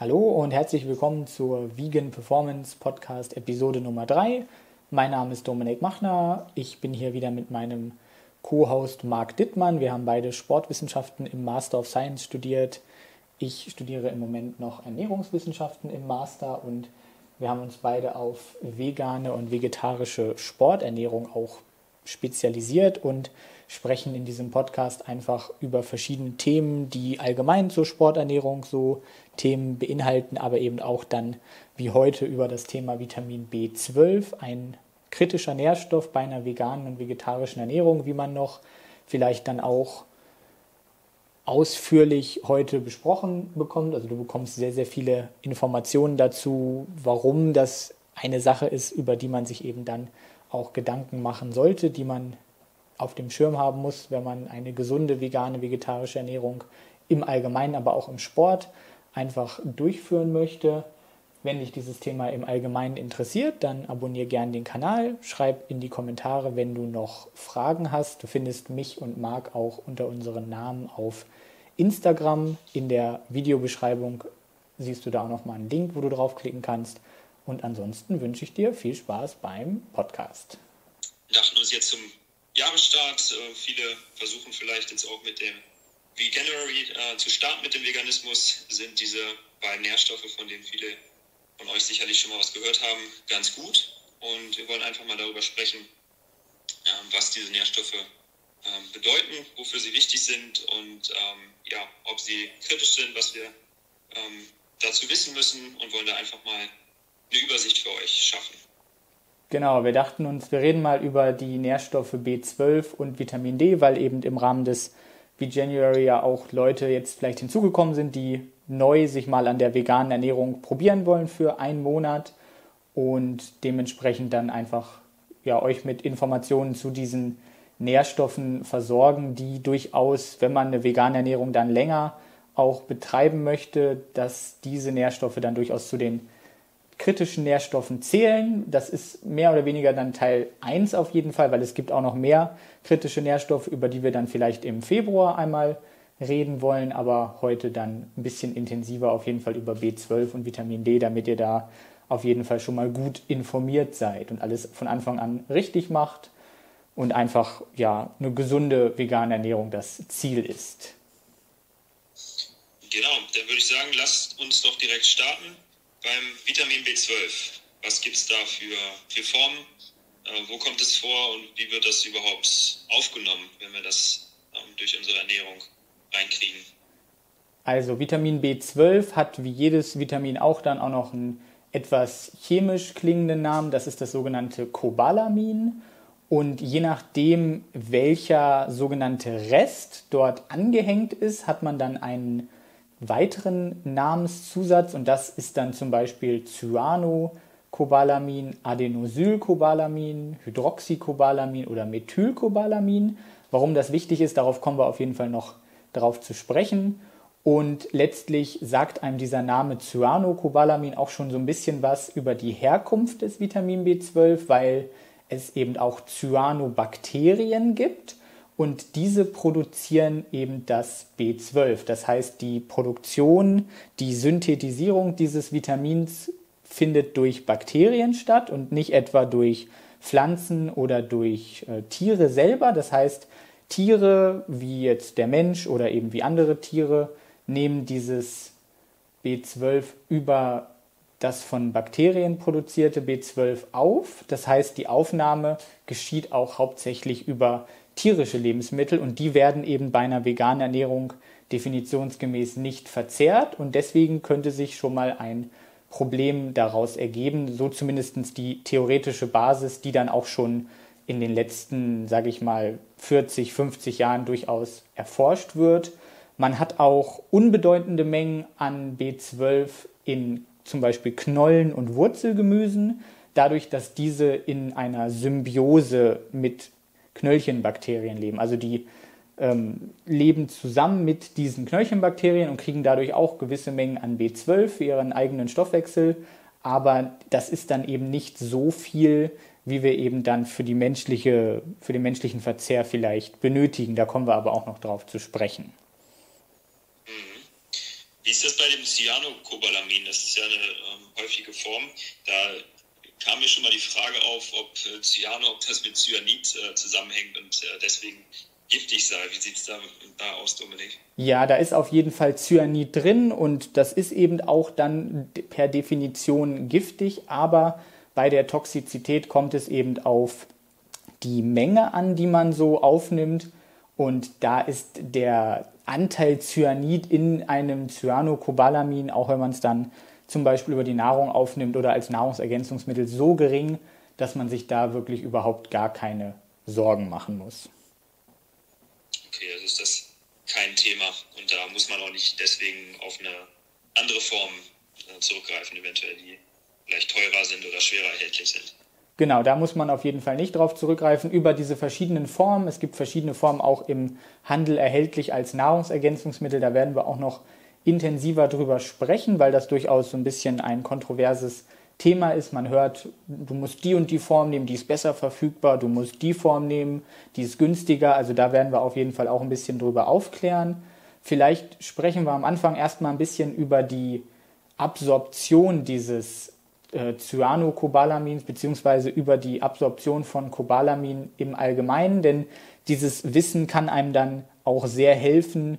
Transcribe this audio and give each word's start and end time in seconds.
Hallo 0.00 0.16
und 0.16 0.50
herzlich 0.52 0.88
willkommen 0.88 1.26
zur 1.26 1.76
Vegan 1.76 2.10
Performance 2.10 2.74
Podcast 2.80 3.36
Episode 3.36 3.82
Nummer 3.82 4.06
3. 4.06 4.46
Mein 4.90 5.10
Name 5.10 5.34
ist 5.34 5.46
Dominik 5.46 5.82
Machner. 5.82 6.46
Ich 6.54 6.80
bin 6.80 6.94
hier 6.94 7.12
wieder 7.12 7.30
mit 7.30 7.50
meinem 7.50 7.92
Co-Host 8.40 9.04
Marc 9.04 9.36
Dittmann. 9.36 9.78
Wir 9.78 9.92
haben 9.92 10.06
beide 10.06 10.32
Sportwissenschaften 10.32 11.26
im 11.26 11.44
Master 11.44 11.80
of 11.80 11.86
Science 11.86 12.24
studiert. 12.24 12.80
Ich 13.38 13.70
studiere 13.70 14.08
im 14.08 14.20
Moment 14.20 14.58
noch 14.58 14.86
Ernährungswissenschaften 14.86 15.90
im 15.90 16.06
Master 16.06 16.64
und 16.64 16.88
wir 17.38 17.50
haben 17.50 17.60
uns 17.60 17.76
beide 17.76 18.16
auf 18.16 18.56
vegane 18.62 19.34
und 19.34 19.50
vegetarische 19.50 20.32
Sporternährung 20.38 21.28
auch 21.34 21.58
spezialisiert 22.06 23.04
und 23.04 23.30
sprechen 23.70 24.16
in 24.16 24.24
diesem 24.24 24.50
Podcast 24.50 25.06
einfach 25.06 25.52
über 25.60 25.84
verschiedene 25.84 26.32
Themen, 26.32 26.90
die 26.90 27.20
allgemein 27.20 27.70
zur 27.70 27.86
Sporternährung 27.86 28.64
so 28.64 29.00
Themen 29.36 29.78
beinhalten, 29.78 30.38
aber 30.38 30.58
eben 30.58 30.80
auch 30.80 31.04
dann 31.04 31.36
wie 31.76 31.90
heute 31.90 32.26
über 32.26 32.48
das 32.48 32.64
Thema 32.64 32.98
Vitamin 32.98 33.48
B12, 33.48 34.34
ein 34.40 34.76
kritischer 35.10 35.54
Nährstoff 35.54 36.10
bei 36.10 36.18
einer 36.18 36.44
veganen 36.44 36.88
und 36.88 36.98
vegetarischen 36.98 37.60
Ernährung, 37.60 38.06
wie 38.06 38.12
man 38.12 38.34
noch 38.34 38.58
vielleicht 39.06 39.46
dann 39.46 39.60
auch 39.60 40.02
ausführlich 41.44 42.40
heute 42.48 42.80
besprochen 42.80 43.52
bekommt. 43.54 43.94
Also 43.94 44.08
du 44.08 44.16
bekommst 44.16 44.56
sehr, 44.56 44.72
sehr 44.72 44.86
viele 44.86 45.28
Informationen 45.42 46.16
dazu, 46.16 46.88
warum 47.00 47.52
das 47.52 47.94
eine 48.16 48.40
Sache 48.40 48.66
ist, 48.66 48.90
über 48.90 49.14
die 49.14 49.28
man 49.28 49.46
sich 49.46 49.64
eben 49.64 49.84
dann 49.84 50.08
auch 50.50 50.72
Gedanken 50.72 51.22
machen 51.22 51.52
sollte, 51.52 51.90
die 51.90 52.04
man 52.04 52.36
auf 53.00 53.14
dem 53.14 53.30
Schirm 53.30 53.58
haben 53.58 53.80
muss, 53.80 54.10
wenn 54.10 54.24
man 54.24 54.48
eine 54.48 54.72
gesunde 54.72 55.20
vegane, 55.20 55.62
vegetarische 55.62 56.18
Ernährung 56.18 56.64
im 57.08 57.24
Allgemeinen, 57.24 57.74
aber 57.74 57.94
auch 57.94 58.08
im 58.08 58.18
Sport 58.18 58.68
einfach 59.14 59.60
durchführen 59.64 60.32
möchte. 60.32 60.84
Wenn 61.42 61.58
dich 61.58 61.72
dieses 61.72 62.00
Thema 62.00 62.28
im 62.28 62.44
Allgemeinen 62.44 62.98
interessiert, 62.98 63.64
dann 63.64 63.86
abonniere 63.86 64.26
gerne 64.26 64.52
den 64.52 64.64
Kanal, 64.64 65.16
schreib 65.22 65.70
in 65.70 65.80
die 65.80 65.88
Kommentare, 65.88 66.54
wenn 66.54 66.74
du 66.74 66.82
noch 66.82 67.28
Fragen 67.34 67.90
hast. 67.90 68.22
Du 68.22 68.26
findest 68.26 68.68
mich 68.68 69.00
und 69.00 69.18
Marc 69.18 69.54
auch 69.54 69.80
unter 69.86 70.06
unseren 70.06 70.50
Namen 70.50 70.90
auf 70.94 71.24
Instagram. 71.78 72.58
In 72.74 72.90
der 72.90 73.22
Videobeschreibung 73.30 74.24
siehst 74.78 75.06
du 75.06 75.10
da 75.10 75.24
auch 75.24 75.28
nochmal 75.28 75.56
einen 75.56 75.70
Link, 75.70 75.94
wo 75.94 76.02
du 76.02 76.10
draufklicken 76.10 76.60
kannst. 76.60 77.00
Und 77.46 77.64
ansonsten 77.64 78.20
wünsche 78.20 78.44
ich 78.44 78.52
dir 78.52 78.74
viel 78.74 78.94
Spaß 78.94 79.36
beim 79.36 79.82
Podcast. 79.94 80.58
Wir 81.28 81.40
dachten 81.40 81.56
uns 81.56 81.72
jetzt 81.72 81.88
zum 81.88 82.00
Jahresstart. 82.54 83.32
Äh, 83.32 83.54
viele 83.54 83.96
versuchen 84.16 84.52
vielleicht 84.52 84.90
jetzt 84.90 85.04
auch 85.06 85.22
mit 85.22 85.40
dem 85.40 85.54
Veganuary 86.16 86.90
äh, 86.90 87.16
zu 87.16 87.30
starten 87.30 87.62
mit 87.62 87.74
dem 87.74 87.84
Veganismus. 87.84 88.66
Sind 88.68 88.98
diese 88.98 89.22
beiden 89.60 89.82
Nährstoffe, 89.82 90.24
von 90.36 90.48
denen 90.48 90.64
viele 90.64 90.96
von 91.58 91.68
euch 91.68 91.84
sicherlich 91.84 92.18
schon 92.18 92.30
mal 92.30 92.38
was 92.38 92.52
gehört 92.52 92.80
haben, 92.82 93.00
ganz 93.28 93.54
gut. 93.54 93.92
Und 94.20 94.56
wir 94.56 94.66
wollen 94.68 94.82
einfach 94.82 95.04
mal 95.04 95.16
darüber 95.16 95.42
sprechen, 95.42 95.80
ähm, 96.86 97.06
was 97.10 97.30
diese 97.30 97.50
Nährstoffe 97.52 97.94
ähm, 97.94 98.92
bedeuten, 98.92 99.46
wofür 99.56 99.80
sie 99.80 99.92
wichtig 99.92 100.22
sind 100.22 100.60
und 100.70 101.10
ähm, 101.10 101.54
ja, 101.66 101.88
ob 102.04 102.20
sie 102.20 102.50
kritisch 102.66 102.94
sind, 102.94 103.14
was 103.14 103.34
wir 103.34 103.52
dazu 104.80 105.08
wissen 105.08 105.34
müssen 105.34 105.76
und 105.76 105.92
wollen 105.92 106.06
da 106.06 106.16
einfach 106.16 106.42
mal 106.42 106.68
eine 107.30 107.40
Übersicht 107.40 107.78
für 107.78 107.92
euch 107.92 108.10
schaffen. 108.12 108.56
Genau, 109.50 109.82
wir 109.82 109.90
dachten 109.90 110.26
uns, 110.26 110.52
wir 110.52 110.60
reden 110.60 110.80
mal 110.80 111.02
über 111.02 111.32
die 111.32 111.58
Nährstoffe 111.58 112.14
B12 112.14 112.94
und 112.96 113.18
Vitamin 113.18 113.58
D, 113.58 113.80
weil 113.80 113.98
eben 113.98 114.22
im 114.22 114.38
Rahmen 114.38 114.64
des 114.64 114.94
January 115.40 116.04
ja 116.04 116.22
auch 116.22 116.52
Leute 116.52 116.86
jetzt 116.86 117.18
vielleicht 117.18 117.40
hinzugekommen 117.40 117.96
sind, 117.96 118.14
die 118.14 118.48
neu 118.68 119.08
sich 119.08 119.26
mal 119.26 119.48
an 119.48 119.58
der 119.58 119.74
veganen 119.74 120.12
Ernährung 120.12 120.62
probieren 120.62 121.04
wollen 121.04 121.26
für 121.26 121.58
einen 121.58 121.82
Monat 121.82 122.32
und 122.94 123.64
dementsprechend 123.64 124.32
dann 124.32 124.50
einfach 124.50 125.00
ja, 125.42 125.60
euch 125.60 125.84
mit 125.84 126.02
Informationen 126.02 126.76
zu 126.76 126.90
diesen 126.90 127.38
Nährstoffen 127.80 128.62
versorgen, 128.62 129.34
die 129.34 129.60
durchaus, 129.62 130.36
wenn 130.40 130.52
man 130.52 130.68
eine 130.68 130.84
vegane 130.84 131.16
Ernährung 131.16 131.52
dann 131.52 131.70
länger 131.70 132.14
auch 132.54 132.82
betreiben 132.82 133.42
möchte, 133.42 134.02
dass 134.14 134.60
diese 134.62 134.92
Nährstoffe 134.92 135.40
dann 135.40 135.56
durchaus 135.56 135.88
zu 135.88 135.96
den 135.96 136.28
kritischen 137.00 137.44
Nährstoffen 137.44 138.02
zählen. 138.02 138.70
Das 138.70 138.90
ist 138.90 139.24
mehr 139.24 139.52
oder 139.52 139.64
weniger 139.64 139.94
dann 139.94 140.12
Teil 140.12 140.48
1 140.60 140.94
auf 140.94 141.12
jeden 141.12 141.32
Fall, 141.32 141.50
weil 141.50 141.62
es 141.62 141.72
gibt 141.72 141.90
auch 141.90 142.02
noch 142.02 142.14
mehr 142.14 142.58
kritische 142.84 143.22
Nährstoffe, 143.22 143.68
über 143.68 143.88
die 143.88 144.02
wir 144.02 144.12
dann 144.12 144.28
vielleicht 144.28 144.66
im 144.66 144.82
Februar 144.82 145.38
einmal 145.38 145.78
reden 146.20 146.60
wollen, 146.60 146.92
aber 146.92 147.38
heute 147.40 147.70
dann 147.70 148.10
ein 148.16 148.22
bisschen 148.22 148.54
intensiver 148.54 149.12
auf 149.12 149.26
jeden 149.26 149.40
Fall 149.40 149.56
über 149.56 149.72
B12 149.72 150.32
und 150.32 150.44
Vitamin 150.44 150.84
D, 150.84 150.98
damit 150.98 151.26
ihr 151.26 151.36
da 151.36 151.70
auf 152.10 152.24
jeden 152.24 152.44
Fall 152.44 152.60
schon 152.60 152.74
mal 152.74 152.90
gut 152.90 153.22
informiert 153.28 153.94
seid 153.94 154.30
und 154.30 154.42
alles 154.42 154.68
von 154.70 154.86
Anfang 154.86 155.18
an 155.18 155.44
richtig 155.48 155.88
macht 155.88 156.28
und 156.94 157.12
einfach 157.12 157.62
ja 157.76 158.10
eine 158.18 158.32
gesunde 158.32 158.98
vegane 158.98 159.34
Ernährung 159.34 159.70
das 159.70 160.06
Ziel 160.08 160.44
ist. 160.44 160.94
Genau, 162.92 163.08
dann 163.34 163.44
würde 163.44 163.56
ich 163.56 163.68
sagen, 163.68 163.88
lasst 163.96 164.38
uns 164.38 164.60
doch 164.60 164.76
direkt 164.76 165.06
starten 165.06 165.56
beim 166.02 166.24
Vitamin 166.46 166.84
B12. 166.84 167.60
Was 167.84 168.00
gibt 168.00 168.16
es 168.16 168.26
da 168.26 168.34
für, 168.46 168.76
für 169.08 169.22
Formen? 169.22 169.58
Äh, 170.24 170.42
wo 170.48 170.58
kommt 170.58 170.80
es 170.80 170.96
vor 170.96 171.34
und 171.34 171.44
wie 171.56 171.70
wird 171.70 171.86
das 171.86 172.04
überhaupt 172.04 172.78
aufgenommen, 172.90 173.48
wenn 173.60 173.72
wir 173.72 173.82
das 173.82 174.32
ähm, 174.54 174.76
durch 174.76 174.96
unsere 174.96 175.18
Ernährung 175.18 175.58
reinkriegen? 176.12 176.60
Also 177.64 177.98
Vitamin 177.98 178.42
B12 178.42 179.12
hat 179.12 179.44
wie 179.44 179.50
jedes 179.50 179.98
Vitamin 179.98 180.38
auch 180.38 180.62
dann 180.62 180.78
auch 180.78 180.88
noch 180.88 181.12
einen 181.12 181.42
etwas 181.72 182.32
chemisch 182.42 182.94
klingenden 182.94 183.42
Namen. 183.42 183.70
Das 183.70 183.86
ist 183.86 184.00
das 184.00 184.12
sogenannte 184.12 184.66
Cobalamin. 184.66 185.82
Und 186.28 186.60
je 186.60 186.80
nachdem, 186.80 187.64
welcher 187.72 188.70
sogenannte 188.70 189.50
Rest 189.50 190.06
dort 190.10 190.50
angehängt 190.50 191.12
ist, 191.12 191.46
hat 191.46 191.62
man 191.62 191.78
dann 191.78 191.96
einen 191.96 192.48
weiteren 193.00 193.80
Namenszusatz 193.84 194.94
und 194.94 195.08
das 195.08 195.30
ist 195.30 195.56
dann 195.56 195.72
zum 195.72 195.90
Beispiel 195.90 196.44
Cyanocobalamin, 196.44 198.56
Adenosylcobalamin, 198.62 200.36
Hydroxycobalamin 200.44 201.66
oder 201.66 201.86
Methylcobalamin. 201.86 203.16
Warum 203.50 203.74
das 203.74 203.90
wichtig 203.90 204.20
ist, 204.20 204.36
darauf 204.36 204.60
kommen 204.60 204.78
wir 204.78 204.86
auf 204.86 205.00
jeden 205.00 205.14
Fall 205.14 205.30
noch 205.30 205.54
darauf 205.92 206.20
zu 206.20 206.34
sprechen. 206.34 207.00
Und 207.42 207.88
letztlich 207.92 208.58
sagt 208.60 209.02
einem 209.02 209.16
dieser 209.16 209.42
Name 209.42 209.78
Cyanocobalamin 209.78 210.94
auch 210.94 211.08
schon 211.08 211.30
so 211.30 211.38
ein 211.38 211.46
bisschen 211.46 211.80
was 211.80 212.10
über 212.10 212.34
die 212.34 212.52
Herkunft 212.52 213.22
des 213.22 213.40
Vitamin 213.40 213.84
B12, 213.84 214.40
weil 214.48 214.90
es 215.30 215.56
eben 215.56 215.78
auch 215.78 216.02
Cyanobakterien 216.04 217.74
gibt 217.74 218.16
und 218.60 218.94
diese 218.94 219.24
produzieren 219.24 220.26
eben 220.32 220.66
das 220.66 221.06
B12. 221.18 221.78
Das 221.86 222.06
heißt, 222.06 222.42
die 222.42 222.60
Produktion, 222.60 223.70
die 223.98 224.14
Synthetisierung 224.14 225.16
dieses 225.16 225.50
Vitamins 225.50 226.30
findet 226.62 227.16
durch 227.16 227.46
Bakterien 227.46 228.12
statt 228.12 228.50
und 228.50 228.70
nicht 228.70 228.92
etwa 228.92 229.24
durch 229.24 229.68
Pflanzen 230.02 230.68
oder 230.68 231.00
durch 231.00 231.64
äh, 231.70 231.80
Tiere 231.88 232.28
selber. 232.28 232.72
Das 232.72 232.92
heißt, 232.92 233.28
Tiere 233.70 234.44
wie 234.46 234.82
jetzt 234.82 235.16
der 235.16 235.26
Mensch 235.26 235.66
oder 235.66 235.90
eben 235.90 236.12
wie 236.12 236.22
andere 236.22 236.60
Tiere 236.60 237.08
nehmen 237.46 237.86
dieses 237.86 238.52
B12 239.24 239.84
über 240.10 240.66
das 241.18 241.42
von 241.42 241.72
Bakterien 241.72 242.38
produzierte 242.38 243.00
B12 243.00 243.58
auf. 243.72 244.24
Das 244.28 244.46
heißt, 244.46 244.76
die 244.76 244.86
Aufnahme 244.86 245.56
geschieht 245.86 246.32
auch 246.32 246.58
hauptsächlich 246.58 247.26
über 247.26 247.66
tierische 248.00 248.38
Lebensmittel 248.38 248.98
und 248.98 249.18
die 249.18 249.34
werden 249.34 249.62
eben 249.62 249.90
bei 249.90 249.98
einer 249.98 250.24
veganen 250.24 250.62
Ernährung 250.62 251.12
definitionsgemäß 251.52 252.56
nicht 252.56 252.88
verzehrt 252.88 253.58
und 253.58 253.74
deswegen 253.74 254.22
könnte 254.22 254.50
sich 254.50 254.76
schon 254.76 254.94
mal 254.94 255.16
ein 255.18 255.50
Problem 255.90 256.54
daraus 256.54 256.96
ergeben, 256.96 257.52
so 257.52 257.68
zumindest 257.68 258.38
die 258.38 258.64
theoretische 258.64 259.26
Basis, 259.26 259.82
die 259.82 259.92
dann 259.92 260.08
auch 260.08 260.24
schon 260.24 260.68
in 261.06 261.20
den 261.20 261.34
letzten, 261.34 262.08
sage 262.08 262.30
ich 262.30 262.40
mal, 262.40 262.78
40, 262.98 263.52
50 263.52 263.98
Jahren 263.98 264.24
durchaus 264.24 264.84
erforscht 264.94 265.56
wird. 265.56 265.92
Man 266.38 266.58
hat 266.58 266.80
auch 266.80 267.20
unbedeutende 267.30 268.04
Mengen 268.04 268.46
an 268.56 268.96
B12 268.96 269.68
in 270.04 270.46
zum 270.64 270.80
Beispiel 270.80 271.12
Knollen 271.12 271.74
und 271.74 271.96
Wurzelgemüsen, 271.96 273.02
dadurch, 273.34 273.68
dass 273.68 273.92
diese 273.92 274.32
in 274.32 274.72
einer 274.72 275.10
Symbiose 275.10 276.20
mit 276.32 276.70
Knöllchenbakterien 277.14 278.16
leben. 278.16 278.38
Also 278.38 278.56
die 278.56 278.86
ähm, 279.38 279.94
leben 280.04 280.48
zusammen 280.48 281.04
mit 281.04 281.36
diesen 281.36 281.64
Knöllchenbakterien 281.64 282.50
und 282.50 282.58
kriegen 282.58 282.82
dadurch 282.82 283.14
auch 283.14 283.38
gewisse 283.38 283.72
Mengen 283.72 283.98
an 283.98 284.18
B12 284.18 284.68
für 284.68 284.84
ihren 284.84 285.12
eigenen 285.12 285.48
Stoffwechsel. 285.48 286.16
Aber 286.62 287.18
das 287.30 287.48
ist 287.48 287.70
dann 287.70 287.88
eben 287.88 288.10
nicht 288.10 288.38
so 288.38 288.70
viel, 288.70 289.30
wie 289.64 289.82
wir 289.82 289.96
eben 289.96 290.22
dann 290.22 290.44
für, 290.44 290.62
die 290.62 290.74
menschliche, 290.74 291.62
für 291.80 291.92
den 291.92 292.02
menschlichen 292.02 292.40
Verzehr 292.40 292.84
vielleicht 292.84 293.40
benötigen. 293.40 293.96
Da 293.96 294.04
kommen 294.04 294.26
wir 294.26 294.34
aber 294.34 294.52
auch 294.52 294.66
noch 294.66 294.78
drauf 294.78 295.06
zu 295.06 295.18
sprechen. 295.18 295.72
Mhm. 297.06 297.12
Wie 298.24 298.30
ist 298.30 298.44
das 298.44 298.56
bei 298.58 298.68
dem 298.76 298.84
Cyanocobalamin? 298.84 300.04
Das 300.04 300.18
ist 300.18 300.36
ja 300.36 300.44
eine 300.44 300.54
ähm, 300.54 301.22
häufige 301.22 301.52
Form. 301.52 301.84
Da 302.26 302.32
kam 303.24 303.38
mir 303.38 303.48
schon 303.48 303.62
mal 303.62 303.72
die 303.72 303.78
Frage 303.78 304.16
auf, 304.34 304.52
ob 304.58 304.70
äh, 304.86 305.00
Cyano, 305.02 305.50
ob 305.50 305.60
das 305.66 305.84
mit 305.84 305.96
Cyanid 305.96 306.54
äh, 306.56 306.74
zusammenhängt 306.74 307.38
und 307.38 307.62
äh, 307.62 307.78
deswegen 307.82 308.18
giftig 308.68 309.06
sei. 309.06 309.16
Wie 309.30 309.38
sieht 309.40 309.56
es 309.56 309.66
da, 309.66 309.78
da 310.18 310.32
aus, 310.42 310.56
Dominik? 310.56 310.98
Ja, 311.16 311.46
da 311.46 311.56
ist 311.56 311.74
auf 311.74 311.92
jeden 311.92 312.12
Fall 312.12 312.36
Cyanid 312.36 312.96
drin 312.96 313.32
und 313.32 313.76
das 313.76 313.92
ist 313.92 314.12
eben 314.12 314.40
auch 314.40 314.70
dann 314.70 315.30
per 315.50 315.68
Definition 315.68 316.68
giftig, 316.68 317.22
aber 317.26 317.80
bei 318.14 318.30
der 318.30 318.46
Toxizität 318.46 319.28
kommt 319.28 319.54
es 319.54 319.68
eben 319.68 319.98
auf 319.98 320.46
die 321.22 321.42
Menge 321.42 321.94
an, 321.94 322.16
die 322.16 322.26
man 322.26 322.52
so 322.52 322.82
aufnimmt. 322.82 323.50
Und 323.96 324.30
da 324.40 324.60
ist 324.60 324.88
der 324.98 325.70
Anteil 325.84 326.40
Cyanid 326.40 327.10
in 327.10 327.48
einem 327.48 327.88
Cyanocobalamin, 327.88 329.10
auch 329.10 329.28
wenn 329.28 329.38
man 329.38 329.50
es 329.50 329.60
dann 329.60 329.92
zum 330.30 330.44
Beispiel 330.44 330.74
über 330.74 330.84
die 330.84 330.94
Nahrung 330.94 331.30
aufnimmt 331.30 331.76
oder 331.76 331.92
als 331.92 332.08
Nahrungsergänzungsmittel, 332.10 333.06
so 333.06 333.34
gering, 333.34 333.78
dass 334.16 334.34
man 334.34 334.48
sich 334.48 334.66
da 334.66 334.92
wirklich 334.92 335.22
überhaupt 335.22 335.70
gar 335.70 335.92
keine 335.92 336.34
Sorgen 336.66 337.08
machen 337.08 337.38
muss. 337.38 337.68
Okay, 339.28 339.52
also 339.52 339.64
ist 339.64 339.80
das 339.80 340.08
kein 340.46 340.74
Thema 340.76 341.06
und 341.38 341.50
da 341.50 341.72
muss 341.72 341.88
man 341.88 342.00
auch 342.00 342.12
nicht 342.12 342.38
deswegen 342.38 343.00
auf 343.06 343.18
eine 343.18 343.30
andere 343.96 344.20
Form 344.20 344.50
äh, 345.08 345.18
zurückgreifen, 345.20 345.78
eventuell 345.78 346.14
die 346.16 346.38
vielleicht 346.86 347.10
teurer 347.10 347.44
sind 347.44 347.64
oder 347.64 347.80
schwerer 347.80 348.12
erhältlich 348.12 348.50
sind. 348.50 348.74
Genau, 349.16 349.42
da 349.42 349.54
muss 349.54 349.74
man 349.74 349.90
auf 349.90 350.04
jeden 350.04 350.22
Fall 350.22 350.36
nicht 350.36 350.52
drauf 350.52 350.74
zurückgreifen. 350.74 351.30
Über 351.30 351.52
diese 351.52 351.76
verschiedenen 351.76 352.26
Formen, 352.26 352.68
es 352.68 352.80
gibt 352.80 352.96
verschiedene 352.96 353.34
Formen 353.34 353.60
auch 353.60 353.88
im 353.88 354.18
Handel 354.44 354.78
erhältlich 354.78 355.34
als 355.34 355.52
Nahrungsergänzungsmittel, 355.54 356.58
da 356.58 356.72
werden 356.72 356.94
wir 356.94 357.06
auch 357.06 357.18
noch 357.18 357.40
intensiver 357.84 358.48
drüber 358.48 358.78
sprechen, 358.78 359.38
weil 359.38 359.52
das 359.52 359.68
durchaus 359.68 360.10
so 360.10 360.16
ein 360.16 360.24
bisschen 360.24 360.60
ein 360.60 360.82
kontroverses 360.82 361.64
Thema 361.98 362.30
ist. 362.30 362.52
Man 362.52 362.68
hört, 362.68 363.08
du 363.28 363.54
musst 363.54 363.84
die 363.84 363.94
und 363.94 364.10
die 364.10 364.18
Form 364.18 364.50
nehmen, 364.50 364.66
die 364.66 364.74
ist 364.74 364.88
besser 364.88 365.14
verfügbar, 365.14 365.78
du 365.78 365.88
musst 365.88 366.22
die 366.22 366.34
Form 366.34 366.66
nehmen, 366.66 367.02
die 367.36 367.42
ist 367.42 367.58
günstiger. 367.58 368.16
Also 368.16 368.32
da 368.32 368.52
werden 368.52 368.72
wir 368.72 368.80
auf 368.80 368.96
jeden 368.96 369.12
Fall 369.12 369.28
auch 369.28 369.42
ein 369.42 369.48
bisschen 369.48 369.78
drüber 369.78 370.08
aufklären. 370.08 370.82
Vielleicht 371.22 371.82
sprechen 371.84 372.24
wir 372.24 372.32
am 372.32 372.44
Anfang 372.44 372.76
erstmal 372.76 373.12
ein 373.12 373.18
bisschen 373.18 373.54
über 373.54 373.82
die 373.82 374.22
Absorption 374.78 375.84
dieses 375.84 376.54
äh, 376.92 377.14
Cyanocobalamins 377.16 378.44
beziehungsweise 378.44 379.10
über 379.10 379.36
die 379.36 379.62
Absorption 379.62 380.24
von 380.24 380.50
Cobalamin 380.50 381.30
im 381.36 381.54
Allgemeinen, 381.54 382.22
denn 382.22 382.46
dieses 382.88 383.34
Wissen 383.34 383.66
kann 383.66 383.90
einem 383.90 384.14
dann 384.14 384.44
auch 384.64 384.86
sehr 384.86 385.14
helfen 385.14 385.78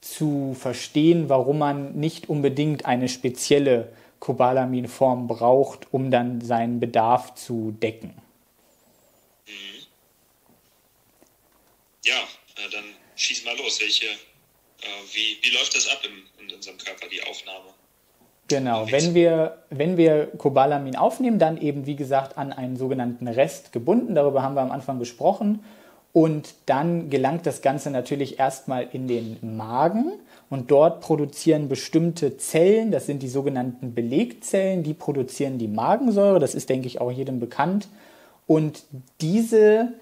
zu 0.00 0.54
verstehen, 0.58 1.28
warum 1.28 1.58
man 1.58 1.94
nicht 1.94 2.28
unbedingt 2.28 2.86
eine 2.86 3.08
spezielle 3.08 3.92
Cobalaminform 4.18 5.28
braucht, 5.28 5.92
um 5.92 6.10
dann 6.10 6.40
seinen 6.40 6.80
Bedarf 6.80 7.34
zu 7.34 7.72
decken. 7.72 8.14
Mhm. 9.46 9.86
Ja, 12.04 12.16
dann 12.70 12.84
schieß 13.16 13.44
mal 13.44 13.56
los. 13.56 13.80
Welche, 13.80 14.06
äh, 14.06 14.86
wie, 15.12 15.38
wie 15.42 15.54
läuft 15.54 15.74
das 15.74 15.88
ab 15.88 16.00
im, 16.04 16.46
in 16.46 16.54
unserem 16.54 16.78
Körper, 16.78 17.06
die 17.08 17.22
Aufnahme? 17.22 17.74
Genau, 18.48 18.90
wenn 18.90 19.14
wir, 19.14 19.62
wenn 19.70 19.96
wir 19.96 20.26
Cobalamin 20.36 20.96
aufnehmen, 20.96 21.38
dann 21.38 21.60
eben 21.60 21.86
wie 21.86 21.94
gesagt 21.94 22.36
an 22.36 22.52
einen 22.52 22.76
sogenannten 22.76 23.28
Rest 23.28 23.72
gebunden. 23.72 24.16
Darüber 24.16 24.42
haben 24.42 24.54
wir 24.54 24.62
am 24.62 24.72
Anfang 24.72 24.98
gesprochen. 24.98 25.64
Und 26.12 26.54
dann 26.66 27.08
gelangt 27.08 27.46
das 27.46 27.62
Ganze 27.62 27.90
natürlich 27.90 28.38
erstmal 28.38 28.88
in 28.92 29.06
den 29.06 29.36
Magen 29.56 30.12
und 30.48 30.72
dort 30.72 31.00
produzieren 31.00 31.68
bestimmte 31.68 32.36
Zellen, 32.36 32.90
das 32.90 33.06
sind 33.06 33.22
die 33.22 33.28
sogenannten 33.28 33.94
Belegzellen, 33.94 34.82
die 34.82 34.94
produzieren 34.94 35.58
die 35.58 35.68
Magensäure, 35.68 36.40
das 36.40 36.56
ist, 36.56 36.68
denke 36.68 36.88
ich, 36.88 37.00
auch 37.00 37.12
jedem 37.12 37.38
bekannt. 37.38 37.88
Und 38.48 38.82
diese 39.20 39.92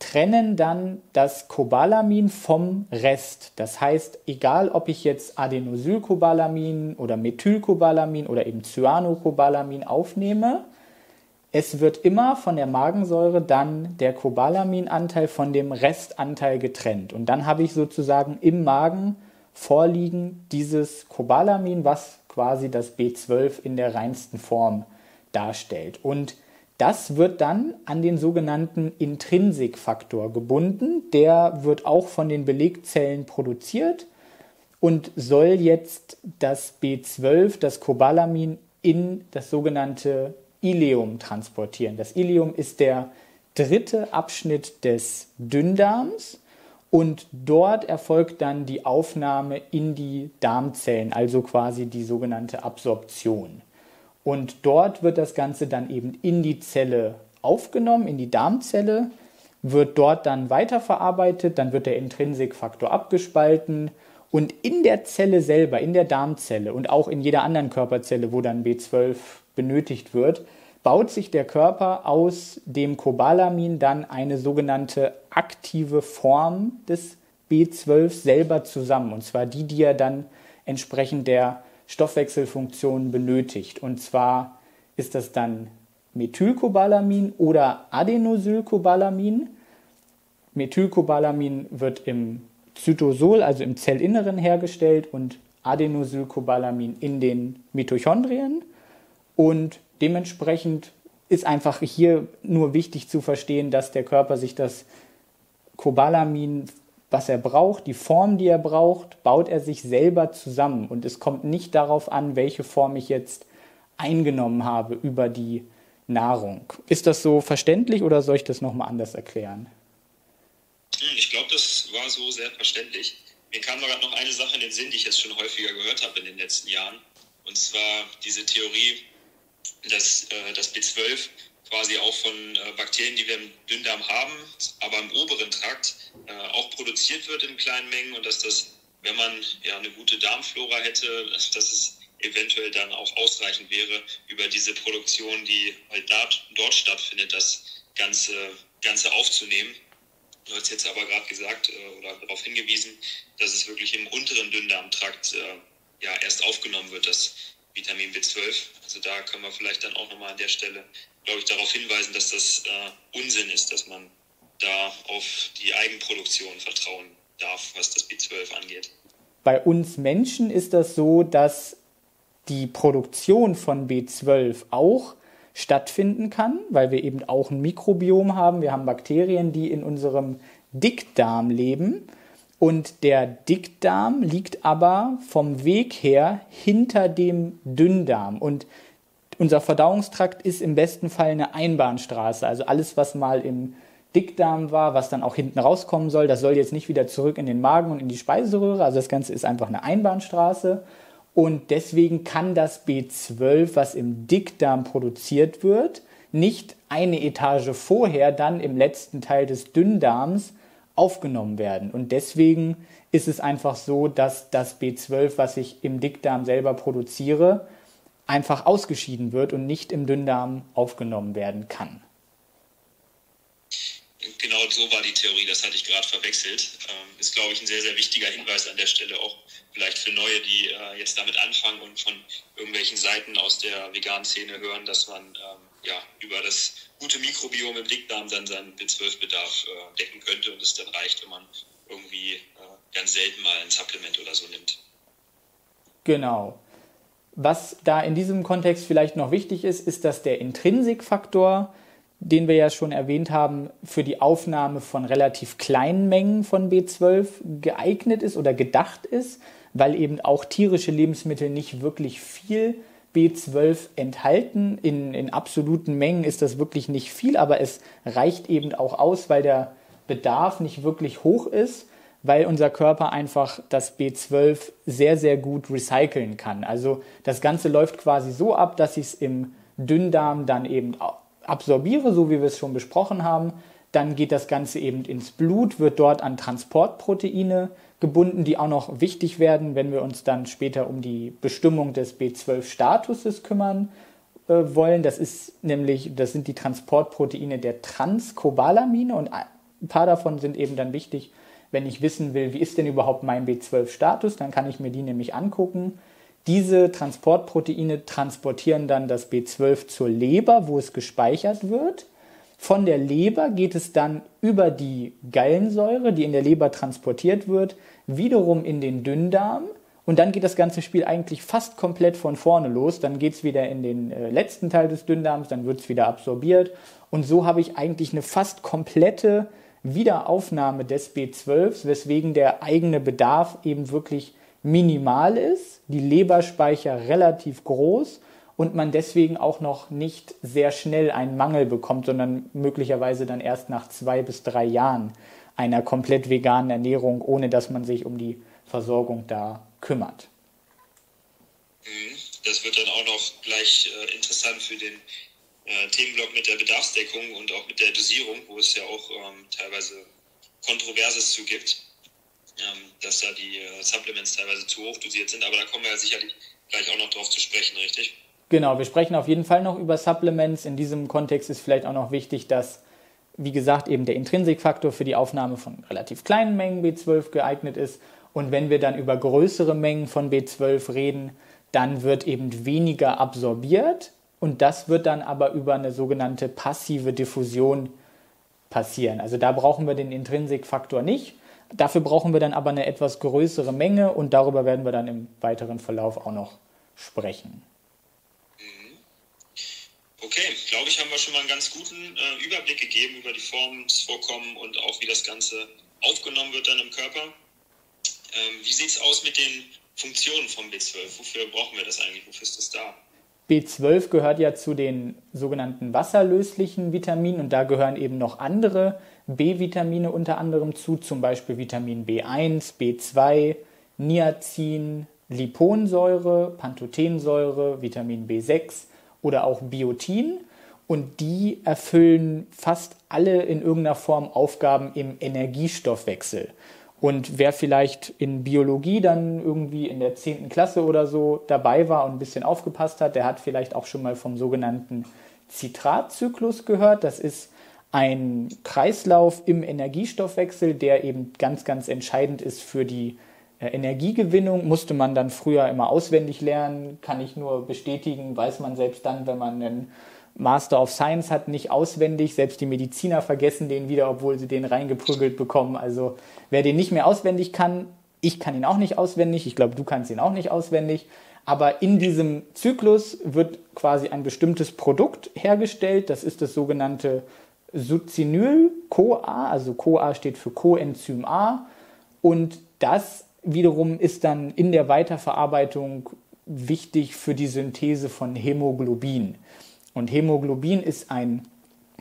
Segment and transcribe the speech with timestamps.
[0.00, 3.52] trennen dann das Cobalamin vom Rest.
[3.56, 10.64] Das heißt, egal ob ich jetzt Adenosylcobalamin oder Methylcobalamin oder eben Cyanocobalamin aufnehme,
[11.58, 17.14] es wird immer von der Magensäure dann der Cobalaminanteil von dem Restanteil getrennt.
[17.14, 19.16] Und dann habe ich sozusagen im Magen
[19.54, 24.84] vorliegen dieses Cobalamin, was quasi das B12 in der reinsten Form
[25.32, 25.98] darstellt.
[26.02, 26.36] Und
[26.76, 31.04] das wird dann an den sogenannten Intrinsikfaktor gebunden.
[31.14, 34.06] Der wird auch von den Belegzellen produziert
[34.78, 41.96] und soll jetzt das B12, das Cobalamin, in das sogenannte Ileum transportieren.
[41.96, 43.10] Das Ileum ist der
[43.54, 46.38] dritte Abschnitt des Dünndarms
[46.90, 53.62] und dort erfolgt dann die Aufnahme in die Darmzellen, also quasi die sogenannte Absorption.
[54.24, 59.10] Und dort wird das Ganze dann eben in die Zelle aufgenommen, in die Darmzelle,
[59.62, 63.90] wird dort dann weiterverarbeitet, dann wird der Intrinsikfaktor abgespalten
[64.30, 68.40] und in der Zelle selber, in der Darmzelle und auch in jeder anderen Körperzelle, wo
[68.40, 69.16] dann B12
[69.56, 70.44] benötigt wird,
[70.84, 77.16] baut sich der Körper aus dem Cobalamin dann eine sogenannte aktive Form des
[77.50, 79.12] B12 selber zusammen.
[79.12, 80.26] Und zwar die, die er dann
[80.64, 83.82] entsprechend der Stoffwechselfunktionen benötigt.
[83.82, 84.58] Und zwar
[84.96, 85.68] ist das dann
[86.14, 89.48] Methylcobalamin oder Adenosylcobalamin.
[90.54, 92.42] Methylcobalamin wird im
[92.74, 98.62] Zytosol, also im Zellinneren hergestellt und Adenosylcobalamin in den Mitochondrien.
[99.36, 100.92] Und dementsprechend
[101.28, 104.86] ist einfach hier nur wichtig zu verstehen, dass der Körper sich das
[105.76, 106.66] Cobalamin
[107.10, 110.88] was er braucht, die Form, die er braucht, baut er sich selber zusammen.
[110.88, 113.46] Und es kommt nicht darauf an, welche Form ich jetzt
[113.96, 115.64] eingenommen habe über die
[116.08, 116.66] Nahrung.
[116.88, 119.70] Ist das so verständlich oder soll ich das nochmal anders erklären?
[120.98, 123.18] Hm, ich glaube, das war so sehr verständlich.
[123.52, 126.06] Mir kam gerade noch eine Sache in den Sinn, die ich jetzt schon häufiger gehört
[126.06, 126.96] habe in den letzten Jahren.
[127.46, 129.04] Und zwar diese Theorie,
[129.90, 131.28] dass äh, das B12
[131.68, 134.32] quasi auch von äh, Bakterien, die wir im Dünndarm haben,
[134.80, 139.16] aber im oberen Trakt äh, auch produziert wird in kleinen Mengen und dass das, wenn
[139.16, 144.74] man ja eine gute Darmflora hätte, dass es eventuell dann auch ausreichend wäre, über diese
[144.74, 149.74] Produktion, die halt dort, dort stattfindet, das Ganze, Ganze aufzunehmen.
[150.46, 152.96] Du hast jetzt aber gerade gesagt oder darauf hingewiesen,
[153.38, 155.34] dass es wirklich im unteren Dünndarmtrakt
[156.00, 158.66] ja erst aufgenommen wird, das Vitamin B12.
[158.82, 160.84] Also da können wir vielleicht dann auch nochmal an der Stelle
[161.26, 164.02] glaube ich, darauf hinweisen, dass das äh, Unsinn ist, dass man
[164.60, 167.06] da auf die Eigenproduktion vertrauen
[167.38, 168.90] darf, was das B12 angeht.
[169.44, 171.76] Bei uns Menschen ist das so, dass
[172.48, 175.14] die Produktion von B12 auch
[175.52, 178.62] stattfinden kann, weil wir eben auch ein Mikrobiom haben.
[178.62, 180.40] Wir haben Bakterien, die in unserem
[180.72, 182.06] Dickdarm leben.
[182.58, 188.38] Und der Dickdarm liegt aber vom Weg her hinter dem Dünndarm.
[188.38, 188.66] Und
[189.38, 192.46] unser Verdauungstrakt ist im besten Fall eine Einbahnstraße.
[192.46, 193.74] Also alles, was mal im
[194.14, 197.44] Dickdarm war, was dann auch hinten rauskommen soll, das soll jetzt nicht wieder zurück in
[197.44, 198.82] den Magen und in die Speiseröhre.
[198.82, 200.82] Also das Ganze ist einfach eine Einbahnstraße.
[201.34, 206.00] Und deswegen kann das B12, was im Dickdarm produziert wird,
[206.32, 210.54] nicht eine Etage vorher dann im letzten Teil des Dünndarms
[210.96, 211.90] aufgenommen werden.
[211.90, 217.68] Und deswegen ist es einfach so, dass das B12, was ich im Dickdarm selber produziere,
[218.26, 222.02] einfach ausgeschieden wird und nicht im Dünndarm aufgenommen werden kann.
[224.38, 226.78] Genau so war die Theorie, das hatte ich gerade verwechselt.
[226.88, 229.36] Ähm, ist, glaube ich, ein sehr, sehr wichtiger Hinweis an der Stelle, auch
[229.72, 232.12] vielleicht für Neue, die äh, jetzt damit anfangen und von
[232.56, 237.76] irgendwelchen Seiten aus der veganen Szene hören, dass man ähm, ja, über das gute Mikrobiom
[237.76, 241.42] im Dickdarm dann seinen B12-Bedarf äh, decken könnte und es dann reicht, wenn man
[241.88, 242.38] irgendwie äh,
[242.94, 244.78] ganz selten mal ein Supplement oder so nimmt.
[246.04, 246.58] Genau.
[247.32, 251.74] Was da in diesem Kontext vielleicht noch wichtig ist, ist, dass der Intrinsikfaktor
[252.20, 257.60] den wir ja schon erwähnt haben, für die Aufnahme von relativ kleinen Mengen von B12
[257.60, 259.40] geeignet ist oder gedacht ist,
[259.74, 262.76] weil eben auch tierische Lebensmittel nicht wirklich viel
[263.16, 264.78] B12 enthalten.
[264.82, 269.30] In, in absoluten Mengen ist das wirklich nicht viel, aber es reicht eben auch aus,
[269.30, 269.72] weil der
[270.06, 271.88] Bedarf nicht wirklich hoch ist,
[272.22, 276.62] weil unser Körper einfach das B12 sehr, sehr gut recyceln kann.
[276.62, 280.96] Also das Ganze läuft quasi so ab, dass ich es im Dünndarm dann eben
[281.48, 283.52] absorbiere, so wie wir es schon besprochen haben,
[283.92, 289.00] dann geht das Ganze eben ins Blut, wird dort an Transportproteine gebunden, die auch noch
[289.00, 293.88] wichtig werden, wenn wir uns dann später um die Bestimmung des B12-Statuses kümmern
[294.48, 295.02] äh, wollen.
[295.02, 300.76] Das ist nämlich, das sind die Transportproteine der Transkobalamine und ein paar davon sind eben
[300.76, 301.32] dann wichtig,
[301.70, 305.02] wenn ich wissen will, wie ist denn überhaupt mein B12-Status, dann kann ich mir die
[305.02, 305.98] nämlich angucken.
[306.46, 312.06] Diese Transportproteine transportieren dann das B12 zur Leber, wo es gespeichert wird.
[312.56, 317.76] Von der Leber geht es dann über die Gallensäure, die in der Leber transportiert wird,
[318.06, 319.64] wiederum in den Dünndarm.
[320.06, 323.00] Und dann geht das ganze Spiel eigentlich fast komplett von vorne los.
[323.00, 326.06] Dann geht es wieder in den äh, letzten Teil des Dünndarms, dann wird es wieder
[326.06, 326.70] absorbiert.
[327.10, 329.48] Und so habe ich eigentlich eine fast komplette
[329.82, 334.34] Wiederaufnahme des B12, weswegen der eigene Bedarf eben wirklich
[334.66, 338.20] minimal ist, die Leberspeicher relativ groß
[338.56, 343.70] und man deswegen auch noch nicht sehr schnell einen Mangel bekommt, sondern möglicherweise dann erst
[343.70, 345.12] nach zwei bis drei Jahren
[345.54, 350.28] einer komplett veganen Ernährung, ohne dass man sich um die Versorgung da kümmert.
[351.84, 352.16] Mhm.
[352.44, 354.94] Das wird dann auch noch gleich äh, interessant für den
[355.64, 359.46] äh, Themenblock mit der Bedarfsdeckung und auch mit der Dosierung, wo es ja auch ähm,
[359.56, 359.94] teilweise
[360.66, 361.85] Kontroverses zu gibt
[362.58, 365.44] ähm, dass da die äh, Supplements teilweise zu hoch dosiert sind.
[365.44, 366.34] Aber da kommen wir ja sicherlich
[366.70, 368.16] gleich auch noch drauf zu sprechen, richtig?
[368.48, 370.64] Genau, wir sprechen auf jeden Fall noch über Supplements.
[370.64, 372.80] In diesem Kontext ist vielleicht auch noch wichtig, dass,
[373.36, 378.00] wie gesagt, eben der Intrinsikfaktor für die Aufnahme von relativ kleinen Mengen B12 geeignet ist.
[378.32, 381.36] Und wenn wir dann über größere Mengen von B12 reden,
[381.72, 387.92] dann wird eben weniger absorbiert und das wird dann aber über eine sogenannte passive Diffusion
[388.70, 389.20] passieren.
[389.20, 391.34] Also da brauchen wir den Intrinsikfaktor nicht.
[391.72, 395.28] Dafür brauchen wir dann aber eine etwas größere Menge und darüber werden wir dann im
[395.40, 396.58] weiteren Verlauf auch noch
[396.94, 397.62] sprechen.
[398.58, 398.98] Mhm.
[400.22, 403.40] Okay, glaube ich, haben wir schon mal einen ganz guten äh, Überblick gegeben über die
[403.40, 405.68] Formen, das Vorkommen und auch wie das Ganze
[406.02, 407.22] aufgenommen wird dann im Körper.
[407.22, 409.64] Ähm, wie sieht es aus mit den
[409.96, 411.18] Funktionen vom B12?
[411.18, 412.26] Wofür brauchen wir das eigentlich?
[412.26, 412.94] Wofür ist das da?
[413.48, 420.10] B12 gehört ja zu den sogenannten wasserlöslichen Vitaminen und da gehören eben noch andere B-Vitamine
[420.10, 423.56] unter anderem zu, zum Beispiel Vitamin B1, B2,
[423.98, 428.84] Niacin, Liponsäure, Pantothensäure, Vitamin B6
[429.22, 430.38] oder auch Biotin.
[430.86, 436.50] Und die erfüllen fast alle in irgendeiner Form Aufgaben im Energiestoffwechsel.
[437.00, 440.48] Und wer vielleicht in Biologie dann irgendwie in der 10.
[440.48, 444.02] Klasse oder so dabei war und ein bisschen aufgepasst hat, der hat vielleicht auch schon
[444.02, 445.04] mal vom sogenannten
[445.48, 447.02] Zitratzyklus gehört.
[447.04, 447.50] Das ist
[447.96, 453.16] ein Kreislauf im Energiestoffwechsel, der eben ganz, ganz entscheidend ist für die
[453.58, 454.68] äh, Energiegewinnung.
[454.68, 459.26] Musste man dann früher immer auswendig lernen, kann ich nur bestätigen, weiß man selbst dann,
[459.26, 459.92] wenn man einen
[460.34, 462.34] Master of Science hat, nicht auswendig.
[462.34, 465.74] Selbst die Mediziner vergessen den wieder, obwohl sie den reingeprügelt bekommen.
[465.74, 466.18] Also
[466.50, 467.86] wer den nicht mehr auswendig kann,
[468.20, 471.06] Ich kann ihn auch nicht auswendig, ich glaube, du kannst ihn auch nicht auswendig.
[471.46, 476.10] Aber in diesem Zyklus wird quasi ein bestimmtes Produkt hergestellt.
[476.10, 477.22] Das ist das sogenannte
[477.76, 481.66] Succinyl-CoA, also CoA steht für Coenzym A.
[482.22, 486.10] Und das wiederum ist dann in der Weiterverarbeitung
[486.46, 489.36] wichtig für die Synthese von Hämoglobin.
[489.94, 491.42] Und Hämoglobin ist ein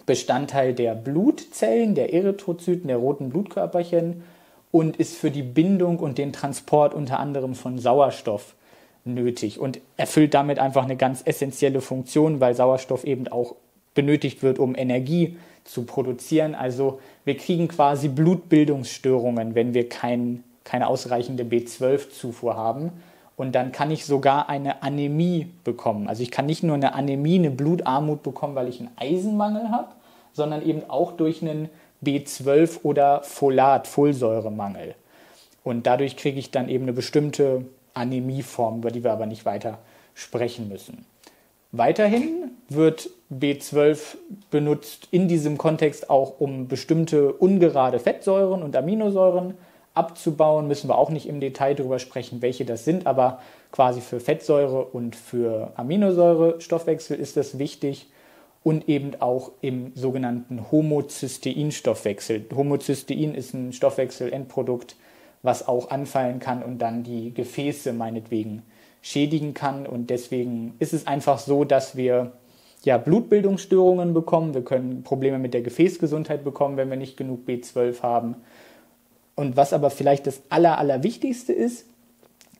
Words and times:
Bestandteil 0.06 0.74
der 0.74 0.94
Blutzellen, 0.96 1.96
der 1.96 2.14
Erythrozyten, 2.14 2.88
der 2.88 2.98
roten 2.98 3.30
Blutkörperchen 3.30 4.24
und 4.72 4.98
ist 4.98 5.16
für 5.16 5.32
die 5.32 5.44
Bindung 5.44 6.00
und 6.00 6.18
den 6.18 6.34
Transport 6.34 6.94
unter 6.94 7.20
anderem 7.20 7.56
von 7.56 7.80
Sauerstoff 7.80 8.56
nötig 9.04 9.60
und 9.60 9.80
erfüllt 9.98 10.34
damit 10.34 10.60
einfach 10.60 10.84
eine 10.84 10.98
ganz 10.98 11.22
essentielle 11.26 11.82
Funktion, 11.82 12.40
weil 12.40 12.56
Sauerstoff 12.56 13.04
eben 13.04 13.28
auch 13.28 13.56
benötigt 13.94 14.44
wird, 14.44 14.60
um 14.60 14.76
Energie 14.76 15.38
zu 15.66 15.84
produzieren. 15.84 16.56
Also 16.56 17.00
wir 17.26 17.36
kriegen 17.36 17.68
quasi 17.68 18.08
Blutbildungsstörungen, 18.08 19.56
wenn 19.56 19.74
wir 19.74 19.90
kein, 19.90 20.44
keine 20.64 20.88
ausreichende 20.88 21.44
B12-Zufuhr 21.44 22.56
haben. 22.56 22.92
Und 23.36 23.54
dann 23.54 23.74
kann 23.74 23.92
ich 23.92 24.06
sogar 24.06 24.48
eine 24.48 24.82
Anämie 24.82 25.52
bekommen. 25.66 26.08
Also 26.08 26.24
ich 26.24 26.32
kann 26.32 26.46
nicht 26.46 26.64
nur 26.64 26.76
eine 26.76 26.94
Anämie, 26.94 27.38
eine 27.38 27.52
Blutarmut 27.52 28.24
bekommen, 28.24 28.56
weil 28.56 28.70
ich 28.70 28.80
einen 28.80 28.92
Eisenmangel 28.96 29.72
habe, 29.72 29.90
sondern 30.32 30.66
eben 30.66 30.90
auch 30.90 31.12
durch 31.12 31.42
einen 31.42 31.70
B12 32.04 32.80
oder 32.84 33.24
Folat, 33.24 33.88
Folsäuremangel. 33.88 34.96
Und 35.64 35.88
dadurch 35.88 36.16
kriege 36.16 36.40
ich 36.40 36.52
dann 36.52 36.70
eben 36.70 36.84
eine 36.84 36.94
bestimmte 36.94 37.66
Anämieform, 37.94 38.78
über 38.78 38.92
die 38.92 39.04
wir 39.04 39.12
aber 39.12 39.26
nicht 39.26 39.46
weiter 39.46 39.80
sprechen 40.14 40.70
müssen. 40.70 41.06
Weiterhin 41.78 42.52
wird 42.70 43.10
B12 43.30 44.16
benutzt 44.50 45.10
in 45.12 45.28
diesem 45.28 45.58
Kontext 45.58 46.10
auch, 46.10 46.40
um 46.40 46.70
bestimmte 46.70 47.34
ungerade 47.34 48.00
Fettsäuren 48.00 48.64
und 48.64 48.78
Aminosäuren 48.78 49.56
abzubauen. 49.94 50.68
Müssen 50.68 50.90
wir 50.90 50.98
auch 50.98 51.10
nicht 51.10 51.28
im 51.28 51.42
Detail 51.42 51.76
darüber 51.76 52.00
sprechen, 52.00 52.42
welche 52.42 52.64
das 52.64 52.86
sind, 52.86 53.08
aber 53.08 53.40
quasi 53.74 54.00
für 54.00 54.22
Fettsäure 54.22 54.86
und 54.86 55.18
für 55.18 55.74
Aminosäurestoffwechsel 55.76 57.20
ist 57.20 57.36
das 57.36 57.60
wichtig 57.60 58.08
und 58.64 58.88
eben 58.88 59.12
auch 59.20 59.52
im 59.60 59.92
sogenannten 59.96 60.72
Homozysteinstoffwechsel. 60.72 62.46
Homozystein 62.56 63.36
ist 63.36 63.54
ein 63.54 63.74
Stoffwechselendprodukt, 63.74 64.96
was 65.42 65.68
auch 65.68 65.90
anfallen 65.90 66.40
kann 66.40 66.64
und 66.64 66.80
dann 66.80 67.04
die 67.04 67.34
Gefäße 67.34 67.92
meinetwegen 67.92 68.64
schädigen 69.06 69.54
kann. 69.54 69.86
Und 69.86 70.10
deswegen 70.10 70.74
ist 70.80 70.92
es 70.92 71.06
einfach 71.06 71.38
so, 71.38 71.64
dass 71.64 71.96
wir 71.96 72.32
ja, 72.84 72.98
Blutbildungsstörungen 72.98 74.16
bekommen. 74.16 74.56
Wir 74.56 74.64
können 74.64 75.04
Probleme 75.04 75.38
mit 75.38 75.54
der 75.54 75.62
Gefäßgesundheit 75.62 76.44
bekommen, 76.44 76.76
wenn 76.76 76.90
wir 76.90 76.98
nicht 76.98 77.16
genug 77.16 77.48
B12 77.48 78.02
haben. 78.02 78.36
Und 79.36 79.56
was 79.56 79.74
aber 79.74 79.92
vielleicht 79.92 80.26
das 80.26 80.42
Aller, 80.50 80.80
Allerwichtigste 80.80 81.54
ist, 81.54 81.86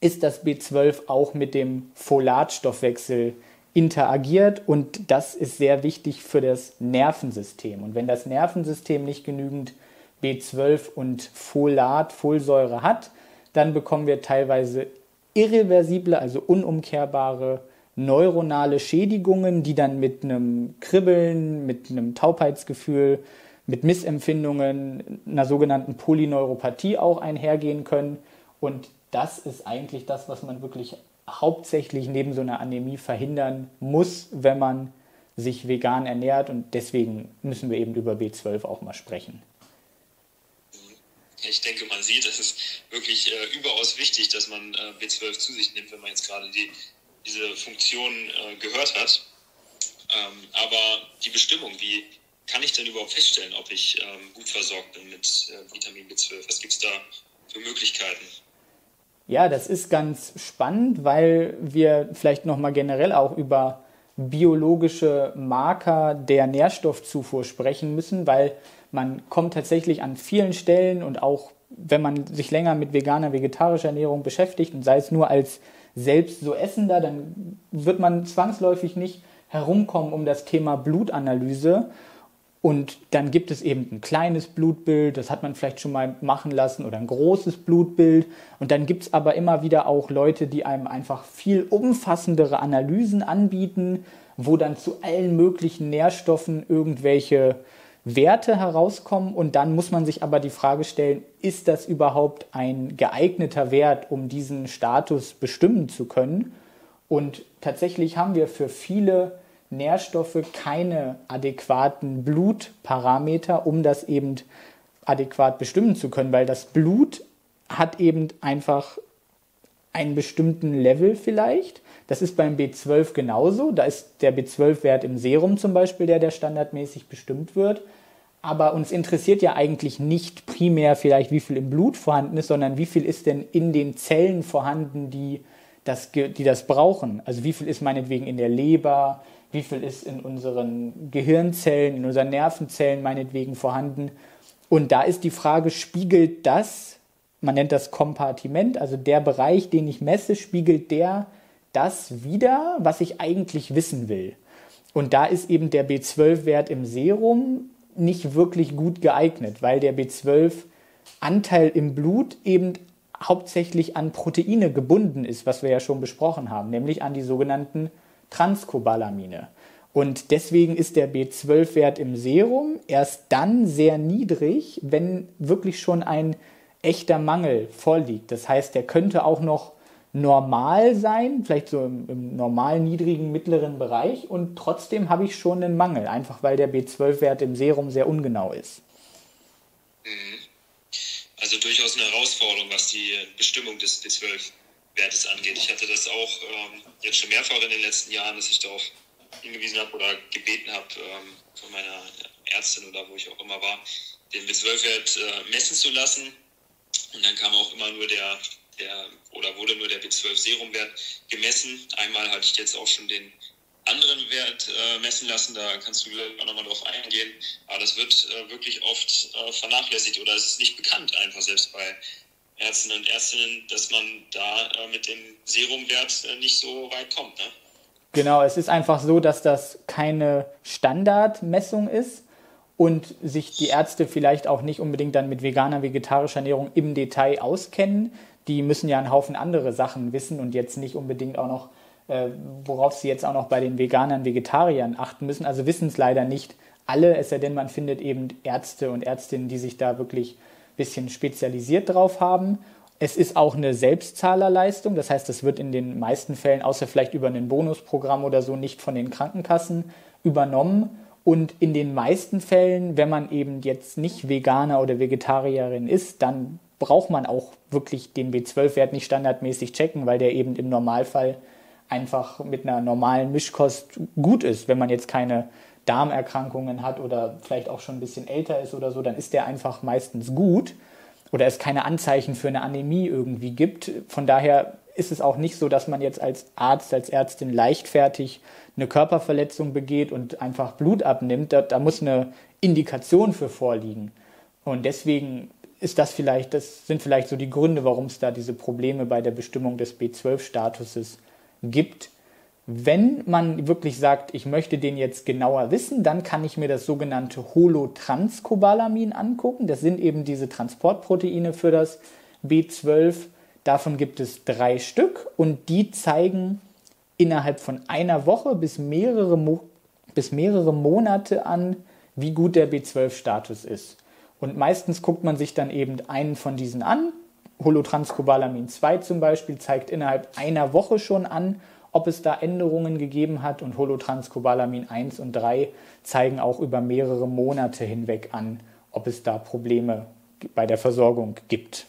ist, 0.02 0.22
dass 0.22 0.46
B12 0.46 1.08
auch 1.08 1.34
mit 1.34 1.56
dem 1.56 1.90
Folatstoffwechsel 1.96 3.34
interagiert 3.74 4.62
und 4.68 5.10
das 5.10 5.34
ist 5.34 5.58
sehr 5.58 5.82
wichtig 5.82 6.22
für 6.22 6.42
das 6.42 6.74
Nervensystem. 6.80 7.82
Und 7.82 7.96
wenn 7.96 8.08
das 8.08 8.28
Nervensystem 8.28 9.04
nicht 9.04 9.24
genügend 9.24 9.74
B12 10.22 10.94
und 10.94 11.24
Folat, 11.34 12.14
Folsäure 12.14 12.84
hat, 12.84 13.10
dann 13.54 13.74
bekommen 13.74 14.06
wir 14.06 14.22
teilweise 14.22 14.88
irreversible, 15.36 16.18
also 16.18 16.42
unumkehrbare 16.42 17.62
neuronale 17.96 18.80
Schädigungen, 18.80 19.64
die 19.64 19.76
dann 19.76 20.00
mit 20.00 20.24
einem 20.24 20.76
Kribbeln, 20.80 21.66
mit 21.66 21.92
einem 21.92 22.16
Taubheitsgefühl, 22.16 23.20
mit 23.68 23.84
Missempfindungen, 23.84 25.22
einer 25.26 25.46
sogenannten 25.46 25.96
Polyneuropathie 25.96 26.98
auch 26.98 27.20
einhergehen 27.20 27.84
können. 27.84 28.18
Und 28.60 28.90
das 29.12 29.40
ist 29.40 29.66
eigentlich 29.66 30.06
das, 30.06 30.28
was 30.28 30.44
man 30.44 30.62
wirklich 30.62 30.98
hauptsächlich 31.30 32.10
neben 32.10 32.34
so 32.34 32.42
einer 32.42 32.60
Anämie 32.60 32.98
verhindern 32.98 33.70
muss, 33.80 34.30
wenn 34.32 34.60
man 34.60 34.94
sich 35.38 35.68
vegan 35.68 36.06
ernährt. 36.06 36.50
Und 36.50 36.74
deswegen 36.74 37.30
müssen 37.42 37.70
wir 37.70 37.78
eben 37.78 37.96
über 37.96 38.14
B12 38.14 38.66
auch 38.66 38.82
mal 38.82 38.94
sprechen. 38.94 39.42
Ich 41.50 41.62
denke, 41.62 41.86
man 41.86 42.02
sieht, 42.02 42.26
es 42.26 42.40
ist 42.40 42.58
wirklich 42.90 43.32
äh, 43.32 43.46
überaus 43.58 43.98
wichtig, 43.98 44.30
dass 44.30 44.48
man 44.48 44.74
äh, 44.74 45.04
B12 45.04 45.38
zu 45.38 45.54
sich 45.54 45.74
nimmt, 45.74 45.92
wenn 45.92 46.00
man 46.00 46.10
jetzt 46.10 46.28
gerade 46.28 46.50
die, 46.52 46.72
diese 47.26 47.56
Funktion 47.56 48.14
äh, 48.14 48.56
gehört 48.56 48.96
hat. 48.96 49.26
Ähm, 50.14 50.48
aber 50.54 51.10
die 51.24 51.30
Bestimmung, 51.30 51.72
wie 51.80 52.06
kann 52.48 52.62
ich 52.64 52.74
denn 52.74 52.86
überhaupt 52.86 53.14
feststellen, 53.14 53.54
ob 53.56 53.72
ich 53.72 54.00
ähm, 54.02 54.34
gut 54.34 54.48
versorgt 54.50 54.94
bin 54.94 55.10
mit 55.10 55.26
äh, 55.50 55.74
Vitamin 55.74 56.08
B12? 56.08 56.48
Was 56.48 56.60
gibt 56.60 56.74
es 56.74 56.80
da 56.80 56.90
für 57.52 57.60
Möglichkeiten? 57.60 58.26
Ja, 59.28 59.50
das 59.50 59.68
ist 59.68 59.90
ganz 59.90 60.34
spannend, 60.38 61.04
weil 61.04 61.58
wir 61.60 62.10
vielleicht 62.14 62.46
nochmal 62.46 62.74
generell 62.74 63.12
auch 63.12 63.36
über 63.38 63.84
biologische 64.18 65.34
Marker 65.36 66.14
der 66.14 66.48
Nährstoffzufuhr 66.48 67.44
sprechen 67.44 67.96
müssen, 67.96 68.28
weil 68.28 68.56
man 68.92 69.22
kommt 69.30 69.54
tatsächlich 69.54 70.02
an 70.04 70.16
vielen 70.16 70.54
Stellen 70.54 71.04
und 71.04 71.22
auch 71.22 71.52
wenn 71.70 72.02
man 72.02 72.28
sich 72.28 72.52
länger 72.52 72.76
mit 72.76 72.94
veganer, 72.94 73.34
vegetarischer 73.34 73.90
Ernährung 73.90 74.24
beschäftigt 74.24 74.74
und 74.74 74.84
sei 74.84 74.98
es 74.98 75.12
nur 75.12 75.30
als 75.30 75.60
selbst 75.96 76.42
so 76.42 76.54
Essender, 76.54 77.02
dann 77.02 77.60
wird 77.72 78.00
man 78.00 78.26
zwangsläufig 78.26 78.96
nicht 78.96 79.24
herumkommen 79.48 80.14
um 80.14 80.26
das 80.26 80.46
Thema 80.46 80.76
Blutanalyse. 80.76 81.90
Und 82.62 82.98
dann 83.12 83.30
gibt 83.30 83.52
es 83.52 83.62
eben 83.62 83.88
ein 83.92 84.02
kleines 84.02 84.48
Blutbild, 84.48 85.18
das 85.18 85.30
hat 85.30 85.44
man 85.44 85.54
vielleicht 85.54 85.80
schon 85.80 85.92
mal 85.92 86.16
machen 86.22 86.50
lassen, 86.50 86.84
oder 86.84 86.98
ein 86.98 87.06
großes 87.06 87.58
Blutbild. 87.58 88.26
Und 88.60 88.72
dann 88.72 88.88
gibt 88.88 89.04
es 89.04 89.14
aber 89.14 89.36
immer 89.36 89.62
wieder 89.62 89.86
auch 89.86 90.10
Leute, 90.10 90.48
die 90.48 90.66
einem 90.66 90.88
einfach 90.88 91.26
viel 91.26 91.68
umfassendere 91.70 92.60
Analysen 92.60 93.22
anbieten, 93.22 94.04
wo 94.36 94.58
dann 94.58 94.78
zu 94.78 94.98
allen 95.04 95.36
möglichen 95.36 95.92
Nährstoffen 95.92 96.66
irgendwelche 96.68 97.58
Werte 98.06 98.56
herauskommen 98.56 99.34
und 99.34 99.56
dann 99.56 99.74
muss 99.74 99.90
man 99.90 100.06
sich 100.06 100.22
aber 100.22 100.40
die 100.40 100.52
Frage 100.52 100.84
stellen, 100.84 101.24
ist 101.42 101.68
das 101.68 101.88
überhaupt 101.88 102.46
ein 102.52 102.98
geeigneter 102.98 103.72
Wert, 103.72 104.12
um 104.12 104.30
diesen 104.30 104.68
Status 104.68 105.34
bestimmen 105.34 105.90
zu 105.90 106.06
können? 106.06 106.54
Und 107.10 107.44
tatsächlich 107.62 108.18
haben 108.18 108.36
wir 108.36 108.48
für 108.48 108.70
viele 108.70 109.40
Nährstoffe 109.72 110.38
keine 110.54 111.16
adäquaten 111.28 112.24
Blutparameter, 112.24 113.66
um 113.66 113.82
das 113.82 114.04
eben 114.04 114.36
adäquat 115.04 115.58
bestimmen 115.58 115.96
zu 115.96 116.10
können, 116.10 116.32
weil 116.32 116.46
das 116.46 116.66
Blut 116.66 117.24
hat 117.70 118.00
eben 118.00 118.28
einfach 118.42 119.00
einen 119.96 120.14
bestimmten 120.14 120.74
Level 120.74 121.16
vielleicht. 121.16 121.82
Das 122.08 122.22
ist 122.22 122.36
beim 122.36 122.58
B12 122.58 123.14
genauso. 123.14 123.72
Da 123.72 123.84
ist 123.86 124.22
der 124.22 124.36
B12-Wert 124.38 125.04
im 125.04 125.18
Serum 125.18 125.58
zum 125.58 125.74
Beispiel 125.74 126.06
der, 126.06 126.20
der 126.20 126.32
standardmäßig 126.32 127.08
bestimmt 127.08 127.56
wird. 127.56 127.82
Aber 128.42 128.76
uns 128.76 128.92
interessiert 128.92 129.42
ja 129.42 129.56
eigentlich 129.56 130.00
nicht 130.00 130.46
primär 130.46 130.96
vielleicht, 130.96 131.32
wie 131.32 131.40
viel 131.40 131.58
im 131.58 131.72
Blut 131.72 131.98
vorhanden 131.98 132.38
ist, 132.38 132.48
sondern 132.48 132.78
wie 132.78 132.86
viel 132.86 133.04
ist 133.04 133.26
denn 133.26 133.44
in 133.52 133.74
den 133.74 133.98
Zellen 133.98 134.44
vorhanden, 134.44 135.10
die 135.10 135.42
das, 135.84 136.12
die 136.12 136.44
das 136.44 136.68
brauchen. 136.68 137.22
Also 137.26 137.44
wie 137.44 137.54
viel 137.54 137.68
ist 137.68 137.82
meinetwegen 137.82 138.28
in 138.28 138.38
der 138.38 138.50
Leber, 138.50 139.24
wie 139.52 139.64
viel 139.64 139.84
ist 139.84 140.04
in 140.04 140.20
unseren 140.20 141.10
Gehirnzellen, 141.10 141.96
in 141.96 142.06
unseren 142.06 142.30
Nervenzellen 142.30 143.02
meinetwegen 143.02 143.56
vorhanden. 143.56 144.12
Und 144.70 144.92
da 144.92 145.02
ist 145.02 145.24
die 145.24 145.32
Frage, 145.32 145.72
spiegelt 145.72 146.46
das, 146.46 146.98
man 147.42 147.56
nennt 147.56 147.72
das 147.72 147.92
Kompartiment, 147.92 148.78
also 148.78 148.98
der 148.98 149.20
Bereich, 149.20 149.70
den 149.70 149.88
ich 149.88 150.02
messe, 150.02 150.36
spiegelt 150.36 150.92
der 150.92 151.28
das 151.74 152.24
wieder, 152.24 152.78
was 152.80 153.02
ich 153.02 153.20
eigentlich 153.20 153.76
wissen 153.76 154.08
will. 154.08 154.36
Und 154.94 155.14
da 155.14 155.26
ist 155.26 155.50
eben 155.50 155.70
der 155.70 155.88
B12-Wert 155.88 156.70
im 156.70 156.86
Serum 156.86 157.70
nicht 157.96 158.34
wirklich 158.34 158.76
gut 158.76 159.02
geeignet, 159.02 159.62
weil 159.62 159.80
der 159.80 159.96
B12-Anteil 159.96 161.70
im 161.70 161.94
Blut 161.94 162.38
eben 162.46 162.74
hauptsächlich 163.22 163.98
an 163.98 164.12
Proteine 164.12 164.72
gebunden 164.72 165.26
ist, 165.26 165.46
was 165.46 165.64
wir 165.64 165.70
ja 165.70 165.80
schon 165.80 166.02
besprochen 166.02 166.50
haben, 166.50 166.70
nämlich 166.70 167.04
an 167.04 167.14
die 167.14 167.22
sogenannten 167.22 167.92
Transcobalamine. 168.30 169.50
Und 169.94 170.32
deswegen 170.32 170.76
ist 170.76 170.98
der 170.98 171.14
B12-Wert 171.14 172.00
im 172.00 172.16
Serum 172.16 172.80
erst 172.88 173.26
dann 173.30 173.66
sehr 173.66 173.98
niedrig, 173.98 174.80
wenn 174.84 175.30
wirklich 175.40 175.80
schon 175.80 176.04
ein 176.04 176.36
echter 176.86 177.20
Mangel 177.20 177.68
vorliegt. 177.76 178.32
Das 178.32 178.48
heißt, 178.48 178.76
der 178.76 178.86
könnte 178.86 179.26
auch 179.26 179.40
noch 179.40 179.74
normal 180.16 180.96
sein, 180.96 181.44
vielleicht 181.46 181.68
so 181.68 181.84
im, 181.84 182.10
im 182.10 182.36
normalen, 182.38 182.86
niedrigen, 182.86 183.34
mittleren 183.34 183.78
Bereich 183.78 184.30
und 184.30 184.56
trotzdem 184.56 185.10
habe 185.10 185.26
ich 185.26 185.36
schon 185.36 185.62
einen 185.62 185.76
Mangel, 185.76 186.08
einfach 186.08 186.42
weil 186.42 186.56
der 186.56 186.74
B12-Wert 186.74 187.42
im 187.42 187.56
Serum 187.58 187.92
sehr 187.92 188.08
ungenau 188.08 188.54
ist. 188.54 188.82
Mhm. 190.06 190.40
also 191.42 191.58
durchaus 191.58 191.98
eine 191.98 192.06
Herausforderung, 192.12 192.70
was 192.72 192.88
die 192.90 193.12
Bestimmung 193.38 193.78
des 193.78 194.02
B12-Wertes 194.04 195.28
angeht. 195.28 195.58
Ich 195.58 195.70
hatte 195.70 195.86
das 195.86 196.08
auch 196.08 196.14
ähm, 196.14 196.82
jetzt 197.02 197.18
schon 197.18 197.30
mehrfach 197.30 197.62
in 197.62 197.70
den 197.70 197.82
letzten 197.82 198.14
Jahren, 198.14 198.38
dass 198.38 198.50
ich 198.50 198.60
darauf 198.60 198.82
hingewiesen 199.42 199.80
habe 199.80 199.92
oder 199.94 200.16
gebeten 200.32 200.72
habe 200.72 200.88
ähm, 200.96 201.36
von 201.56 201.72
meiner 201.72 202.04
Ärztin 202.52 202.86
oder 202.86 203.08
wo 203.10 203.16
ich 203.16 203.30
auch 203.30 203.40
immer 203.40 203.62
war, 203.62 203.80
den 204.34 204.46
B12-Wert 204.46 205.18
äh, 205.18 205.52
messen 205.52 205.76
zu 205.76 205.90
lassen. 205.92 206.32
Und 207.14 207.26
dann 207.26 207.36
kam 207.36 207.54
auch 207.56 207.74
immer 207.74 207.92
nur 207.92 208.08
der, 208.08 208.40
der 208.80 209.10
oder 209.32 209.56
wurde 209.58 209.76
nur 209.76 209.88
der 209.88 210.02
B12-Serumwert 210.02 210.92
gemessen. 211.30 211.88
Einmal 211.98 212.30
hatte 212.30 212.46
ich 212.46 212.56
jetzt 212.58 212.76
auch 212.76 212.88
schon 212.88 213.08
den 213.08 213.32
anderen 213.86 214.30
Wert 214.30 214.68
äh, 214.68 215.00
messen 215.00 215.28
lassen, 215.28 215.54
da 215.54 215.78
kannst 215.78 216.06
du 216.06 216.10
auch 216.42 216.46
nochmal 216.46 216.64
drauf 216.64 216.84
eingehen. 216.88 217.32
Aber 217.68 217.80
das 217.80 217.96
wird 217.96 218.28
äh, 218.32 218.50
wirklich 218.50 218.82
oft 218.84 219.30
äh, 219.36 219.52
vernachlässigt 219.52 220.20
oder 220.20 220.34
es 220.34 220.48
ist 220.48 220.60
nicht 220.60 220.78
bekannt, 220.78 221.16
einfach 221.18 221.42
selbst 221.42 221.72
bei 221.72 221.96
Ärzten 222.58 222.92
und 222.94 223.08
Ärztinnen, 223.10 223.68
dass 223.70 223.92
man 223.92 224.26
da 224.32 224.68
äh, 224.72 224.88
mit 224.88 225.08
dem 225.08 225.20
Serumwert 225.44 226.24
äh, 226.26 226.36
nicht 226.38 226.60
so 226.60 226.90
weit 226.92 227.16
kommt. 227.16 227.38
Ne? 227.38 227.46
Genau, 228.14 228.44
es 228.44 228.58
ist 228.58 228.70
einfach 228.70 229.02
so, 229.02 229.20
dass 229.20 229.42
das 229.42 229.78
keine 229.88 230.50
Standardmessung 230.64 231.90
ist 231.90 232.24
und 232.78 233.16
sich 233.24 233.56
die 233.56 233.68
Ärzte 233.68 234.06
vielleicht 234.06 234.48
auch 234.48 234.62
nicht 234.62 234.80
unbedingt 234.80 235.16
dann 235.16 235.30
mit 235.30 235.42
veganer, 235.42 235.82
vegetarischer 235.82 236.40
Ernährung 236.40 236.72
im 236.76 236.94
Detail 236.94 237.42
auskennen. 237.42 238.12
Die 238.48 238.62
müssen 238.62 238.90
ja 238.90 238.98
einen 238.98 239.12
Haufen 239.12 239.36
andere 239.36 239.74
Sachen 239.74 240.14
wissen 240.14 240.40
und 240.40 240.54
jetzt 240.54 240.78
nicht 240.78 240.96
unbedingt 240.96 241.38
auch 241.38 241.48
noch 241.48 241.70
äh, 242.08 242.28
worauf 242.64 242.94
sie 242.94 243.08
jetzt 243.08 243.26
auch 243.26 243.34
noch 243.34 243.48
bei 243.48 243.60
den 243.60 243.78
Veganern, 243.78 244.26
Vegetariern 244.26 244.96
achten 244.98 245.26
müssen. 245.26 245.46
Also 245.46 245.66
wissen 245.66 245.88
es 245.88 245.98
leider 245.98 246.26
nicht 246.26 246.56
alle, 246.86 247.18
es 247.18 247.30
sei 247.30 247.40
denn, 247.40 247.56
man 247.56 247.70
findet 247.70 248.00
eben 248.00 248.28
Ärzte 248.44 248.92
und 248.92 249.04
Ärztinnen, 249.04 249.48
die 249.48 249.58
sich 249.58 249.78
da 249.78 249.98
wirklich 249.98 250.34
ein 250.34 250.78
bisschen 250.78 251.10
spezialisiert 251.10 251.90
drauf 251.90 252.22
haben. 252.22 252.60
Es 253.00 253.18
ist 253.18 253.36
auch 253.36 253.56
eine 253.56 253.74
Selbstzahlerleistung, 253.74 254.96
das 254.96 255.10
heißt, 255.10 255.28
es 255.30 255.44
wird 255.44 255.60
in 255.60 255.72
den 255.72 256.00
meisten 256.00 256.36
Fällen, 256.36 256.62
außer 256.62 256.88
vielleicht 256.88 257.14
über 257.14 257.28
ein 257.28 257.50
Bonusprogramm 257.50 258.24
oder 258.24 258.42
so, 258.42 258.56
nicht 258.56 258.82
von 258.82 258.96
den 258.96 259.10
Krankenkassen 259.10 259.86
übernommen. 260.24 260.92
Und 261.26 261.56
in 261.60 261.74
den 261.74 261.96
meisten 261.96 262.40
Fällen, 262.40 262.98
wenn 262.98 263.10
man 263.10 263.32
eben 263.32 263.62
jetzt 263.64 263.98
nicht 263.98 264.30
Veganer 264.30 264.80
oder 264.80 265.00
Vegetarierin 265.00 265.88
ist, 265.88 266.22
dann 266.22 266.60
braucht 266.78 267.10
man 267.10 267.26
auch 267.26 267.54
wirklich 267.72 268.14
den 268.14 268.32
B12-Wert 268.32 268.94
nicht 268.94 269.06
standardmäßig 269.06 269.74
checken, 269.74 270.06
weil 270.06 270.20
der 270.20 270.34
eben 270.34 270.56
im 270.56 270.70
Normalfall 270.70 271.38
einfach 271.90 272.44
mit 272.44 272.64
einer 272.64 272.80
normalen 272.80 273.32
Mischkost 273.32 274.00
gut 274.22 274.44
ist. 274.44 274.68
Wenn 274.68 274.78
man 274.78 274.90
jetzt 274.90 275.08
keine 275.08 275.48
Darmerkrankungen 275.86 276.84
hat 276.84 277.00
oder 277.00 277.38
vielleicht 277.42 277.70
auch 277.70 277.80
schon 277.80 277.98
ein 277.98 278.02
bisschen 278.02 278.28
älter 278.28 278.62
ist 278.62 278.76
oder 278.76 278.92
so, 278.92 279.02
dann 279.02 279.18
ist 279.18 279.34
der 279.34 279.48
einfach 279.48 279.82
meistens 279.82 280.36
gut 280.36 280.76
oder 281.32 281.48
es 281.48 281.58
keine 281.58 281.86
Anzeichen 281.86 282.36
für 282.36 282.50
eine 282.50 282.62
Anämie 282.62 283.08
irgendwie 283.08 283.52
gibt. 283.52 283.92
Von 284.10 284.28
daher 284.28 284.78
ist 284.96 285.12
es 285.12 285.22
auch 285.22 285.38
nicht 285.38 285.58
so, 285.58 285.70
dass 285.70 285.88
man 285.88 286.02
jetzt 286.02 286.22
als 286.22 286.48
Arzt, 286.56 286.94
als 286.94 287.10
Ärztin 287.10 287.54
leichtfertig 287.54 288.42
eine 288.78 288.88
Körperverletzung 288.88 289.74
begeht 289.74 290.12
und 290.12 290.42
einfach 290.42 290.74
Blut 290.74 291.04
abnimmt. 291.04 291.54
Da, 291.54 291.62
da 291.62 291.80
muss 291.80 292.02
eine 292.02 292.34
Indikation 292.62 293.34
für 293.34 293.50
vorliegen. 293.50 294.12
Und 294.64 294.86
deswegen 294.86 295.52
ist 295.80 296.00
das 296.00 296.12
vielleicht, 296.12 296.54
das 296.54 296.88
sind 296.88 297.02
vielleicht 297.02 297.28
so 297.28 297.36
die 297.36 297.50
Gründe, 297.50 297.84
warum 297.84 298.06
es 298.06 298.20
da 298.20 298.32
diese 298.32 298.54
Probleme 298.54 299.06
bei 299.06 299.22
der 299.22 299.32
Bestimmung 299.32 299.78
des 299.78 300.00
B12-Statuses 300.00 301.18
gibt. 301.62 302.10
Wenn 302.66 303.22
man 303.28 303.68
wirklich 303.68 304.00
sagt, 304.00 304.34
ich 304.34 304.48
möchte 304.48 304.80
den 304.80 304.98
jetzt 304.98 305.26
genauer 305.26 305.70
wissen, 305.70 306.02
dann 306.02 306.24
kann 306.24 306.44
ich 306.44 306.58
mir 306.58 306.68
das 306.68 306.86
sogenannte 306.86 307.54
Holotranscobalamin 307.54 309.14
angucken. 309.14 309.68
Das 309.68 309.82
sind 309.82 310.00
eben 310.00 310.24
diese 310.24 310.50
Transportproteine 310.50 311.54
für 311.54 311.70
das 311.70 312.00
B12. 312.44 313.28
Davon 313.66 313.98
gibt 313.98 314.22
es 314.22 314.46
drei 314.46 314.80
Stück 314.80 315.28
und 315.36 315.68
die 315.68 315.92
zeigen 315.92 316.62
innerhalb 317.18 317.60
von 317.60 317.82
einer 317.88 318.26
Woche 318.26 318.56
bis 318.56 318.78
mehrere, 318.78 319.38
Mo 319.38 319.62
bis 320.14 320.32
mehrere 320.32 320.74
Monate 320.74 321.46
an, 321.46 321.76
wie 322.16 322.32
gut 322.32 322.56
der 322.56 322.72
B12-Status 322.72 323.66
ist. 323.66 323.98
Und 324.40 324.56
meistens 324.56 325.02
guckt 325.02 325.26
man 325.26 325.36
sich 325.36 325.54
dann 325.54 325.70
eben 325.70 325.98
einen 326.08 326.38
von 326.38 326.56
diesen 326.56 326.84
an, 326.84 327.12
Holotranscobalamin 327.64 328.68
2 328.68 328.98
zum 329.00 329.20
Beispiel 329.20 329.58
zeigt 329.58 329.90
innerhalb 329.90 330.38
einer 330.38 330.74
Woche 330.74 331.00
schon 331.00 331.26
an, 331.26 331.62
ob 331.92 332.08
es 332.08 332.22
da 332.22 332.36
Änderungen 332.36 332.98
gegeben 332.98 333.42
hat 333.42 333.62
und 333.62 333.78
Holotranscobalamin 333.78 334.90
1 334.90 335.20
und 335.20 335.32
3 335.32 335.70
zeigen 336.04 336.40
auch 336.40 336.60
über 336.60 336.82
mehrere 336.82 337.28
Monate 337.28 337.86
hinweg 337.86 338.30
an, 338.34 338.60
ob 338.92 339.08
es 339.08 339.24
da 339.24 339.38
Probleme 339.38 340.06
bei 340.54 340.66
der 340.66 340.78
Versorgung 340.78 341.36
gibt. 341.48 341.88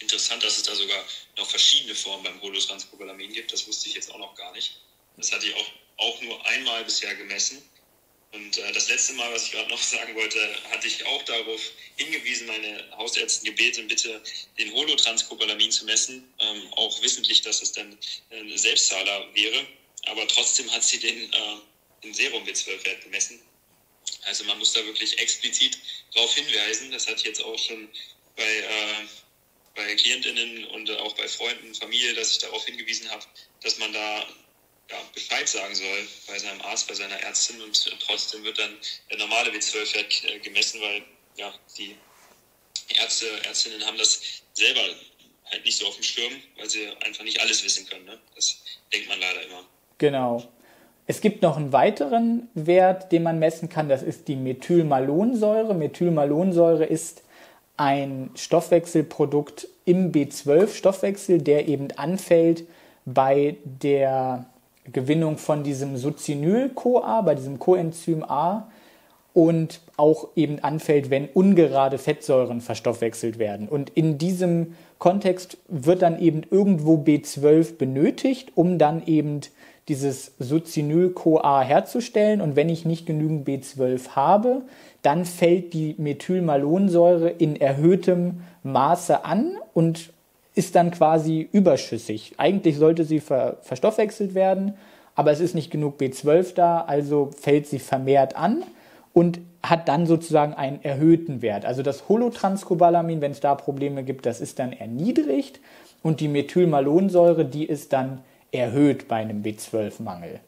Interessant, 0.00 0.44
dass 0.44 0.58
es 0.58 0.62
da 0.64 0.74
sogar 0.74 0.98
noch 1.40 1.50
verschiedene 1.50 1.94
Formen 1.94 2.22
beim 2.22 2.40
Holotranscobalamin 2.40 3.32
gibt. 3.32 3.52
Das 3.52 3.66
wusste 3.66 3.88
ich 3.88 3.94
jetzt 3.94 4.12
auch 4.12 4.18
noch 4.18 4.34
gar 4.36 4.52
nicht. 4.52 4.76
Das 5.16 5.32
hatte 5.32 5.46
ich 5.46 5.54
auch, 5.54 5.66
auch 5.96 6.20
nur 6.22 6.46
einmal 6.46 6.84
bisher 6.84 7.14
gemessen. 7.16 7.62
Und 8.32 8.58
äh, 8.58 8.72
das 8.72 8.88
letzte 8.88 9.14
Mal, 9.14 9.32
was 9.32 9.46
ich 9.46 9.52
gerade 9.52 9.70
noch 9.70 9.82
sagen 9.94 10.14
wollte, 10.14 10.38
hatte 10.70 10.86
ich 10.86 11.04
auch 11.06 11.22
darauf 11.24 11.60
hingewiesen, 11.96 12.46
meine 12.46 12.88
Hausärztin 12.96 13.54
gebeten, 13.54 13.88
bitte 13.88 14.22
den 14.58 14.72
Holotranscopalamin 14.72 15.72
zu 15.72 15.84
messen, 15.84 16.32
ähm, 16.38 16.72
auch 16.74 17.02
wissentlich, 17.02 17.42
dass 17.42 17.62
es 17.62 17.72
dann 17.72 17.98
ein 18.30 18.56
Selbstzahler 18.56 19.34
wäre. 19.34 19.66
Aber 20.06 20.28
trotzdem 20.28 20.70
hat 20.70 20.84
sie 20.84 20.98
den, 20.98 21.32
äh, 21.32 21.56
den 22.04 22.14
Serum 22.14 22.44
B12-Wert 22.44 23.02
gemessen. 23.02 23.40
Also 24.22 24.44
man 24.44 24.58
muss 24.58 24.72
da 24.72 24.84
wirklich 24.84 25.18
explizit 25.18 25.78
darauf 26.14 26.34
hinweisen. 26.34 26.90
Das 26.90 27.08
ich 27.08 27.22
jetzt 27.22 27.42
auch 27.42 27.58
schon 27.58 27.88
bei, 28.36 28.44
äh, 28.44 29.06
bei 29.80 29.94
Klientinnen 29.94 30.64
und 30.66 30.90
auch 30.98 31.14
bei 31.14 31.26
Freunden, 31.28 31.74
Familie, 31.74 32.14
dass 32.14 32.32
ich 32.32 32.38
darauf 32.38 32.64
hingewiesen 32.64 33.10
habe, 33.10 33.22
dass 33.62 33.78
man 33.78 33.92
da 33.92 34.26
ja, 34.90 34.96
Bescheid 35.14 35.48
sagen 35.48 35.74
soll 35.74 36.08
bei 36.26 36.38
seinem 36.38 36.60
Arzt, 36.62 36.88
bei 36.88 36.94
seiner 36.94 37.16
Ärztin 37.20 37.60
und 37.62 37.98
trotzdem 38.00 38.42
wird 38.44 38.58
dann 38.58 38.76
der 39.10 39.18
normale 39.18 39.50
B12-Wert 39.50 40.24
äh, 40.24 40.38
gemessen, 40.40 40.80
weil 40.80 41.02
ja, 41.36 41.52
die 41.78 41.96
Ärzte, 43.00 43.26
Ärztinnen 43.44 43.86
haben 43.86 43.98
das 43.98 44.42
selber 44.52 44.80
halt 45.50 45.64
nicht 45.64 45.78
so 45.78 45.86
auf 45.86 45.94
dem 45.94 46.02
Schirm, 46.02 46.32
weil 46.56 46.68
sie 46.68 46.88
einfach 47.04 47.24
nicht 47.24 47.40
alles 47.40 47.64
wissen 47.64 47.86
können. 47.86 48.04
Ne? 48.04 48.18
Das 48.34 48.62
denkt 48.92 49.08
man 49.08 49.20
leider 49.20 49.42
immer. 49.42 49.64
Genau. 49.98 50.52
Es 51.06 51.20
gibt 51.20 51.42
noch 51.42 51.56
einen 51.56 51.72
weiteren 51.72 52.48
Wert, 52.54 53.10
den 53.10 53.22
man 53.22 53.38
messen 53.38 53.68
kann, 53.68 53.88
das 53.88 54.02
ist 54.02 54.28
die 54.28 54.36
Methylmalonsäure. 54.36 55.74
Methylmalonsäure 55.74 56.84
ist 56.84 57.22
ein 57.76 58.30
Stoffwechselprodukt 58.36 59.66
im 59.84 60.12
B12-Stoffwechsel, 60.12 61.38
der 61.38 61.68
eben 61.68 61.88
anfällt 61.96 62.64
bei 63.04 63.56
der 63.64 64.46
Gewinnung 64.92 65.38
von 65.38 65.62
diesem 65.62 65.96
Succinyl-CoA, 65.96 67.22
bei 67.22 67.34
diesem 67.34 67.58
Coenzym 67.58 68.22
A 68.24 68.68
und 69.32 69.80
auch 69.96 70.28
eben 70.34 70.58
anfällt, 70.60 71.10
wenn 71.10 71.28
ungerade 71.28 71.98
Fettsäuren 71.98 72.60
verstoffwechselt 72.60 73.38
werden. 73.38 73.68
Und 73.68 73.90
in 73.90 74.18
diesem 74.18 74.74
Kontext 74.98 75.58
wird 75.68 76.02
dann 76.02 76.20
eben 76.20 76.42
irgendwo 76.50 76.96
B12 76.96 77.76
benötigt, 77.76 78.52
um 78.54 78.78
dann 78.78 79.06
eben 79.06 79.40
dieses 79.90 80.32
Succinyl-CoA 80.38 81.62
herzustellen. 81.62 82.40
Und 82.40 82.54
wenn 82.54 82.68
ich 82.68 82.86
nicht 82.86 83.06
genügend 83.06 83.46
B12 83.46 84.10
habe, 84.10 84.62
dann 85.02 85.24
fällt 85.24 85.74
die 85.74 85.96
Methylmalonsäure 85.98 87.28
in 87.28 87.60
erhöhtem 87.60 88.42
Maße 88.62 89.24
an 89.24 89.56
und 89.74 90.12
ist 90.54 90.76
dann 90.76 90.92
quasi 90.92 91.48
überschüssig. 91.52 92.34
Eigentlich 92.36 92.76
sollte 92.76 93.04
sie 93.04 93.18
ver 93.18 93.56
verstoffwechselt 93.62 94.34
werden, 94.34 94.74
aber 95.16 95.32
es 95.32 95.40
ist 95.40 95.54
nicht 95.54 95.72
genug 95.72 96.00
B12 96.00 96.54
da, 96.54 96.82
also 96.82 97.30
fällt 97.36 97.66
sie 97.66 97.80
vermehrt 97.80 98.36
an 98.36 98.62
und 99.12 99.40
hat 99.62 99.88
dann 99.88 100.06
sozusagen 100.06 100.54
einen 100.54 100.82
erhöhten 100.84 101.42
Wert. 101.42 101.64
Also 101.64 101.82
das 101.82 102.08
Holotranscobalamin, 102.08 103.20
wenn 103.20 103.32
es 103.32 103.40
da 103.40 103.56
Probleme 103.56 104.04
gibt, 104.04 104.24
das 104.24 104.40
ist 104.40 104.60
dann 104.60 104.72
erniedrigt 104.72 105.60
und 106.02 106.20
die 106.20 106.28
Methylmalonsäure, 106.28 107.44
die 107.44 107.64
ist 107.64 107.92
dann 107.92 108.20
erhöht 108.52 109.08
bei 109.08 109.16
einem 109.16 109.42
B12-Mangel. 109.42 110.40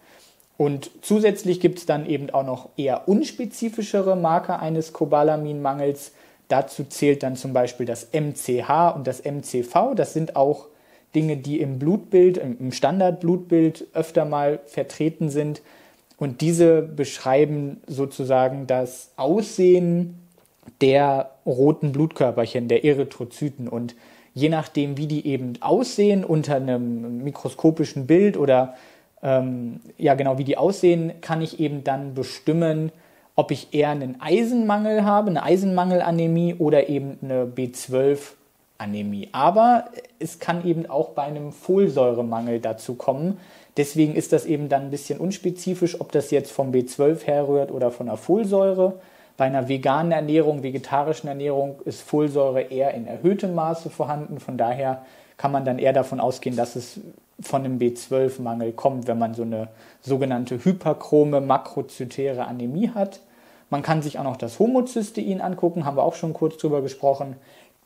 Und 0.57 0.91
zusätzlich 1.03 1.61
gibt 1.61 1.79
es 1.79 1.87
dann 1.87 2.07
eben 2.07 2.31
auch 2.31 2.45
noch 2.45 2.69
eher 2.77 3.09
unspezifischere 3.09 4.17
Marker 4.17 4.61
eines 4.61 4.93
Cobalaminmangels, 4.93 6.13
Dazu 6.53 6.85
zählt 6.85 7.23
dann 7.23 7.35
zum 7.35 7.55
Beispiel 7.55 7.87
das 7.87 8.09
MCH 8.13 8.95
und 8.95 9.07
das 9.07 9.25
MCV. 9.25 9.95
Das 9.95 10.13
sind 10.13 10.37
auch 10.37 10.67
Dinge, 11.15 11.39
die 11.39 11.59
im 11.63 11.79
Blutbild, 11.79 12.37
im 12.37 12.73
Standardblutbild 12.73 13.87
öfter 13.95 14.27
mal 14.27 14.61
vertreten 14.67 15.31
sind. 15.31 15.63
Und 16.19 16.43
diese 16.43 16.83
beschreiben 16.83 17.81
sozusagen 17.87 18.67
das 18.67 19.13
Aussehen 19.17 20.19
der 20.83 21.31
roten 21.47 21.93
Blutkörperchen, 21.93 22.69
der 22.69 22.85
Erythrozyten. 22.85 23.67
Und 23.67 23.95
je 24.35 24.49
nachdem, 24.49 24.97
wie 24.97 25.07
die 25.07 25.27
eben 25.27 25.55
aussehen 25.61 26.25
unter 26.25 26.57
einem 26.57 27.23
mikroskopischen 27.23 28.07
Bild 28.07 28.37
oder 28.37 28.75
ähm, 29.23 29.81
ja 29.99 30.15
genau 30.15 30.39
wie 30.39 30.45
die 30.45 30.57
aussehen, 30.57 31.13
kann 31.21 31.43
ich 31.43 31.61
eben 31.61 31.85
dann 31.85 32.15
bestimmen, 32.15 32.91
ob 33.35 33.51
ich 33.51 33.73
eher 33.73 33.91
einen 33.91 34.21
Eisenmangel 34.21 35.05
habe, 35.05 35.31
eine 35.31 35.43
Eisenmangelanämie 35.43 36.57
oder 36.59 36.89
eben 36.89 37.19
eine 37.23 37.45
B12-Anämie. 37.45 39.31
Aber 39.33 39.87
es 40.19 40.39
kann 40.39 40.67
eben 40.67 40.87
auch 40.87 41.11
bei 41.11 41.23
einem 41.23 41.53
Folsäuremangel 41.53 42.61
dazu 42.61 42.95
kommen. 42.95 43.39
Deswegen 43.77 44.15
ist 44.15 44.35
das 44.35 44.45
eben 44.45 44.69
dann 44.69 44.83
ein 44.83 44.91
bisschen 44.91 45.19
unspezifisch, 45.19 45.99
ob 45.99 46.13
das 46.13 46.31
jetzt 46.31 46.53
vom 46.53 46.73
B12 46.73 47.25
herrührt 47.25 47.71
oder 47.71 47.91
von 47.91 48.07
der 48.07 48.19
Folsäure. 48.19 49.01
Bei 49.37 49.47
einer 49.47 49.69
veganen 49.69 50.13
Ernährung, 50.13 50.63
vegetarischen 50.63 51.29
Ernährung 51.29 51.81
ist 51.85 52.03
Folsäure 52.03 52.63
eher 52.63 52.93
in 52.95 53.07
erhöhtem 53.07 53.55
Maße 53.55 53.91
vorhanden. 53.91 54.41
Von 54.41 54.59
daher 54.59 55.05
kann 55.37 55.53
man 55.53 55.65
dann 55.65 55.79
eher 55.79 55.93
davon 55.93 56.21
ausgehen, 56.21 56.57
dass 56.57 56.77
es 56.77 57.01
von 57.41 57.65
einem 57.65 57.79
B12-Mangel 57.79 58.73
kommt, 58.73 59.07
wenn 59.07 59.19
man 59.19 59.35
so 59.35 59.43
eine 59.43 59.69
sogenannte 60.01 60.65
hyperchrome 60.65 61.41
makrozytäre 61.41 62.47
Anämie 62.47 62.91
hat. 62.95 63.21
Man 63.71 63.83
kann 63.83 64.03
sich 64.03 64.19
auch 64.19 64.25
noch 64.25 64.37
das 64.37 64.59
Homozystein 64.59 65.41
angucken, 65.41 65.85
haben 65.85 65.97
wir 65.97 66.05
auch 66.05 66.15
schon 66.15 66.35
kurz 66.35 66.59
drüber 66.59 66.83
gesprochen. 66.83 67.37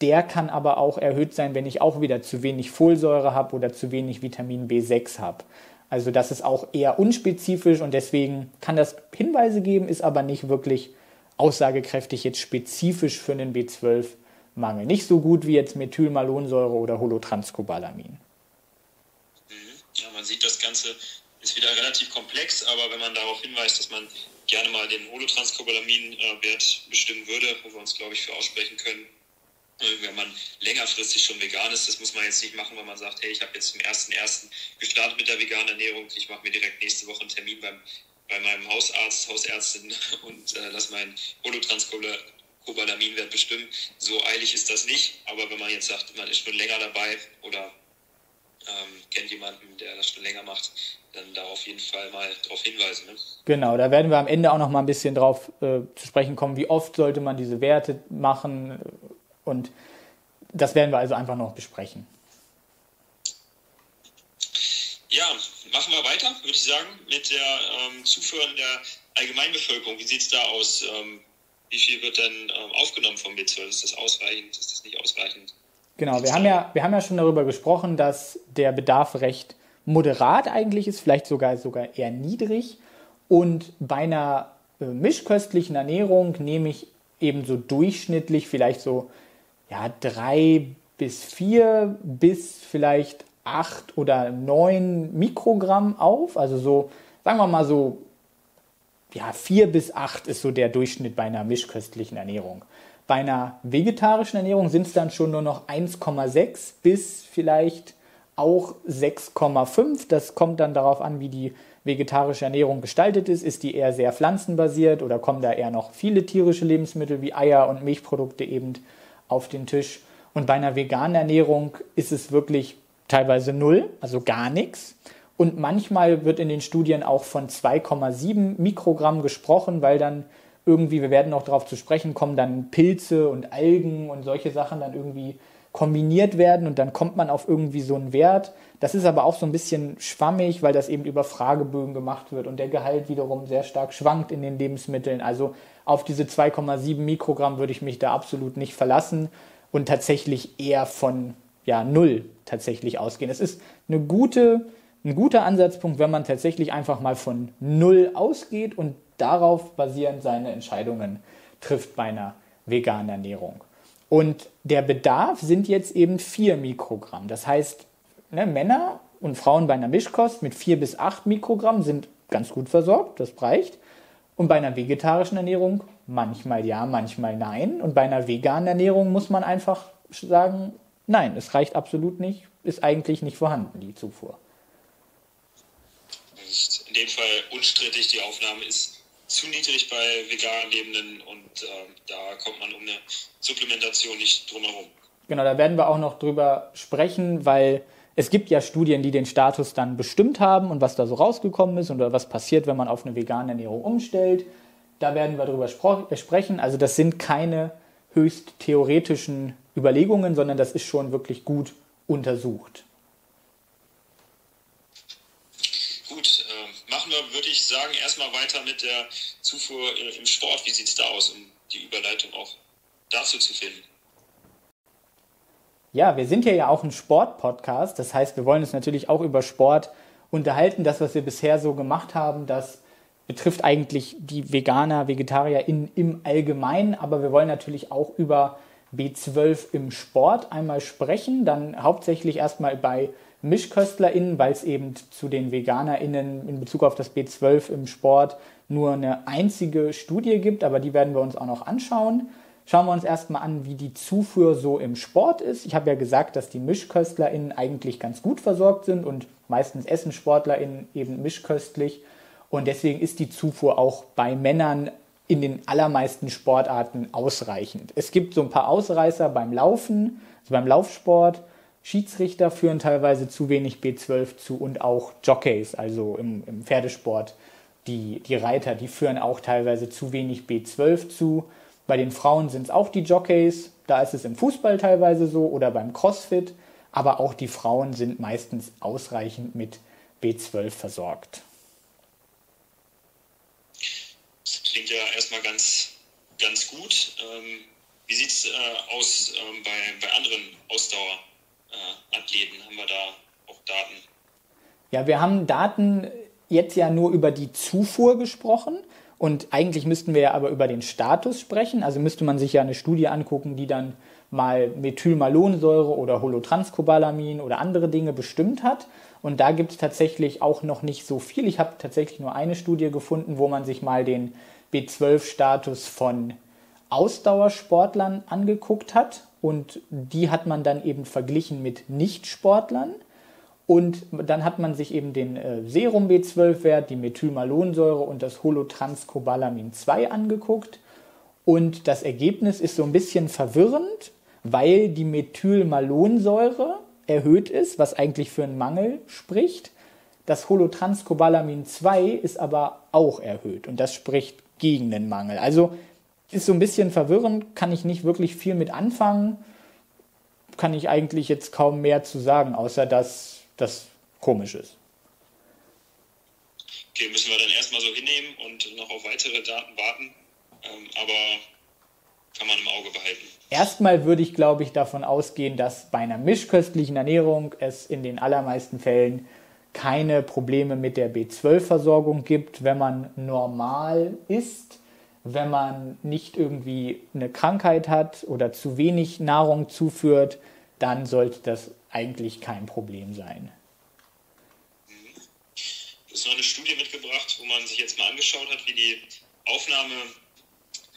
Der 0.00 0.22
kann 0.22 0.50
aber 0.50 0.78
auch 0.78 0.98
erhöht 0.98 1.32
sein, 1.32 1.54
wenn 1.54 1.64
ich 1.64 1.80
auch 1.80 2.00
wieder 2.00 2.20
zu 2.20 2.42
wenig 2.42 2.70
Folsäure 2.70 3.34
habe 3.34 3.54
oder 3.56 3.72
zu 3.72 3.92
wenig 3.92 4.20
Vitamin 4.20 4.68
B6 4.68 5.20
habe. 5.20 5.44
Also 5.88 6.10
das 6.10 6.32
ist 6.32 6.44
auch 6.44 6.66
eher 6.72 6.98
unspezifisch 6.98 7.80
und 7.80 7.94
deswegen 7.94 8.50
kann 8.60 8.76
das 8.76 8.96
Hinweise 9.14 9.62
geben, 9.62 9.88
ist 9.88 10.02
aber 10.02 10.22
nicht 10.22 10.48
wirklich 10.48 10.90
aussagekräftig 11.36 12.24
jetzt 12.24 12.40
spezifisch 12.40 13.18
für 13.18 13.32
einen 13.32 13.54
B12-Mangel. 13.54 14.86
Nicht 14.86 15.06
so 15.06 15.20
gut 15.20 15.46
wie 15.46 15.54
jetzt 15.54 15.76
Methylmalonsäure 15.76 16.72
oder 16.72 16.98
Holotranscobalamin. 16.98 18.18
Mhm. 19.48 19.56
Ja, 19.94 20.10
man 20.12 20.24
sieht, 20.24 20.44
das 20.44 20.58
Ganze 20.58 20.94
ist 21.40 21.56
wieder 21.56 21.74
relativ 21.76 22.10
komplex, 22.10 22.64
aber 22.64 22.90
wenn 22.90 23.00
man 23.00 23.14
darauf 23.14 23.40
hinweist, 23.42 23.78
dass 23.78 23.90
man 23.90 24.06
gerne 24.46 24.68
mal 24.70 24.88
den 24.88 25.10
Holotranscobalamin-Wert 25.10 26.82
bestimmen 26.88 27.26
würde, 27.26 27.56
wo 27.62 27.72
wir 27.72 27.80
uns, 27.80 27.94
glaube 27.94 28.14
ich, 28.14 28.22
für 28.22 28.34
aussprechen 28.34 28.76
können, 28.76 29.06
wenn 29.78 30.14
man 30.14 30.32
längerfristig 30.60 31.22
schon 31.22 31.40
vegan 31.40 31.70
ist, 31.72 31.86
das 31.88 32.00
muss 32.00 32.14
man 32.14 32.24
jetzt 32.24 32.42
nicht 32.42 32.56
machen, 32.56 32.76
weil 32.76 32.84
man 32.84 32.96
sagt, 32.96 33.22
hey, 33.22 33.30
ich 33.30 33.42
habe 33.42 33.52
jetzt 33.54 33.68
zum 33.68 33.80
ersten 33.80 34.50
gestartet 34.78 35.18
mit 35.18 35.28
der 35.28 35.38
veganen 35.38 35.68
Ernährung, 35.68 36.06
ich 36.14 36.28
mache 36.28 36.42
mir 36.42 36.50
direkt 36.50 36.80
nächste 36.80 37.06
Woche 37.06 37.20
einen 37.20 37.28
Termin 37.28 37.60
beim, 37.60 37.80
bei 38.28 38.40
meinem 38.40 38.68
Hausarzt, 38.68 39.28
Hausärztin 39.28 39.92
und 40.22 40.56
äh, 40.56 40.68
lass 40.72 40.90
meinen 40.90 41.14
Holotranscobalaminwert 41.44 43.30
bestimmen. 43.30 43.68
So 43.98 44.22
eilig 44.24 44.54
ist 44.54 44.70
das 44.70 44.86
nicht, 44.86 45.20
aber 45.26 45.48
wenn 45.50 45.58
man 45.58 45.70
jetzt 45.70 45.88
sagt, 45.88 46.16
man 46.16 46.28
ist 46.28 46.38
schon 46.38 46.54
länger 46.54 46.78
dabei 46.78 47.18
oder 47.42 47.70
ähm, 48.68 49.02
kennt 49.10 49.30
jemanden, 49.30 49.76
der 49.78 49.94
das 49.96 50.10
schon 50.10 50.22
länger 50.24 50.42
macht, 50.42 50.72
dann 51.12 51.24
da 51.34 51.44
auf 51.44 51.66
jeden 51.66 51.78
Fall 51.78 52.10
mal 52.10 52.28
darauf 52.42 52.62
hinweisen. 52.62 53.06
Ne? 53.06 53.12
Genau, 53.44 53.76
da 53.76 53.90
werden 53.90 54.10
wir 54.10 54.18
am 54.18 54.26
Ende 54.26 54.52
auch 54.52 54.58
noch 54.58 54.70
mal 54.70 54.80
ein 54.80 54.86
bisschen 54.86 55.14
drauf 55.14 55.50
äh, 55.60 55.80
zu 55.94 56.06
sprechen 56.06 56.36
kommen, 56.36 56.56
wie 56.56 56.68
oft 56.68 56.96
sollte 56.96 57.20
man 57.20 57.36
diese 57.36 57.60
Werte 57.60 58.02
machen 58.10 58.78
und 59.44 59.70
das 60.52 60.74
werden 60.74 60.90
wir 60.90 60.98
also 60.98 61.14
einfach 61.14 61.36
noch 61.36 61.52
besprechen. 61.52 62.06
Ja, 65.08 65.24
machen 65.76 65.92
wir 65.92 66.10
weiter, 66.10 66.28
würde 66.40 66.56
ich 66.56 66.62
sagen, 66.62 66.88
mit 67.06 67.30
der 67.30 67.38
ähm, 67.38 68.04
Zufuhr 68.04 68.40
in 68.48 68.56
der 68.56 68.80
Allgemeinbevölkerung. 69.16 69.98
Wie 69.98 70.04
sieht 70.04 70.22
es 70.22 70.28
da 70.30 70.38
aus? 70.54 70.82
Ähm, 70.82 71.20
wie 71.68 71.78
viel 71.78 72.00
wird 72.00 72.16
denn 72.16 72.32
ähm, 72.32 72.72
aufgenommen 72.80 73.18
vom 73.18 73.34
B12? 73.34 73.68
Ist 73.68 73.84
das 73.84 73.94
ausreichend? 73.98 74.56
Ist 74.56 74.72
das 74.72 74.84
nicht 74.84 74.98
ausreichend? 75.00 75.54
Genau, 75.98 76.22
wir 76.22 76.32
haben, 76.32 76.44
ja, 76.44 76.70
wir 76.72 76.82
haben 76.82 76.92
ja 76.92 77.00
schon 77.00 77.18
darüber 77.18 77.44
gesprochen, 77.44 77.96
dass 77.96 78.38
der 78.56 78.72
Bedarf 78.72 79.16
recht 79.16 79.54
moderat 79.84 80.48
eigentlich 80.48 80.88
ist, 80.88 81.00
vielleicht 81.00 81.26
sogar, 81.26 81.58
sogar 81.58 81.96
eher 81.96 82.10
niedrig. 82.10 82.78
Und 83.28 83.72
bei 83.78 83.96
einer 83.96 84.52
äh, 84.80 84.86
mischköstlichen 84.86 85.76
Ernährung 85.76 86.36
nehme 86.38 86.70
ich 86.70 86.86
eben 87.20 87.44
so 87.44 87.56
durchschnittlich 87.56 88.48
vielleicht 88.48 88.80
so 88.80 89.10
ja, 89.68 89.92
drei 90.00 90.68
bis 90.96 91.24
vier 91.24 91.98
bis 92.02 92.58
vielleicht 92.70 93.25
acht 93.46 93.96
oder 93.96 94.30
neun 94.30 95.16
Mikrogramm 95.16 95.98
auf. 95.98 96.36
Also 96.36 96.58
so, 96.58 96.90
sagen 97.24 97.38
wir 97.38 97.46
mal 97.46 97.64
so, 97.64 97.98
ja, 99.14 99.32
vier 99.32 99.70
bis 99.70 99.94
acht 99.94 100.26
ist 100.26 100.42
so 100.42 100.50
der 100.50 100.68
Durchschnitt 100.68 101.16
bei 101.16 101.24
einer 101.24 101.44
mischköstlichen 101.44 102.16
Ernährung. 102.16 102.62
Bei 103.06 103.14
einer 103.14 103.58
vegetarischen 103.62 104.38
Ernährung 104.38 104.68
sind 104.68 104.86
es 104.86 104.92
dann 104.92 105.10
schon 105.10 105.30
nur 105.30 105.42
noch 105.42 105.68
1,6 105.68 106.74
bis 106.82 107.22
vielleicht 107.22 107.94
auch 108.34 108.74
6,5. 108.88 110.08
Das 110.08 110.34
kommt 110.34 110.60
dann 110.60 110.74
darauf 110.74 111.00
an, 111.00 111.20
wie 111.20 111.28
die 111.28 111.54
vegetarische 111.84 112.44
Ernährung 112.44 112.80
gestaltet 112.80 113.28
ist. 113.28 113.44
Ist 113.44 113.62
die 113.62 113.76
eher 113.76 113.92
sehr 113.92 114.12
pflanzenbasiert 114.12 115.02
oder 115.02 115.20
kommen 115.20 115.40
da 115.40 115.52
eher 115.52 115.70
noch 115.70 115.92
viele 115.92 116.26
tierische 116.26 116.64
Lebensmittel 116.64 117.22
wie 117.22 117.32
Eier 117.32 117.68
und 117.68 117.84
Milchprodukte 117.84 118.44
eben 118.44 118.74
auf 119.28 119.48
den 119.48 119.66
Tisch. 119.66 120.00
Und 120.34 120.46
bei 120.46 120.54
einer 120.54 120.74
veganen 120.74 121.14
Ernährung 121.14 121.78
ist 121.94 122.12
es 122.12 122.32
wirklich 122.32 122.76
teilweise 123.08 123.52
null, 123.52 123.90
also 124.00 124.20
gar 124.20 124.50
nichts. 124.50 124.96
Und 125.36 125.58
manchmal 125.58 126.24
wird 126.24 126.40
in 126.40 126.48
den 126.48 126.60
Studien 126.60 127.02
auch 127.02 127.24
von 127.24 127.48
2,7 127.48 128.60
Mikrogramm 128.60 129.22
gesprochen, 129.22 129.82
weil 129.82 129.98
dann 129.98 130.24
irgendwie, 130.64 131.02
wir 131.02 131.10
werden 131.10 131.30
noch 131.30 131.42
darauf 131.42 131.66
zu 131.66 131.76
sprechen 131.76 132.14
kommen, 132.14 132.36
dann 132.36 132.70
Pilze 132.70 133.28
und 133.28 133.52
Algen 133.52 134.10
und 134.10 134.24
solche 134.24 134.50
Sachen 134.50 134.80
dann 134.80 134.94
irgendwie 134.94 135.38
kombiniert 135.76 136.38
werden 136.38 136.66
und 136.66 136.78
dann 136.78 136.94
kommt 136.94 137.16
man 137.16 137.28
auf 137.28 137.46
irgendwie 137.46 137.82
so 137.82 137.96
einen 137.96 138.14
Wert. 138.14 138.54
Das 138.80 138.94
ist 138.94 139.04
aber 139.04 139.24
auch 139.24 139.34
so 139.34 139.44
ein 139.44 139.52
bisschen 139.52 139.96
schwammig, 140.00 140.62
weil 140.62 140.72
das 140.72 140.88
eben 140.88 141.04
über 141.04 141.22
Fragebögen 141.22 141.92
gemacht 141.92 142.32
wird 142.32 142.46
und 142.46 142.56
der 142.56 142.68
Gehalt 142.68 143.10
wiederum 143.10 143.46
sehr 143.46 143.62
stark 143.62 143.92
schwankt 143.92 144.32
in 144.32 144.40
den 144.40 144.58
Lebensmitteln. 144.58 145.20
Also 145.20 145.54
auf 145.84 146.02
diese 146.02 146.22
2,7 146.22 146.96
Mikrogramm 146.96 147.58
würde 147.58 147.72
ich 147.72 147.82
mich 147.82 147.98
da 147.98 148.14
absolut 148.14 148.56
nicht 148.56 148.74
verlassen 148.74 149.28
und 149.70 149.86
tatsächlich 149.86 150.58
eher 150.58 150.86
von 150.86 151.34
ja, 151.66 151.84
null 151.84 152.24
tatsächlich 152.44 152.98
ausgehen. 152.98 153.30
Es 153.30 153.40
ist 153.40 153.60
eine 153.88 154.00
gute, 154.00 154.66
ein 155.04 155.14
guter 155.14 155.44
Ansatzpunkt, 155.44 155.98
wenn 155.98 156.10
man 156.10 156.24
tatsächlich 156.24 156.72
einfach 156.72 157.00
mal 157.00 157.16
von 157.16 157.50
null 157.60 158.12
ausgeht 158.14 158.78
und 158.78 158.94
darauf 159.18 159.72
basierend 159.76 160.22
seine 160.22 160.52
Entscheidungen 160.52 161.20
trifft 161.60 161.96
bei 161.96 162.04
einer 162.04 162.34
veganen 162.64 163.08
Ernährung. 163.08 163.62
Und 164.08 164.48
der 164.64 164.82
Bedarf 164.82 165.40
sind 165.40 165.68
jetzt 165.68 165.96
eben 165.96 166.18
4 166.18 166.56
Mikrogramm. 166.56 167.26
Das 167.28 167.46
heißt, 167.46 167.86
ne, 168.30 168.46
Männer 168.46 169.00
und 169.20 169.36
Frauen 169.36 169.66
bei 169.66 169.74
einer 169.74 169.88
Mischkost 169.88 170.42
mit 170.42 170.54
4 170.54 170.78
bis 170.78 170.98
8 170.98 171.26
Mikrogramm 171.26 171.82
sind 171.82 172.08
ganz 172.30 172.50
gut 172.50 172.68
versorgt, 172.68 173.20
das 173.20 173.32
reicht. 173.40 173.78
Und 174.36 174.48
bei 174.48 174.56
einer 174.56 174.76
vegetarischen 174.76 175.36
Ernährung 175.36 175.82
manchmal 176.06 176.64
ja, 176.64 176.86
manchmal 176.86 177.36
nein. 177.36 177.80
Und 177.80 177.94
bei 177.94 178.02
einer 178.02 178.28
veganen 178.28 178.68
Ernährung 178.68 179.10
muss 179.10 179.30
man 179.30 179.42
einfach 179.42 179.86
sagen, 180.10 180.72
nein, 181.06 181.36
es 181.36 181.54
reicht 181.54 181.76
absolut 181.76 182.20
nicht, 182.20 182.44
ist 182.62 182.82
eigentlich 182.82 183.22
nicht 183.22 183.36
vorhanden, 183.36 183.80
die 183.80 183.94
Zufuhr. 183.94 184.38
In 186.88 186.94
dem 186.94 187.08
Fall 187.08 187.24
unstrittig, 187.52 188.08
die 188.08 188.20
Aufnahme 188.22 188.64
ist 188.64 189.02
zu 189.26 189.46
niedrig 189.48 189.88
bei 189.90 190.30
vegan 190.30 190.70
Lebenden 190.70 191.20
und 191.22 191.62
äh, 191.62 191.66
da 192.06 192.36
kommt 192.42 192.60
man 192.60 192.72
um 192.72 192.80
eine 192.80 192.96
Supplementation 193.40 194.16
nicht 194.18 194.50
drum 194.52 194.62
herum. 194.62 194.86
Genau, 195.28 195.42
da 195.42 195.58
werden 195.58 195.76
wir 195.76 195.88
auch 195.88 195.98
noch 195.98 196.18
drüber 196.18 196.70
sprechen, 196.74 197.44
weil 197.44 197.82
es 198.14 198.30
gibt 198.30 198.48
ja 198.48 198.60
Studien, 198.60 199.02
die 199.02 199.10
den 199.10 199.26
Status 199.26 199.74
dann 199.74 199.96
bestimmt 199.96 200.40
haben 200.40 200.70
und 200.70 200.80
was 200.80 200.96
da 200.96 201.06
so 201.06 201.16
rausgekommen 201.16 201.76
ist 201.78 201.90
oder 201.90 202.12
was 202.12 202.28
passiert, 202.28 202.66
wenn 202.66 202.76
man 202.76 202.88
auf 202.88 203.04
eine 203.04 203.16
vegane 203.16 203.52
Ernährung 203.52 203.82
umstellt. 203.82 204.46
Da 205.00 205.14
werden 205.14 205.36
wir 205.36 205.44
drüber 205.44 205.68
sprechen. 205.68 206.58
Also 206.60 206.78
das 206.78 206.96
sind 206.96 207.18
keine 207.18 207.72
höchst 208.14 208.58
theoretischen 208.58 209.54
Überlegungen, 209.76 210.34
sondern 210.34 210.56
das 210.56 210.72
ist 210.72 210.84
schon 210.84 211.12
wirklich 211.12 211.44
gut 211.44 211.72
untersucht. 212.06 212.84
Gut, 216.08 216.46
äh, 216.48 216.90
machen 216.90 217.10
wir, 217.10 217.34
würde 217.34 217.48
ich 217.48 217.66
sagen, 217.66 217.92
erstmal 218.00 218.32
weiter 218.32 218.62
mit 218.62 218.82
der 218.82 219.06
Zufuhr 219.42 219.90
im 220.18 220.26
Sport. 220.26 220.62
Wie 220.64 220.70
sieht 220.70 220.86
es 220.86 220.94
da 220.94 221.04
aus, 221.04 221.30
um 221.30 221.38
die 221.72 221.84
Überleitung 221.84 222.32
auch 222.34 222.54
dazu 223.10 223.38
zu 223.38 223.52
finden? 223.52 223.82
Ja, 225.92 226.16
wir 226.16 226.26
sind 226.26 226.44
hier 226.44 226.54
ja 226.54 226.68
auch 226.68 226.84
ein 226.84 226.92
Sport-Podcast. 226.92 227.98
Das 227.98 228.12
heißt, 228.12 228.36
wir 228.36 228.44
wollen 228.44 228.62
uns 228.62 228.72
natürlich 228.72 229.08
auch 229.08 229.20
über 229.20 229.42
Sport 229.42 229.90
unterhalten. 230.30 230.84
Das, 230.84 231.00
was 231.00 231.14
wir 231.14 231.22
bisher 231.22 231.58
so 231.58 231.74
gemacht 231.74 232.14
haben, 232.14 232.46
das 232.46 232.82
betrifft 233.26 233.64
eigentlich 233.64 234.14
die 234.18 234.52
Veganer, 234.52 235.08
Vegetarier 235.08 235.66
in, 235.66 235.90
im 235.94 236.20
Allgemeinen. 236.24 236.94
Aber 236.94 237.22
wir 237.22 237.32
wollen 237.32 237.48
natürlich 237.48 237.90
auch 237.90 238.12
über 238.18 238.58
B12 238.94 239.72
im 239.72 239.90
Sport 239.90 240.52
einmal 240.52 240.80
sprechen. 240.80 241.44
Dann 241.44 241.82
hauptsächlich 241.82 242.36
erstmal 242.36 242.76
bei 242.76 243.10
MischköstlerInnen, 243.42 244.38
weil 244.38 244.52
es 244.52 244.64
eben 244.64 244.94
zu 245.10 245.28
den 245.28 245.52
VeganerInnen 245.52 246.48
in 246.48 246.60
Bezug 246.60 246.82
auf 246.82 246.94
das 246.94 247.14
B12 247.14 247.70
im 247.70 247.86
Sport 247.86 248.36
nur 248.68 248.92
eine 248.92 249.26
einzige 249.28 249.92
Studie 249.92 250.40
gibt. 250.40 250.64
Aber 250.64 250.80
die 250.80 250.94
werden 250.94 251.14
wir 251.14 251.20
uns 251.20 251.36
auch 251.36 251.46
noch 251.46 251.66
anschauen. 251.66 252.28
Schauen 252.68 252.86
wir 252.86 252.92
uns 252.92 253.04
erstmal 253.04 253.42
an, 253.42 253.64
wie 253.64 253.76
die 253.76 253.94
Zufuhr 253.94 254.56
so 254.56 254.78
im 254.78 254.96
Sport 254.96 255.40
ist. 255.40 255.66
Ich 255.66 255.76
habe 255.76 255.88
ja 255.88 255.94
gesagt, 255.94 256.34
dass 256.34 256.48
die 256.48 256.58
MischköstlerInnen 256.58 257.52
eigentlich 257.52 258.00
ganz 258.00 258.22
gut 258.22 258.40
versorgt 258.40 258.86
sind 258.86 259.06
und 259.06 259.28
meistens 259.46 259.86
essen 259.86 260.10
SportlerInnen 260.10 260.88
eben 260.92 261.22
mischköstlich. 261.22 262.02
Und 262.50 262.66
deswegen 262.66 263.00
ist 263.00 263.20
die 263.20 263.30
Zufuhr 263.30 263.78
auch 263.78 264.04
bei 264.16 264.34
Männern 264.34 264.90
in 265.28 265.40
den 265.40 265.62
allermeisten 265.66 266.30
Sportarten 266.30 267.08
ausreichend. 267.12 267.92
Es 267.96 268.10
gibt 268.10 268.34
so 268.34 268.42
ein 268.42 268.50
paar 268.50 268.68
Ausreißer 268.68 269.28
beim 269.28 269.52
Laufen, 269.52 270.20
also 270.40 270.52
beim 270.52 270.66
Laufsport. 270.66 271.42
Schiedsrichter 271.82 272.50
führen 272.50 272.78
teilweise 272.78 273.28
zu 273.28 273.48
wenig 273.48 273.78
B12 273.78 274.36
zu 274.36 274.56
und 274.56 274.80
auch 274.80 275.12
Jockeys, 275.22 275.74
also 275.74 276.16
im, 276.16 276.42
im 276.46 276.64
Pferdesport, 276.64 277.34
die, 277.86 278.20
die 278.20 278.34
Reiter, 278.34 278.74
die 278.74 278.88
führen 278.88 279.18
auch 279.18 279.40
teilweise 279.40 279.88
zu 279.88 280.12
wenig 280.12 280.42
B12 280.48 281.08
zu. 281.08 281.44
Bei 281.86 281.96
den 281.96 282.10
Frauen 282.10 282.48
sind 282.48 282.62
es 282.62 282.70
auch 282.70 282.88
die 282.88 283.02
Jockeys, 283.02 283.70
da 283.86 284.02
ist 284.02 284.14
es 284.14 284.24
im 284.24 284.34
Fußball 284.34 284.78
teilweise 284.78 285.28
so 285.28 285.46
oder 285.46 285.70
beim 285.70 285.92
CrossFit, 285.92 286.54
aber 286.90 287.20
auch 287.20 287.34
die 287.34 287.46
Frauen 287.46 287.92
sind 287.92 288.18
meistens 288.18 288.72
ausreichend 288.80 289.54
mit 289.54 289.78
B12 290.22 290.70
versorgt. 290.70 291.42
Das 294.44 294.62
klingt 294.76 294.90
ja 294.90 295.14
erstmal 295.14 295.40
ganz, 295.40 295.92
ganz 296.38 296.68
gut. 296.68 297.16
Ähm, 297.18 297.60
wie 298.06 298.14
sieht 298.14 298.28
es 298.28 298.44
äh, 298.44 298.94
aus 298.94 299.32
ähm, 299.34 299.62
bei, 299.64 299.70
bei 300.06 300.12
anderen 300.14 300.42
Ausdauerathleten? 300.68 302.58
Äh, 302.58 302.64
haben 302.66 302.76
wir 302.76 302.86
da 302.86 303.52
auch 303.52 303.58
Daten? 303.64 303.94
Ja, 304.90 305.06
wir 305.06 305.20
haben 305.20 305.46
Daten 305.46 306.10
jetzt 306.50 306.76
ja 306.76 306.90
nur 306.90 307.10
über 307.12 307.30
die 307.30 307.52
Zufuhr 307.52 308.18
gesprochen. 308.18 308.78
Und 309.18 309.48
eigentlich 309.50 309.86
müssten 309.86 310.12
wir 310.12 310.20
ja 310.20 310.30
aber 310.32 310.50
über 310.50 310.68
den 310.68 310.82
Status 310.82 311.40
sprechen. 311.40 311.82
Also 311.82 311.98
müsste 311.98 312.24
man 312.24 312.38
sich 312.38 312.52
ja 312.52 312.60
eine 312.60 312.74
Studie 312.74 313.08
angucken, 313.08 313.56
die 313.56 313.66
dann 313.66 313.96
mal 314.30 314.68
Methylmalonsäure 314.68 315.96
oder 315.96 316.20
Holotranscobalamin 316.20 317.40
oder 317.40 317.60
andere 317.60 317.88
Dinge 317.88 318.12
bestimmt 318.12 318.62
hat. 318.62 318.88
Und 319.22 319.40
da 319.40 319.52
gibt 319.52 319.72
es 319.72 319.78
tatsächlich 319.78 320.42
auch 320.42 320.62
noch 320.62 320.82
nicht 320.82 321.06
so 321.06 321.18
viel. 321.18 321.48
Ich 321.48 321.58
habe 321.58 321.76
tatsächlich 321.78 322.20
nur 322.20 322.34
eine 322.34 322.54
Studie 322.54 322.90
gefunden, 322.90 323.38
wo 323.38 323.48
man 323.48 323.64
sich 323.64 323.80
mal 323.80 324.04
den 324.04 324.34
B12-Status 324.72 325.86
von 325.86 326.34
Ausdauersportlern 326.90 328.22
angeguckt 328.26 328.94
hat. 328.94 329.22
Und 329.42 329.80
die 329.90 330.30
hat 330.30 330.46
man 330.46 330.62
dann 330.62 330.84
eben 330.84 331.04
verglichen 331.04 331.62
mit 331.62 331.88
Nichtsportlern. 331.88 332.94
Und 333.66 334.06
dann 334.12 334.44
hat 334.44 334.58
man 334.58 334.74
sich 334.74 334.94
eben 334.94 335.12
den 335.12 335.36
äh, 335.36 335.62
Serum 335.66 336.08
B12-Wert, 336.08 336.88
die 336.88 336.96
Methylmalonsäure 336.96 337.98
und 337.98 338.22
das 338.22 338.42
Holotranscobalamin 338.42 339.72
2 339.72 340.10
angeguckt. 340.10 340.78
Und 341.44 341.88
das 341.88 342.02
Ergebnis 342.02 342.60
ist 342.60 342.76
so 342.76 342.84
ein 342.84 342.92
bisschen 342.92 343.28
verwirrend, 343.28 344.12
weil 344.44 344.88
die 344.88 345.04
Methylmalonsäure 345.04 346.78
erhöht 347.06 347.50
ist, 347.50 347.78
was 347.78 347.94
eigentlich 347.94 348.30
für 348.30 348.44
einen 348.44 348.58
Mangel 348.58 349.00
spricht. 349.06 349.70
Das 350.26 350.48
Holotranscobalamin 350.48 351.66
2 351.66 352.06
ist 352.06 352.38
aber 352.38 352.80
auch 352.90 353.20
erhöht 353.20 353.68
und 353.68 353.78
das 353.78 353.94
spricht 353.94 354.42
gegen 354.58 354.90
den 354.90 355.08
Mangel. 355.08 355.38
Also 355.38 355.76
ist 356.30 356.46
so 356.46 356.52
ein 356.52 356.58
bisschen 356.58 356.90
verwirrend, 356.90 357.54
kann 357.54 357.72
ich 357.72 357.84
nicht 357.84 358.04
wirklich 358.04 358.36
viel 358.36 358.54
mit 358.54 358.70
anfangen, 358.70 359.44
kann 360.56 360.74
ich 360.74 360.88
eigentlich 360.88 361.28
jetzt 361.28 361.52
kaum 361.52 361.80
mehr 361.80 362.02
zu 362.02 362.18
sagen, 362.18 362.54
außer 362.54 362.86
dass 362.86 363.42
das 363.56 363.86
komisch 364.20 364.54
ist. 364.54 364.76
Okay, 366.90 367.08
müssen 367.10 367.30
wir 367.30 367.38
dann 367.38 367.50
erstmal 367.50 367.80
so 367.80 367.88
hinnehmen 367.88 368.34
und 368.46 368.76
noch 368.76 368.90
auf 368.90 369.04
weitere 369.04 369.42
Daten 369.42 369.76
warten, 369.76 370.14
ähm, 370.64 370.88
aber 371.00 371.40
kann 372.38 372.48
man 372.48 372.58
im 372.58 372.68
Auge 372.68 372.90
behalten. 372.90 373.26
Erstmal 373.50 374.04
würde 374.04 374.22
ich, 374.22 374.34
glaube 374.34 374.62
ich, 374.62 374.72
davon 374.72 375.04
ausgehen, 375.04 375.56
dass 375.56 375.90
bei 375.90 375.98
einer 375.98 376.18
mischköstlichen 376.18 376.96
Ernährung 376.96 377.54
es 377.60 377.86
in 377.86 378.02
den 378.02 378.18
allermeisten 378.18 378.80
Fällen 378.80 379.28
keine 379.76 380.22
Probleme 380.22 380.74
mit 380.74 380.96
der 380.96 381.14
B12-Versorgung 381.14 382.24
gibt, 382.24 382.64
wenn 382.64 382.78
man 382.78 383.12
normal 383.14 384.16
isst, 384.26 384.80
wenn 385.22 385.50
man 385.50 385.98
nicht 386.02 386.38
irgendwie 386.38 387.02
eine 387.12 387.28
Krankheit 387.28 387.86
hat 387.86 388.24
oder 388.24 388.54
zu 388.54 388.78
wenig 388.78 389.20
Nahrung 389.20 389.68
zuführt, 389.68 390.38
dann 390.78 391.04
sollte 391.04 391.40
das 391.42 391.72
eigentlich 391.90 392.40
kein 392.40 392.64
Problem 392.64 393.12
sein. 393.12 393.52
Du 394.86 396.14
hast 396.14 396.24
noch 396.24 396.32
eine 396.32 396.42
Studie 396.42 396.74
mitgebracht, 396.74 397.36
wo 397.38 397.44
man 397.44 397.66
sich 397.66 397.76
jetzt 397.76 397.98
mal 397.98 398.08
angeschaut 398.08 398.48
hat, 398.50 398.66
wie 398.66 398.72
die 398.72 399.02
Aufnahme 399.44 399.94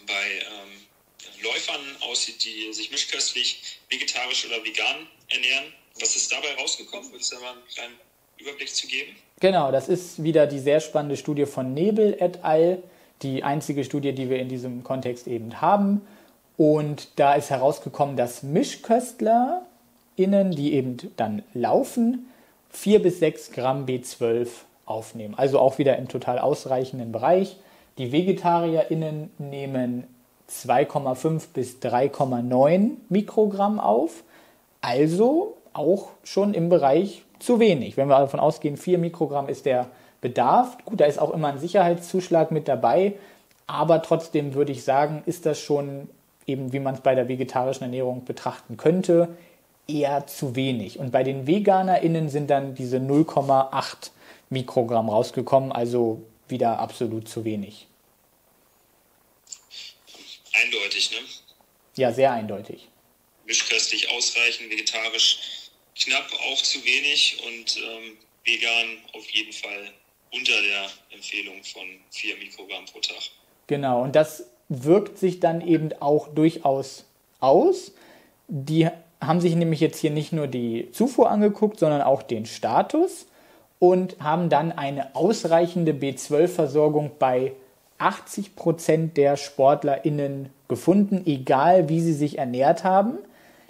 bei 0.07 0.13
ähm, 0.13 1.43
Läufern 1.43 1.81
aussieht, 1.99 2.41
die 2.45 2.71
sich 2.71 2.91
mischköstlich, 2.91 3.79
vegetarisch 3.89 4.45
oder 4.45 4.63
vegan 4.63 5.05
ernähren. 5.27 5.73
Was 5.99 6.15
ist 6.15 6.31
dabei 6.31 6.53
rausgekommen? 6.55 7.11
Willst 7.11 7.33
du 7.33 7.35
da 7.35 7.41
mal 7.41 7.51
einen 7.51 7.67
kleinen 7.67 7.99
Überblick 8.39 8.73
zu 8.73 8.87
geben? 8.87 9.11
Genau, 9.39 9.71
das 9.71 9.87
ist 9.87 10.23
wieder 10.23 10.47
die 10.47 10.59
sehr 10.59 10.79
spannende 10.79 11.15
Studie 11.15 11.45
von 11.45 11.73
Nebel 11.73 12.15
et 12.19 12.43
al., 12.43 12.79
die 13.21 13.43
einzige 13.43 13.83
Studie, 13.83 14.13
die 14.13 14.29
wir 14.29 14.39
in 14.39 14.47
diesem 14.47 14.83
Kontext 14.83 15.27
eben 15.27 15.61
haben. 15.61 16.01
Und 16.57 17.09
da 17.17 17.33
ist 17.33 17.49
herausgekommen, 17.49 18.15
dass 18.15 18.43
Mischköstler 18.43 19.61
innen, 20.15 20.51
die 20.51 20.73
eben 20.73 20.97
dann 21.15 21.43
laufen, 21.53 22.29
4 22.71 23.01
bis 23.01 23.19
6 23.19 23.51
Gramm 23.51 23.85
B12 23.85 24.47
aufnehmen. 24.85 25.35
Also 25.35 25.59
auch 25.59 25.77
wieder 25.77 25.97
im 25.97 26.07
total 26.07 26.39
ausreichenden 26.39 27.11
Bereich. 27.11 27.57
Die 27.97 28.11
VegetarierInnen 28.11 29.31
nehmen 29.37 30.05
2,5 30.49 31.43
bis 31.53 31.77
3,9 31.77 32.91
Mikrogramm 33.09 33.79
auf. 33.79 34.23
Also 34.81 35.57
auch 35.73 36.09
schon 36.23 36.53
im 36.53 36.69
Bereich 36.69 37.23
zu 37.39 37.59
wenig. 37.59 37.97
Wenn 37.97 38.07
wir 38.07 38.19
davon 38.19 38.39
ausgehen, 38.39 38.77
4 38.77 38.97
Mikrogramm 38.97 39.49
ist 39.49 39.65
der 39.65 39.89
Bedarf. 40.21 40.77
Gut, 40.85 40.99
da 40.99 41.05
ist 41.05 41.19
auch 41.19 41.31
immer 41.31 41.49
ein 41.49 41.59
Sicherheitszuschlag 41.59 42.51
mit 42.51 42.67
dabei. 42.67 43.13
Aber 43.67 44.01
trotzdem 44.01 44.53
würde 44.53 44.71
ich 44.71 44.83
sagen, 44.83 45.23
ist 45.25 45.45
das 45.45 45.59
schon 45.59 46.09
eben, 46.45 46.73
wie 46.73 46.79
man 46.79 46.95
es 46.95 47.01
bei 47.01 47.15
der 47.15 47.27
vegetarischen 47.27 47.83
Ernährung 47.83 48.25
betrachten 48.25 48.77
könnte, 48.77 49.29
eher 49.87 50.27
zu 50.27 50.55
wenig. 50.55 50.99
Und 50.99 51.11
bei 51.11 51.23
den 51.23 51.47
VeganerInnen 51.47 52.29
sind 52.29 52.49
dann 52.49 52.75
diese 52.75 52.97
0,8 52.97 54.11
Mikrogramm 54.49 55.09
rausgekommen, 55.09 55.71
also 55.71 56.23
wieder 56.47 56.79
absolut 56.79 57.29
zu 57.29 57.45
wenig. 57.45 57.87
Eindeutig, 60.63 61.11
ne? 61.11 61.17
Ja, 61.95 62.11
sehr 62.11 62.31
eindeutig. 62.31 62.87
Mischköstlich 63.45 64.11
ausreichend, 64.11 64.71
vegetarisch 64.71 65.68
knapp 65.95 66.27
auch 66.51 66.61
zu 66.61 66.83
wenig 66.83 67.41
und 67.45 67.77
ähm, 67.77 68.17
vegan 68.45 68.97
auf 69.13 69.29
jeden 69.29 69.53
Fall 69.53 69.91
unter 70.31 70.61
der 70.61 70.87
Empfehlung 71.11 71.63
von 71.63 71.83
4 72.11 72.37
Mikrogramm 72.37 72.85
pro 72.85 72.99
Tag. 72.99 73.17
Genau, 73.67 74.01
und 74.03 74.15
das 74.15 74.45
wirkt 74.69 75.17
sich 75.17 75.39
dann 75.39 75.61
eben 75.61 75.91
auch 75.99 76.27
durchaus 76.27 77.05
aus. 77.39 77.91
Die 78.47 78.87
haben 79.21 79.41
sich 79.41 79.55
nämlich 79.55 79.79
jetzt 79.79 79.99
hier 79.99 80.11
nicht 80.11 80.31
nur 80.31 80.47
die 80.47 80.91
Zufuhr 80.91 81.29
angeguckt, 81.29 81.79
sondern 81.79 82.01
auch 82.01 82.21
den 82.21 82.45
Status 82.45 83.27
und 83.79 84.19
haben 84.19 84.49
dann 84.49 84.71
eine 84.71 85.15
ausreichende 85.15 85.93
B12-Versorgung 85.93 87.11
bei 87.17 87.53
80 87.97 88.55
Prozent 88.55 89.17
der 89.17 89.35
SportlerInnen 89.35 90.49
gefunden, 90.67 91.23
egal 91.25 91.89
wie 91.89 91.99
sie 91.99 92.13
sich 92.13 92.37
ernährt 92.37 92.83
haben. 92.83 93.17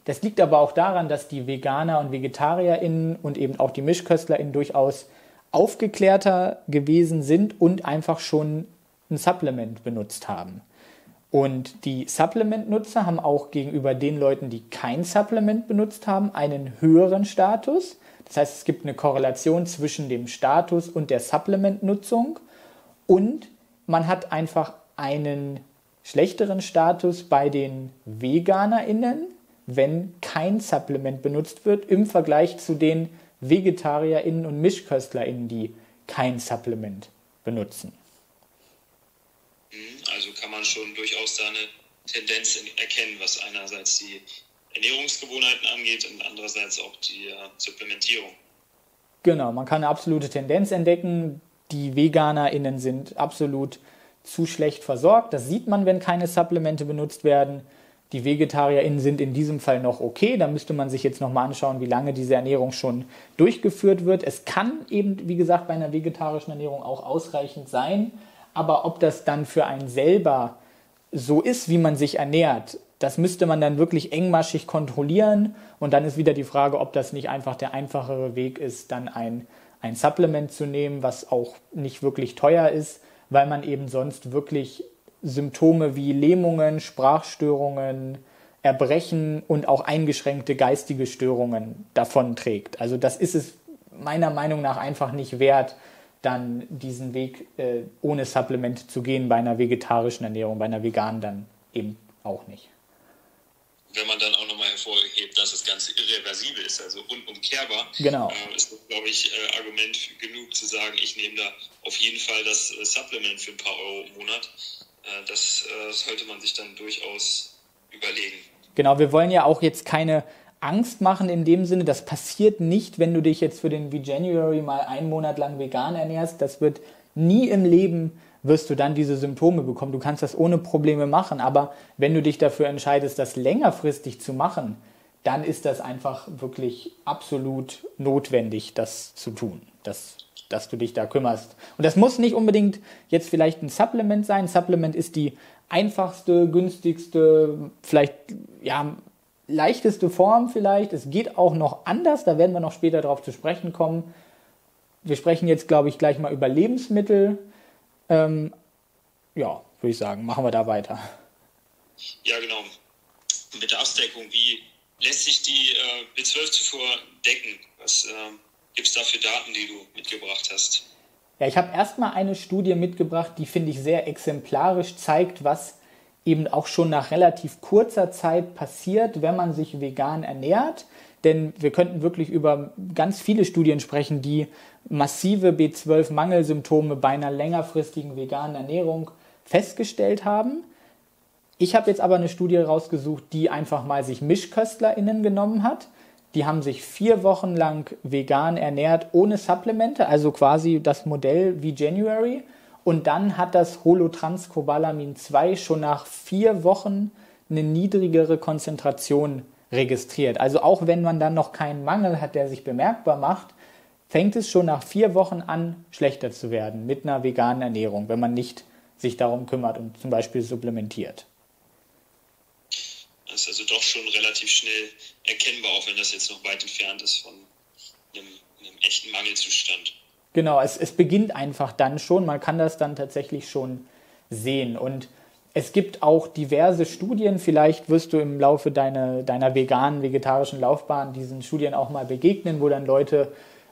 Das 0.10 0.24
liegt 0.24 0.41
aber 0.41 0.58
auch 0.58 0.72
daran, 0.72 1.08
dass 1.08 1.28
die 1.28 1.45
Veganer 1.45 2.00
und 2.00 2.12
VegetarierInnen 2.12 3.17
und 3.22 3.38
eben 3.38 3.60
auch 3.60 3.69
die 3.69 3.84
MischköstlerInnen 3.84 4.52
durchaus 4.52 5.06
aufgeklärter 5.52 6.63
gewesen 6.67 7.22
sind 7.22 7.62
und 7.62 7.86
einfach 7.86 8.17
schon 8.17 8.65
ein 9.12 9.17
Supplement 9.17 9.84
benutzt 9.84 10.28
haben. 10.28 10.62
Und 11.30 11.86
die 11.86 12.08
Supplement-Nutzer 12.08 13.06
haben 13.06 13.19
auch 13.19 13.52
gegenüber 13.52 13.93
den 13.93 14.19
Leuten, 14.19 14.50
die 14.50 14.67
kein 14.72 15.04
Supplement 15.04 15.67
benutzt 15.67 16.08
haben, 16.08 16.34
einen 16.34 16.74
höheren 16.80 17.24
Status. 17.24 18.00
Das 18.26 18.38
heißt, 18.38 18.58
es 18.58 18.65
gibt 18.65 18.86
eine 18.86 18.95
Korrelation 18.95 19.67
zwischen 19.67 20.10
dem 20.10 20.26
Status 20.26 20.89
und 20.89 21.12
der 21.12 21.19
Supplement-Nutzung. 21.19 22.39
Und 23.06 23.48
man 23.86 24.08
hat 24.08 24.32
einfach 24.32 24.74
einen 24.95 25.60
schlechteren 26.02 26.62
Status 26.62 27.21
bei 27.21 27.50
den 27.50 27.92
VeganerInnen, 28.06 29.27
wenn 29.76 30.13
kein 30.22 30.60
Supplement 30.60 31.22
benutzt 31.22 31.65
wird, 31.65 31.90
im 31.90 32.06
Vergleich 32.06 32.58
zu 32.58 32.76
den 32.76 33.10
VegetarierInnen 33.42 34.46
und 34.46 34.62
MischköstlerInnen, 34.62 35.48
die 35.48 35.74
kein 36.08 36.40
Supplement 36.40 37.10
benutzen. 37.44 37.94
Mhm, 39.72 39.78
also 40.13 40.30
kann 40.34 40.52
man 40.52 40.63
schon 40.63 40.94
durchaus 40.96 41.38
da 41.38 41.48
eine 41.48 41.58
Tendenz 42.06 42.63
erkennen, 42.78 43.17
was 43.20 43.42
einerseits 43.44 44.00
die 44.00 44.22
Ernährungsgewohnheiten 44.76 45.67
angeht 45.74 46.06
und 46.12 46.26
andererseits 46.26 46.80
auch 46.80 46.96
die 46.98 47.28
äh, 47.28 47.36
Supplementierung. 47.58 48.32
Genau, 49.24 49.52
man 49.52 49.65
kann 49.65 49.78
eine 49.78 49.88
absolute 49.88 50.30
Tendenz 50.30 50.72
entdecken. 50.72 51.42
Die 51.72 51.96
VeganerInnen 51.96 52.80
sind 52.80 53.17
absolut 53.17 53.80
zu 54.24 54.46
schlecht 54.46 54.84
versorgt. 54.84 55.34
Das 55.34 55.48
sieht 55.48 55.67
man, 55.67 55.86
wenn 55.86 56.00
keine 56.00 56.28
Supplemente 56.28 56.86
benutzt 56.86 57.24
werden. 57.24 57.65
Die 58.12 58.24
VegetarierInnen 58.24 59.00
sind 59.00 59.22
in 59.22 59.34
diesem 59.34 59.60
Fall 59.60 59.82
noch 59.82 60.02
okay. 60.02 60.38
Da 60.38 60.48
müsste 60.48 60.74
man 60.74 60.90
sich 60.90 61.04
jetzt 61.04 61.22
nochmal 61.22 61.46
anschauen, 61.46 61.80
wie 61.80 61.86
lange 61.86 62.12
diese 62.14 62.34
Ernährung 62.34 62.72
schon 62.72 63.06
durchgeführt 63.38 64.06
wird. 64.06 64.24
Es 64.24 64.46
kann 64.46 64.86
eben, 64.90 65.28
wie 65.28 65.36
gesagt, 65.36 65.68
bei 65.68 65.76
einer 65.76 65.92
vegetarischen 65.92 66.52
Ernährung 66.52 66.82
auch 66.82 67.06
ausreichend 67.06 67.70
sein, 67.70 68.12
Aber 68.54 68.86
ob 68.86 69.00
das 69.00 69.26
dann 69.26 69.46
für 69.46 69.66
einen 69.66 69.88
selber 69.88 70.58
so 71.12 71.42
ist, 71.42 71.70
wie 71.70 71.78
man 71.78 71.96
sich 71.96 72.20
ernährt, 72.20 72.80
das 72.98 73.18
müsste 73.18 73.46
man 73.46 73.62
dann 73.62 73.78
wirklich 73.78 74.12
engmaschig 74.12 74.68
kontrollieren. 74.68 75.56
Und 75.80 75.94
dann 75.94 76.04
ist 76.04 76.18
wieder 76.18 76.34
die 76.34 76.44
Frage, 76.44 76.80
ob 76.80 76.92
das 76.94 77.14
nicht 77.14 77.30
einfach 77.30 77.56
der 77.56 77.74
einfachere 77.74 78.36
Weg 78.36 78.58
ist, 78.58 78.92
dann 78.92 79.08
ein, 79.08 79.48
ein 79.82 79.96
Supplement 79.96 80.52
zu 80.52 80.66
nehmen, 80.66 81.04
was 81.04 81.32
auch 81.32 81.54
nicht 81.74 82.04
wirklich 82.04 82.36
teuer 82.36 82.70
ist, 82.70 83.02
weil 83.30 83.48
man 83.48 83.64
eben 83.64 83.88
sonst 83.88 84.32
wirklich 84.32 84.84
Symptome 85.22 85.96
wie 85.96 86.13
Lähmungen, 86.13 86.80
Sprachstörungen, 86.80 88.20
Erbrechen 88.62 89.44
und 89.48 89.67
auch 89.67 89.82
eingeschränkte 89.82 90.56
geistige 90.56 91.08
Störungen 91.08 91.88
davon 91.94 92.36
trägt. 92.36 92.82
Also 92.82 92.98
das 92.98 93.17
ist 93.17 93.36
es 93.36 93.54
meiner 93.92 94.30
Meinung 94.30 94.62
nach 94.62 94.78
einfach 94.78 95.12
nicht 95.12 95.40
wert, 95.40 95.76
dann 96.22 96.67
diesen 96.70 97.13
Weg 97.13 97.48
äh, 97.58 97.84
ohne 98.02 98.26
Supplement 98.26 98.92
zu 98.92 99.02
gehen 99.02 99.30
bei 99.30 99.36
einer 99.36 99.58
vegetarischen 99.58 100.26
Ernährung, 100.26 100.60
bei 100.60 100.65
einer 100.65 100.84
veganen 100.84 101.22
dann 101.22 101.46
eben 101.74 101.98
auch 102.24 102.46
nicht. 102.48 102.67
Wenn 103.94 104.06
man 104.06 104.20
dann 104.20 104.36
auch 104.36 104.48
nochmal 104.48 104.70
hervorhebt, 104.70 105.38
dass 105.38 105.52
das 105.52 105.63
Ganze 105.63 105.94
irreversibel 105.94 106.63
ist, 106.63 106.82
also 106.82 107.02
unumkehrbar, 107.08 107.88
genau. 107.98 108.30
äh, 108.30 108.56
ist 108.56 108.72
das, 108.72 108.80
glaube 108.88 109.08
ich, 109.08 109.32
äh, 109.32 109.58
Argument 109.58 109.98
genug 110.20 110.54
zu 110.54 110.65
sagen, 110.67 110.96
ich 111.02 111.15
nehme 111.15 111.36
da 111.36 111.52
auf 111.84 111.96
jeden 111.98 112.20
Fall 112.20 112.44
das 112.44 112.72
äh, 112.72 112.86
Supplement 112.86 113.40
für 113.40 113.52
ein 113.52 113.58
paar 113.58 113.76
Euro 113.76 114.06
im 114.06 114.13
Monat. 114.20 114.50
Äh, 115.10 115.26
das 115.28 115.66
äh, 115.66 115.92
sollte 115.92 116.26
man 116.26 116.40
sich 116.40 116.54
dann 116.54 116.76
durchaus 116.76 117.56
überlegen. 117.92 118.38
Genau, 118.76 119.00
wir 119.00 119.12
wollen 119.12 119.32
ja 119.32 119.44
auch 119.46 119.62
jetzt 119.62 119.86
keine 119.86 120.24
Angst 120.62 121.02
machen 121.02 121.30
in 121.30 121.46
dem 121.46 121.66
Sinne, 121.66 121.86
das 121.86 122.06
passiert 122.06 122.60
nicht, 122.60 123.00
wenn 123.00 123.14
du 123.14 123.22
dich 123.22 123.40
jetzt 123.40 123.62
für 123.62 123.70
den 123.70 123.92
V-January 123.92 124.62
mal 124.62 124.82
einen 124.82 125.10
Monat 125.10 125.38
lang 125.38 125.58
vegan 125.58 125.96
ernährst. 125.96 126.42
Das 126.42 126.60
wird 126.60 126.82
nie 127.16 127.50
im 127.50 127.66
Leben 127.66 128.20
wirst 128.44 128.70
du 128.70 128.76
dann 128.76 128.96
diese 128.96 129.18
Symptome 129.18 129.64
bekommen. 129.64 129.92
Du 129.92 130.00
kannst 130.00 130.24
das 130.24 130.38
ohne 130.38 130.58
Probleme 130.58 131.08
machen, 131.08 131.42
aber 131.42 131.74
wenn 131.98 132.14
du 132.14 132.22
dich 132.22 132.38
dafür 132.38 132.68
entscheidest, 132.68 133.20
das 133.20 133.36
längerfristig 133.36 134.22
zu 134.22 134.34
machen, 134.34 134.78
dann 135.24 135.44
ist 135.44 135.66
das 135.66 135.82
einfach 135.82 136.28
wirklich 136.28 136.94
absolut 137.04 137.86
notwendig, 137.98 138.74
das 138.74 139.14
zu 139.16 139.32
tun, 139.32 139.62
dass, 139.84 140.16
dass 140.50 140.67
du 140.67 140.77
dich 140.77 140.93
da 140.93 141.06
kümmerst. 141.06 141.56
Und 141.77 141.85
das 141.85 141.95
muss 141.95 142.19
nicht 142.19 142.33
unbedingt 142.33 142.79
jetzt 143.08 143.29
vielleicht 143.29 143.62
ein 143.62 143.69
Supplement 143.69 144.25
sein. 144.25 144.47
Supplement 144.47 144.95
ist 144.95 145.15
die 145.15 145.37
einfachste, 145.69 146.50
günstigste, 146.50 147.71
vielleicht 147.83 148.13
ja, 148.62 148.97
leichteste 149.47 150.10
Form 150.10 150.50
vielleicht. 150.50 150.93
Es 150.93 151.10
geht 151.10 151.37
auch 151.37 151.54
noch 151.54 151.85
anders, 151.85 152.23
da 152.23 152.37
werden 152.37 152.54
wir 152.54 152.60
noch 152.60 152.73
später 152.73 153.02
darauf 153.02 153.21
zu 153.21 153.31
sprechen 153.31 153.71
kommen. 153.73 154.13
Wir 155.04 155.15
sprechen 155.15 155.47
jetzt, 155.47 155.67
glaube 155.67 155.89
ich, 155.89 155.97
gleich 155.97 156.19
mal 156.19 156.33
über 156.33 156.50
Lebensmittel. 156.50 157.37
Ähm, 158.10 158.54
ja, 159.35 159.62
würde 159.79 159.91
ich 159.91 159.97
sagen, 159.97 160.25
machen 160.25 160.43
wir 160.43 160.52
da 160.52 160.67
weiter. 160.67 161.00
Ja, 162.23 162.39
genau. 162.39 162.63
Mit 163.60 163.71
der 163.71 163.79
Abdeckung, 163.79 164.23
wie 164.29 164.60
lässt 165.02 165.25
sich 165.25 165.41
die 165.43 165.71
äh, 165.71 166.19
B12-Zufuhr 166.21 166.87
decken? 167.25 167.60
Was 167.79 168.06
äh, 168.06 168.10
gibt 168.80 168.88
es 168.88 168.94
da 168.94 169.02
für 169.02 169.19
Daten, 169.19 169.52
die 169.54 169.67
du 169.67 169.73
mitgebracht 169.94 170.50
hast? 170.54 170.84
Ja, 171.38 171.48
ich 171.48 171.58
habe 171.58 171.75
erstmal 171.75 172.13
eine 172.13 172.34
Studie 172.34 172.75
mitgebracht, 172.75 173.34
die 173.38 173.46
finde 173.46 173.71
ich 173.71 173.82
sehr 173.82 174.08
exemplarisch 174.08 174.96
zeigt, 174.96 175.44
was 175.44 175.80
eben 176.23 176.48
auch 176.48 176.65
schon 176.65 176.90
nach 176.90 177.12
relativ 177.12 177.60
kurzer 177.60 178.10
Zeit 178.12 178.56
passiert, 178.56 179.21
wenn 179.21 179.36
man 179.36 179.54
sich 179.54 179.82
vegan 179.82 180.23
ernährt. 180.23 180.86
Denn 181.25 181.54
wir 181.58 181.71
könnten 181.71 182.02
wirklich 182.02 182.30
über 182.30 182.71
ganz 182.96 183.19
viele 183.19 183.44
Studien 183.44 183.82
sprechen, 183.82 184.21
die 184.21 184.48
massive 184.88 185.50
B12-Mangelsymptome 185.50 186.96
bei 186.96 187.10
einer 187.10 187.32
längerfristigen 187.32 188.15
veganen 188.15 188.56
Ernährung 188.56 189.12
festgestellt 189.44 190.23
haben. 190.23 190.63
Ich 191.58 191.75
habe 191.75 191.90
jetzt 191.90 192.00
aber 192.00 192.15
eine 192.15 192.30
Studie 192.30 192.56
rausgesucht, 192.56 193.25
die 193.34 193.50
einfach 193.50 193.84
mal 193.84 194.06
sich 194.06 194.21
MischköstlerInnen 194.21 195.21
genommen 195.21 195.63
hat. 195.63 195.90
Die 196.36 196.46
haben 196.46 196.62
sich 196.62 196.84
vier 196.84 197.23
Wochen 197.23 197.56
lang 197.56 197.96
vegan 198.04 198.56
ernährt 198.56 199.08
ohne 199.13 199.38
Supplemente, 199.38 200.08
also 200.08 200.32
quasi 200.32 200.80
das 200.82 201.06
Modell 201.06 201.63
wie 201.63 201.73
January 201.73 202.44
und 202.84 203.08
dann 203.08 203.38
hat 203.38 203.56
das 203.56 203.84
Holotranscobalamin 203.84 205.15
2 205.15 205.56
schon 205.56 205.82
nach 205.82 206.06
vier 206.06 206.63
Wochen 206.63 207.12
eine 207.50 207.63
niedrigere 207.63 208.38
Konzentration 208.38 209.44
registriert. 209.71 210.40
Also 210.40 210.62
auch 210.62 210.88
wenn 210.88 211.02
man 211.02 211.19
dann 211.19 211.34
noch 211.34 211.52
keinen 211.52 211.84
Mangel 211.84 212.21
hat, 212.21 212.36
der 212.36 212.48
sich 212.48 212.63
bemerkbar 212.63 213.17
macht, 213.17 213.48
fängt 214.08 214.36
es 214.36 214.50
schon 214.50 214.65
nach 214.67 214.84
vier 214.84 215.13
Wochen 215.13 215.42
an, 215.46 215.86
schlechter 215.92 216.32
zu 216.32 216.52
werden 216.52 216.86
mit 216.86 217.04
einer 217.04 217.23
veganen 217.23 217.62
Ernährung, 217.62 218.08
wenn 218.08 218.19
man 218.19 218.34
nicht 218.34 218.65
sich 218.98 219.17
darum 219.17 219.46
kümmert 219.46 219.77
und 219.77 219.98
zum 220.00 220.10
Beispiel 220.10 220.42
supplementiert. 220.42 221.25
Doch 223.70 223.82
schon 223.82 224.08
relativ 224.08 224.50
schnell 224.50 224.90
erkennbar, 225.28 225.72
auch 225.72 225.88
wenn 225.88 225.98
das 225.98 226.13
jetzt 226.13 226.30
noch 226.32 226.44
weit 226.44 226.62
entfernt 226.62 227.02
ist 227.02 227.20
von 227.20 227.34
einem, 228.15 228.26
einem 228.60 228.78
echten 228.82 229.12
Mangelzustand. 229.12 229.94
Genau, 230.34 230.62
es, 230.62 230.78
es 230.78 230.92
beginnt 230.92 231.36
einfach 231.36 231.72
dann 231.72 232.00
schon, 232.00 232.26
man 232.26 232.40
kann 232.40 232.58
das 232.58 232.78
dann 232.78 232.96
tatsächlich 232.96 233.50
schon 233.50 233.88
sehen. 234.30 234.78
Und 234.78 235.08
es 235.54 235.72
gibt 235.72 236.04
auch 236.04 236.28
diverse 236.28 236.86
Studien, 236.86 237.40
vielleicht 237.40 237.90
wirst 237.90 238.13
du 238.13 238.20
im 238.20 238.40
Laufe 238.40 238.72
deiner, 238.72 239.24
deiner 239.24 239.56
veganen, 239.56 240.02
vegetarischen 240.02 240.60
Laufbahn 240.60 241.13
diesen 241.13 241.42
Studien 241.42 241.74
auch 241.74 241.90
mal 241.90 242.06
begegnen, 242.06 242.62
wo 242.62 242.70
dann 242.70 242.86
Leute 242.86 243.32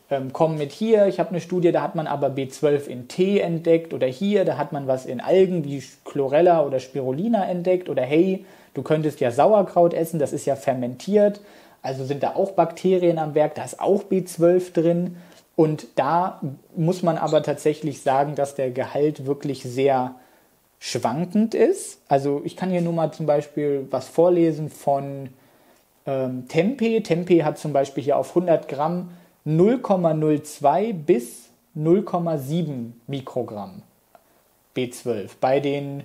ähm, 0.10 0.34
kommen 0.34 0.58
mit 0.58 0.72
hier, 0.72 1.08
ich 1.08 1.20
habe 1.20 1.30
eine 1.30 1.42
Studie, 1.42 1.72
da 1.72 1.82
hat 1.82 1.96
man 1.96 2.08
aber 2.08 2.30
B12 2.30 2.88
in 2.88 3.08
Tee 3.08 3.40
entdeckt 3.40 3.94
oder 3.94 4.08
hier, 4.08 4.46
da 4.46 4.58
hat 4.58 4.72
man 4.72 4.88
was 4.88 5.06
in 5.06 5.22
Algen 5.22 5.64
wie 5.66 5.84
Chlorella 6.06 6.66
oder 6.66 6.80
Spirulina 6.80 7.48
entdeckt 7.48 7.90
oder 7.90 8.04
hey, 8.04 8.46
du 8.78 8.84
könntest 8.84 9.20
ja 9.20 9.32
Sauerkraut 9.32 9.96
essen, 9.96 10.20
das 10.20 10.34
ist 10.34 10.46
ja 10.46 10.56
fermentiert, 10.56 11.42
also 11.82 12.06
sind 12.06 12.22
da 12.22 12.36
auch 12.36 12.52
Bakterien 12.52 13.18
am 13.18 13.34
Werk, 13.34 13.56
da 13.56 13.64
ist 13.64 13.80
auch 13.80 14.04
B12 14.04 14.72
drin. 14.74 15.18
Und 15.56 15.88
da 15.96 16.40
muss 16.76 17.02
man 17.02 17.18
aber 17.18 17.42
tatsächlich 17.42 18.02
sagen, 18.02 18.36
dass 18.36 18.54
der 18.54 18.70
Gehalt 18.70 19.26
wirklich 19.26 19.64
sehr 19.64 20.14
schwankend 20.78 21.56
ist. 21.56 22.00
Also 22.08 22.42
ich 22.44 22.56
kann 22.56 22.70
hier 22.70 22.82
nur 22.82 22.94
mal 22.94 23.12
zum 23.12 23.26
Beispiel 23.26 23.88
was 23.90 24.08
vorlesen 24.08 24.70
von 24.70 25.30
ähm, 26.06 26.48
Tempe. 26.48 27.02
Tempe 27.02 27.44
hat 27.44 27.58
zum 27.58 27.74
Beispiel 27.74 28.04
hier 28.04 28.18
auf 28.18 28.30
100 28.30 28.68
Gramm 28.68 29.10
0,02 29.48 30.94
bis 30.94 31.50
0,7 31.76 32.92
Mikrogramm 33.08 33.82
B12. 34.76 35.32
Bei 35.42 35.60
den 35.60 36.04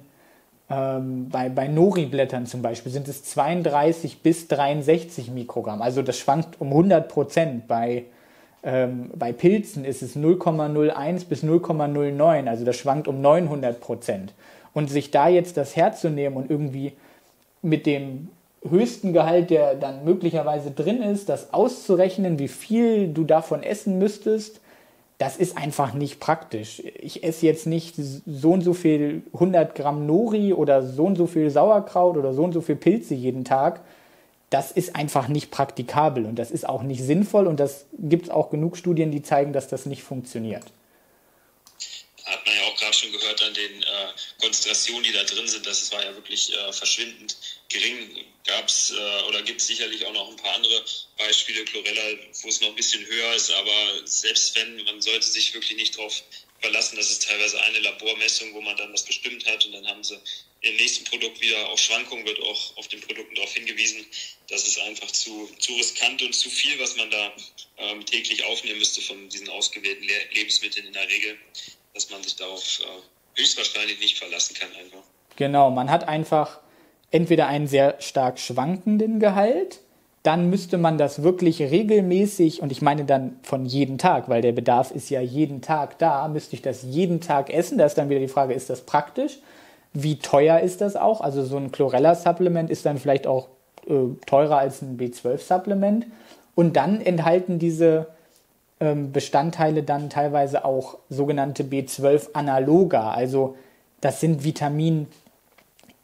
ähm, 0.73 1.29
bei, 1.29 1.49
bei 1.49 1.69
Nori-Blättern 1.69 2.47
zum 2.47 2.63
Beispiel 2.63 2.91
sind 2.93 3.09
es 3.09 3.25
32 3.25 4.23
bis 4.23 4.49
63 4.49 5.31
Mikrogramm. 5.31 5.83
Also 5.83 6.03
das 6.03 6.17
schwankt 6.17 6.61
um 6.61 6.69
100 6.69 7.09
Prozent. 7.09 7.69
Bei 7.69 8.05
ähm, 8.63 9.11
bei 9.17 9.33
Pilzen 9.33 9.85
ist 9.85 10.03
es 10.03 10.17
0,01 10.17 11.27
bis 11.29 11.43
0,09, 11.43 12.47
also 12.49 12.65
das 12.65 12.77
schwankt 12.77 13.09
um 13.09 13.21
900 13.21 13.81
Prozent. 13.81 14.33
Und 14.73 14.89
sich 14.89 15.11
da 15.11 15.29
jetzt 15.29 15.57
das 15.57 15.77
herzunehmen 15.77 16.37
und 16.37 16.51
irgendwie 16.51 16.93
mit 17.61 17.87
dem 17.87 18.29
höchsten 18.69 19.13
Gehalt, 19.13 19.51
der 19.51 19.75
dann 19.75 20.05
möglicherweise 20.05 20.71
drin 20.71 21.03
ist, 21.03 21.29
das 21.29 21.53
auszurechnen, 21.53 22.39
wie 22.39 22.49
viel 22.49 23.09
du 23.09 23.25
davon 23.25 23.63
essen 23.63 23.99
müsstest, 23.99 24.61
das 25.23 25.37
ist 25.37 25.57
einfach 25.57 25.93
nicht 25.93 26.19
praktisch. 26.19 26.83
Ich 26.99 27.23
esse 27.23 27.47
jetzt 27.47 27.65
nicht 27.65 27.95
so 27.97 28.51
und 28.51 28.63
so 28.63 28.75
viel 28.75 29.23
100 29.33 29.73
Gramm 29.77 30.05
Nori 30.05 30.53
oder 30.53 30.85
so 30.85 31.05
und 31.05 31.15
so 31.15 31.29
viel 31.29 31.49
Sauerkraut 31.49 32.17
oder 32.17 32.35
so 32.35 32.43
und 32.43 32.53
so 32.53 32.61
viel 32.61 32.75
Pilze 32.75 33.15
jeden 33.15 33.45
Tag, 33.45 33.85
das 34.51 34.73
ist 34.73 34.97
einfach 34.97 35.29
nicht 35.29 35.53
praktikabel 35.53 36.27
und 36.27 36.41
das 36.41 36.51
ist 36.51 36.69
auch 36.69 36.83
nicht 36.83 37.05
sinnvoll 37.05 37.47
und 37.47 37.61
das 37.61 37.87
gibt 38.01 38.25
es 38.25 38.31
auch 38.31 38.51
genug 38.51 38.77
Studien, 38.77 39.13
die 39.13 39.23
zeigen, 39.23 39.53
dass 39.53 39.69
das 39.69 39.87
nicht 39.87 40.03
funktioniert. 40.03 40.65
Hat 42.25 42.45
man 42.45 42.57
ja 42.57 42.63
auch 42.63 42.77
gerade 42.77 42.93
schon 42.93 43.13
gehört 43.13 43.45
an 43.45 43.55
den 43.55 43.81
äh, 43.81 44.43
Konzentrationen, 44.43 45.05
die 45.05 45.13
da 45.13 45.23
drin 45.23 45.47
sind, 45.47 45.65
das 45.65 45.93
war 45.93 46.05
ja 46.05 46.13
wirklich 46.17 46.53
äh, 46.53 46.73
verschwindend 46.73 47.37
gering. 47.73 48.25
Gab 48.45 48.69
es 48.69 48.91
äh, 48.91 49.23
oder 49.29 49.43
gibt 49.43 49.61
es 49.61 49.69
sicherlich 49.69 50.05
auch 50.05 50.13
noch 50.13 50.29
ein 50.29 50.37
paar 50.37 50.55
andere 50.55 50.85
Beispiele, 51.17 51.65
Chlorella, 51.65 52.19
wo 52.43 52.49
es 52.49 52.61
noch 52.61 52.69
ein 52.69 52.75
bisschen 52.75 53.07
höher 53.07 53.35
ist, 53.35 53.51
aber 53.51 54.07
selbst 54.07 54.57
wenn, 54.57 54.83
man 54.85 55.01
sollte 55.01 55.27
sich 55.27 55.55
wirklich 55.55 55.77
nicht 55.77 55.97
darauf 55.97 56.23
verlassen, 56.61 56.97
das 56.97 57.11
ist 57.11 57.27
teilweise 57.27 57.61
eine 57.61 57.79
Labormessung, 57.81 58.53
wo 58.55 58.61
man 58.61 58.77
dann 58.77 58.93
das 58.93 59.05
bestimmt 59.05 59.47
hat 59.47 59.65
und 59.67 59.73
dann 59.73 59.87
haben 59.87 60.03
sie 60.03 60.19
im 60.63 60.77
nächsten 60.77 61.05
Produkt 61.05 61.41
wieder 61.41 61.69
auf 61.69 61.79
Schwankungen, 61.79 62.25
wird 62.25 62.41
auch 62.41 62.77
auf 62.77 62.89
den 62.89 63.01
Produkten 63.01 63.35
darauf 63.35 63.53
hingewiesen. 63.53 64.07
Das 64.49 64.67
ist 64.67 64.79
einfach 64.79 65.11
zu, 65.11 65.51
zu 65.59 65.75
riskant 65.75 66.23
und 66.23 66.33
zu 66.33 66.51
viel, 66.51 66.79
was 66.79 66.97
man 66.97 67.11
da 67.11 67.33
ähm, 67.79 68.07
täglich 68.07 68.45
aufnehmen 68.45 68.79
müsste 68.79 69.01
von 69.03 69.29
diesen 69.29 69.49
ausgewählten 69.49 70.05
Le 70.05 70.15
Lebensmitteln 70.33 70.87
in 70.87 70.93
der 70.93 71.09
Regel, 71.09 71.37
dass 71.95 72.11
man 72.11 72.23
sich 72.23 72.37
darauf 72.37 72.81
äh, 72.81 73.41
höchstwahrscheinlich 73.41 73.99
nicht 73.99 74.19
verlassen 74.19 74.55
kann 74.55 74.73
einfach. 74.77 75.03
Genau, 75.37 75.71
man 75.71 75.91
hat 75.91 76.07
einfach 76.07 76.61
entweder 77.13 77.47
einen 77.47 77.67
sehr 77.67 77.97
stark 78.01 78.39
schwankenden 78.39 79.21
Gehalt, 79.21 79.81
dann 80.23 80.51
müsste 80.51 80.79
man 80.79 80.99
das 80.99 81.23
wirklich 81.23 81.61
regelmäßig, 81.61 82.63
und 82.63 82.71
ich 82.71 82.81
meine 82.81 83.05
dann 83.05 83.37
von 83.43 83.67
jeden 83.67 83.99
Tag, 83.99 84.29
weil 84.29 84.41
der 84.41 84.53
Bedarf 84.53 84.93
ist 84.93 85.11
ja 85.11 85.21
jeden 85.21 85.63
Tag 85.63 85.99
da, 85.99 86.29
müsste 86.29 86.55
ich 86.55 86.63
das 86.63 86.85
jeden 86.85 87.21
Tag 87.21 87.53
essen. 87.53 87.79
Da 87.79 87.87
ist 87.87 87.99
dann 87.99 88.09
wieder 88.09 88.21
die 88.21 88.29
Frage, 88.29 88.55
ist 88.55 88.71
das 88.71 88.83
praktisch? 88.83 89.39
Wie 89.93 90.19
teuer 90.19 90.61
ist 90.61 90.81
das 90.81 90.97
auch? 90.97 91.21
Also 91.21 91.43
so 91.45 91.57
ein 91.57 91.73
Chlorella-Supplement 91.73 92.71
ist 92.71 92.87
dann 92.87 92.99
vielleicht 92.99 93.27
auch 93.27 93.49
äh, 93.87 94.15
teurer 94.27 94.59
als 94.59 94.81
ein 94.81 94.97
B12-Supplement. 94.97 96.07
Und 96.55 96.77
dann 96.77 97.01
enthalten 97.01 97.59
diese 97.59 98.07
ähm, 98.79 99.11
Bestandteile 99.11 99.83
dann 99.83 100.09
teilweise 100.09 100.65
auch 100.65 100.99
sogenannte 101.09 101.65
B12-Analoga. 101.65 103.11
Also 103.11 103.57
das 104.01 104.21
sind 104.21 104.45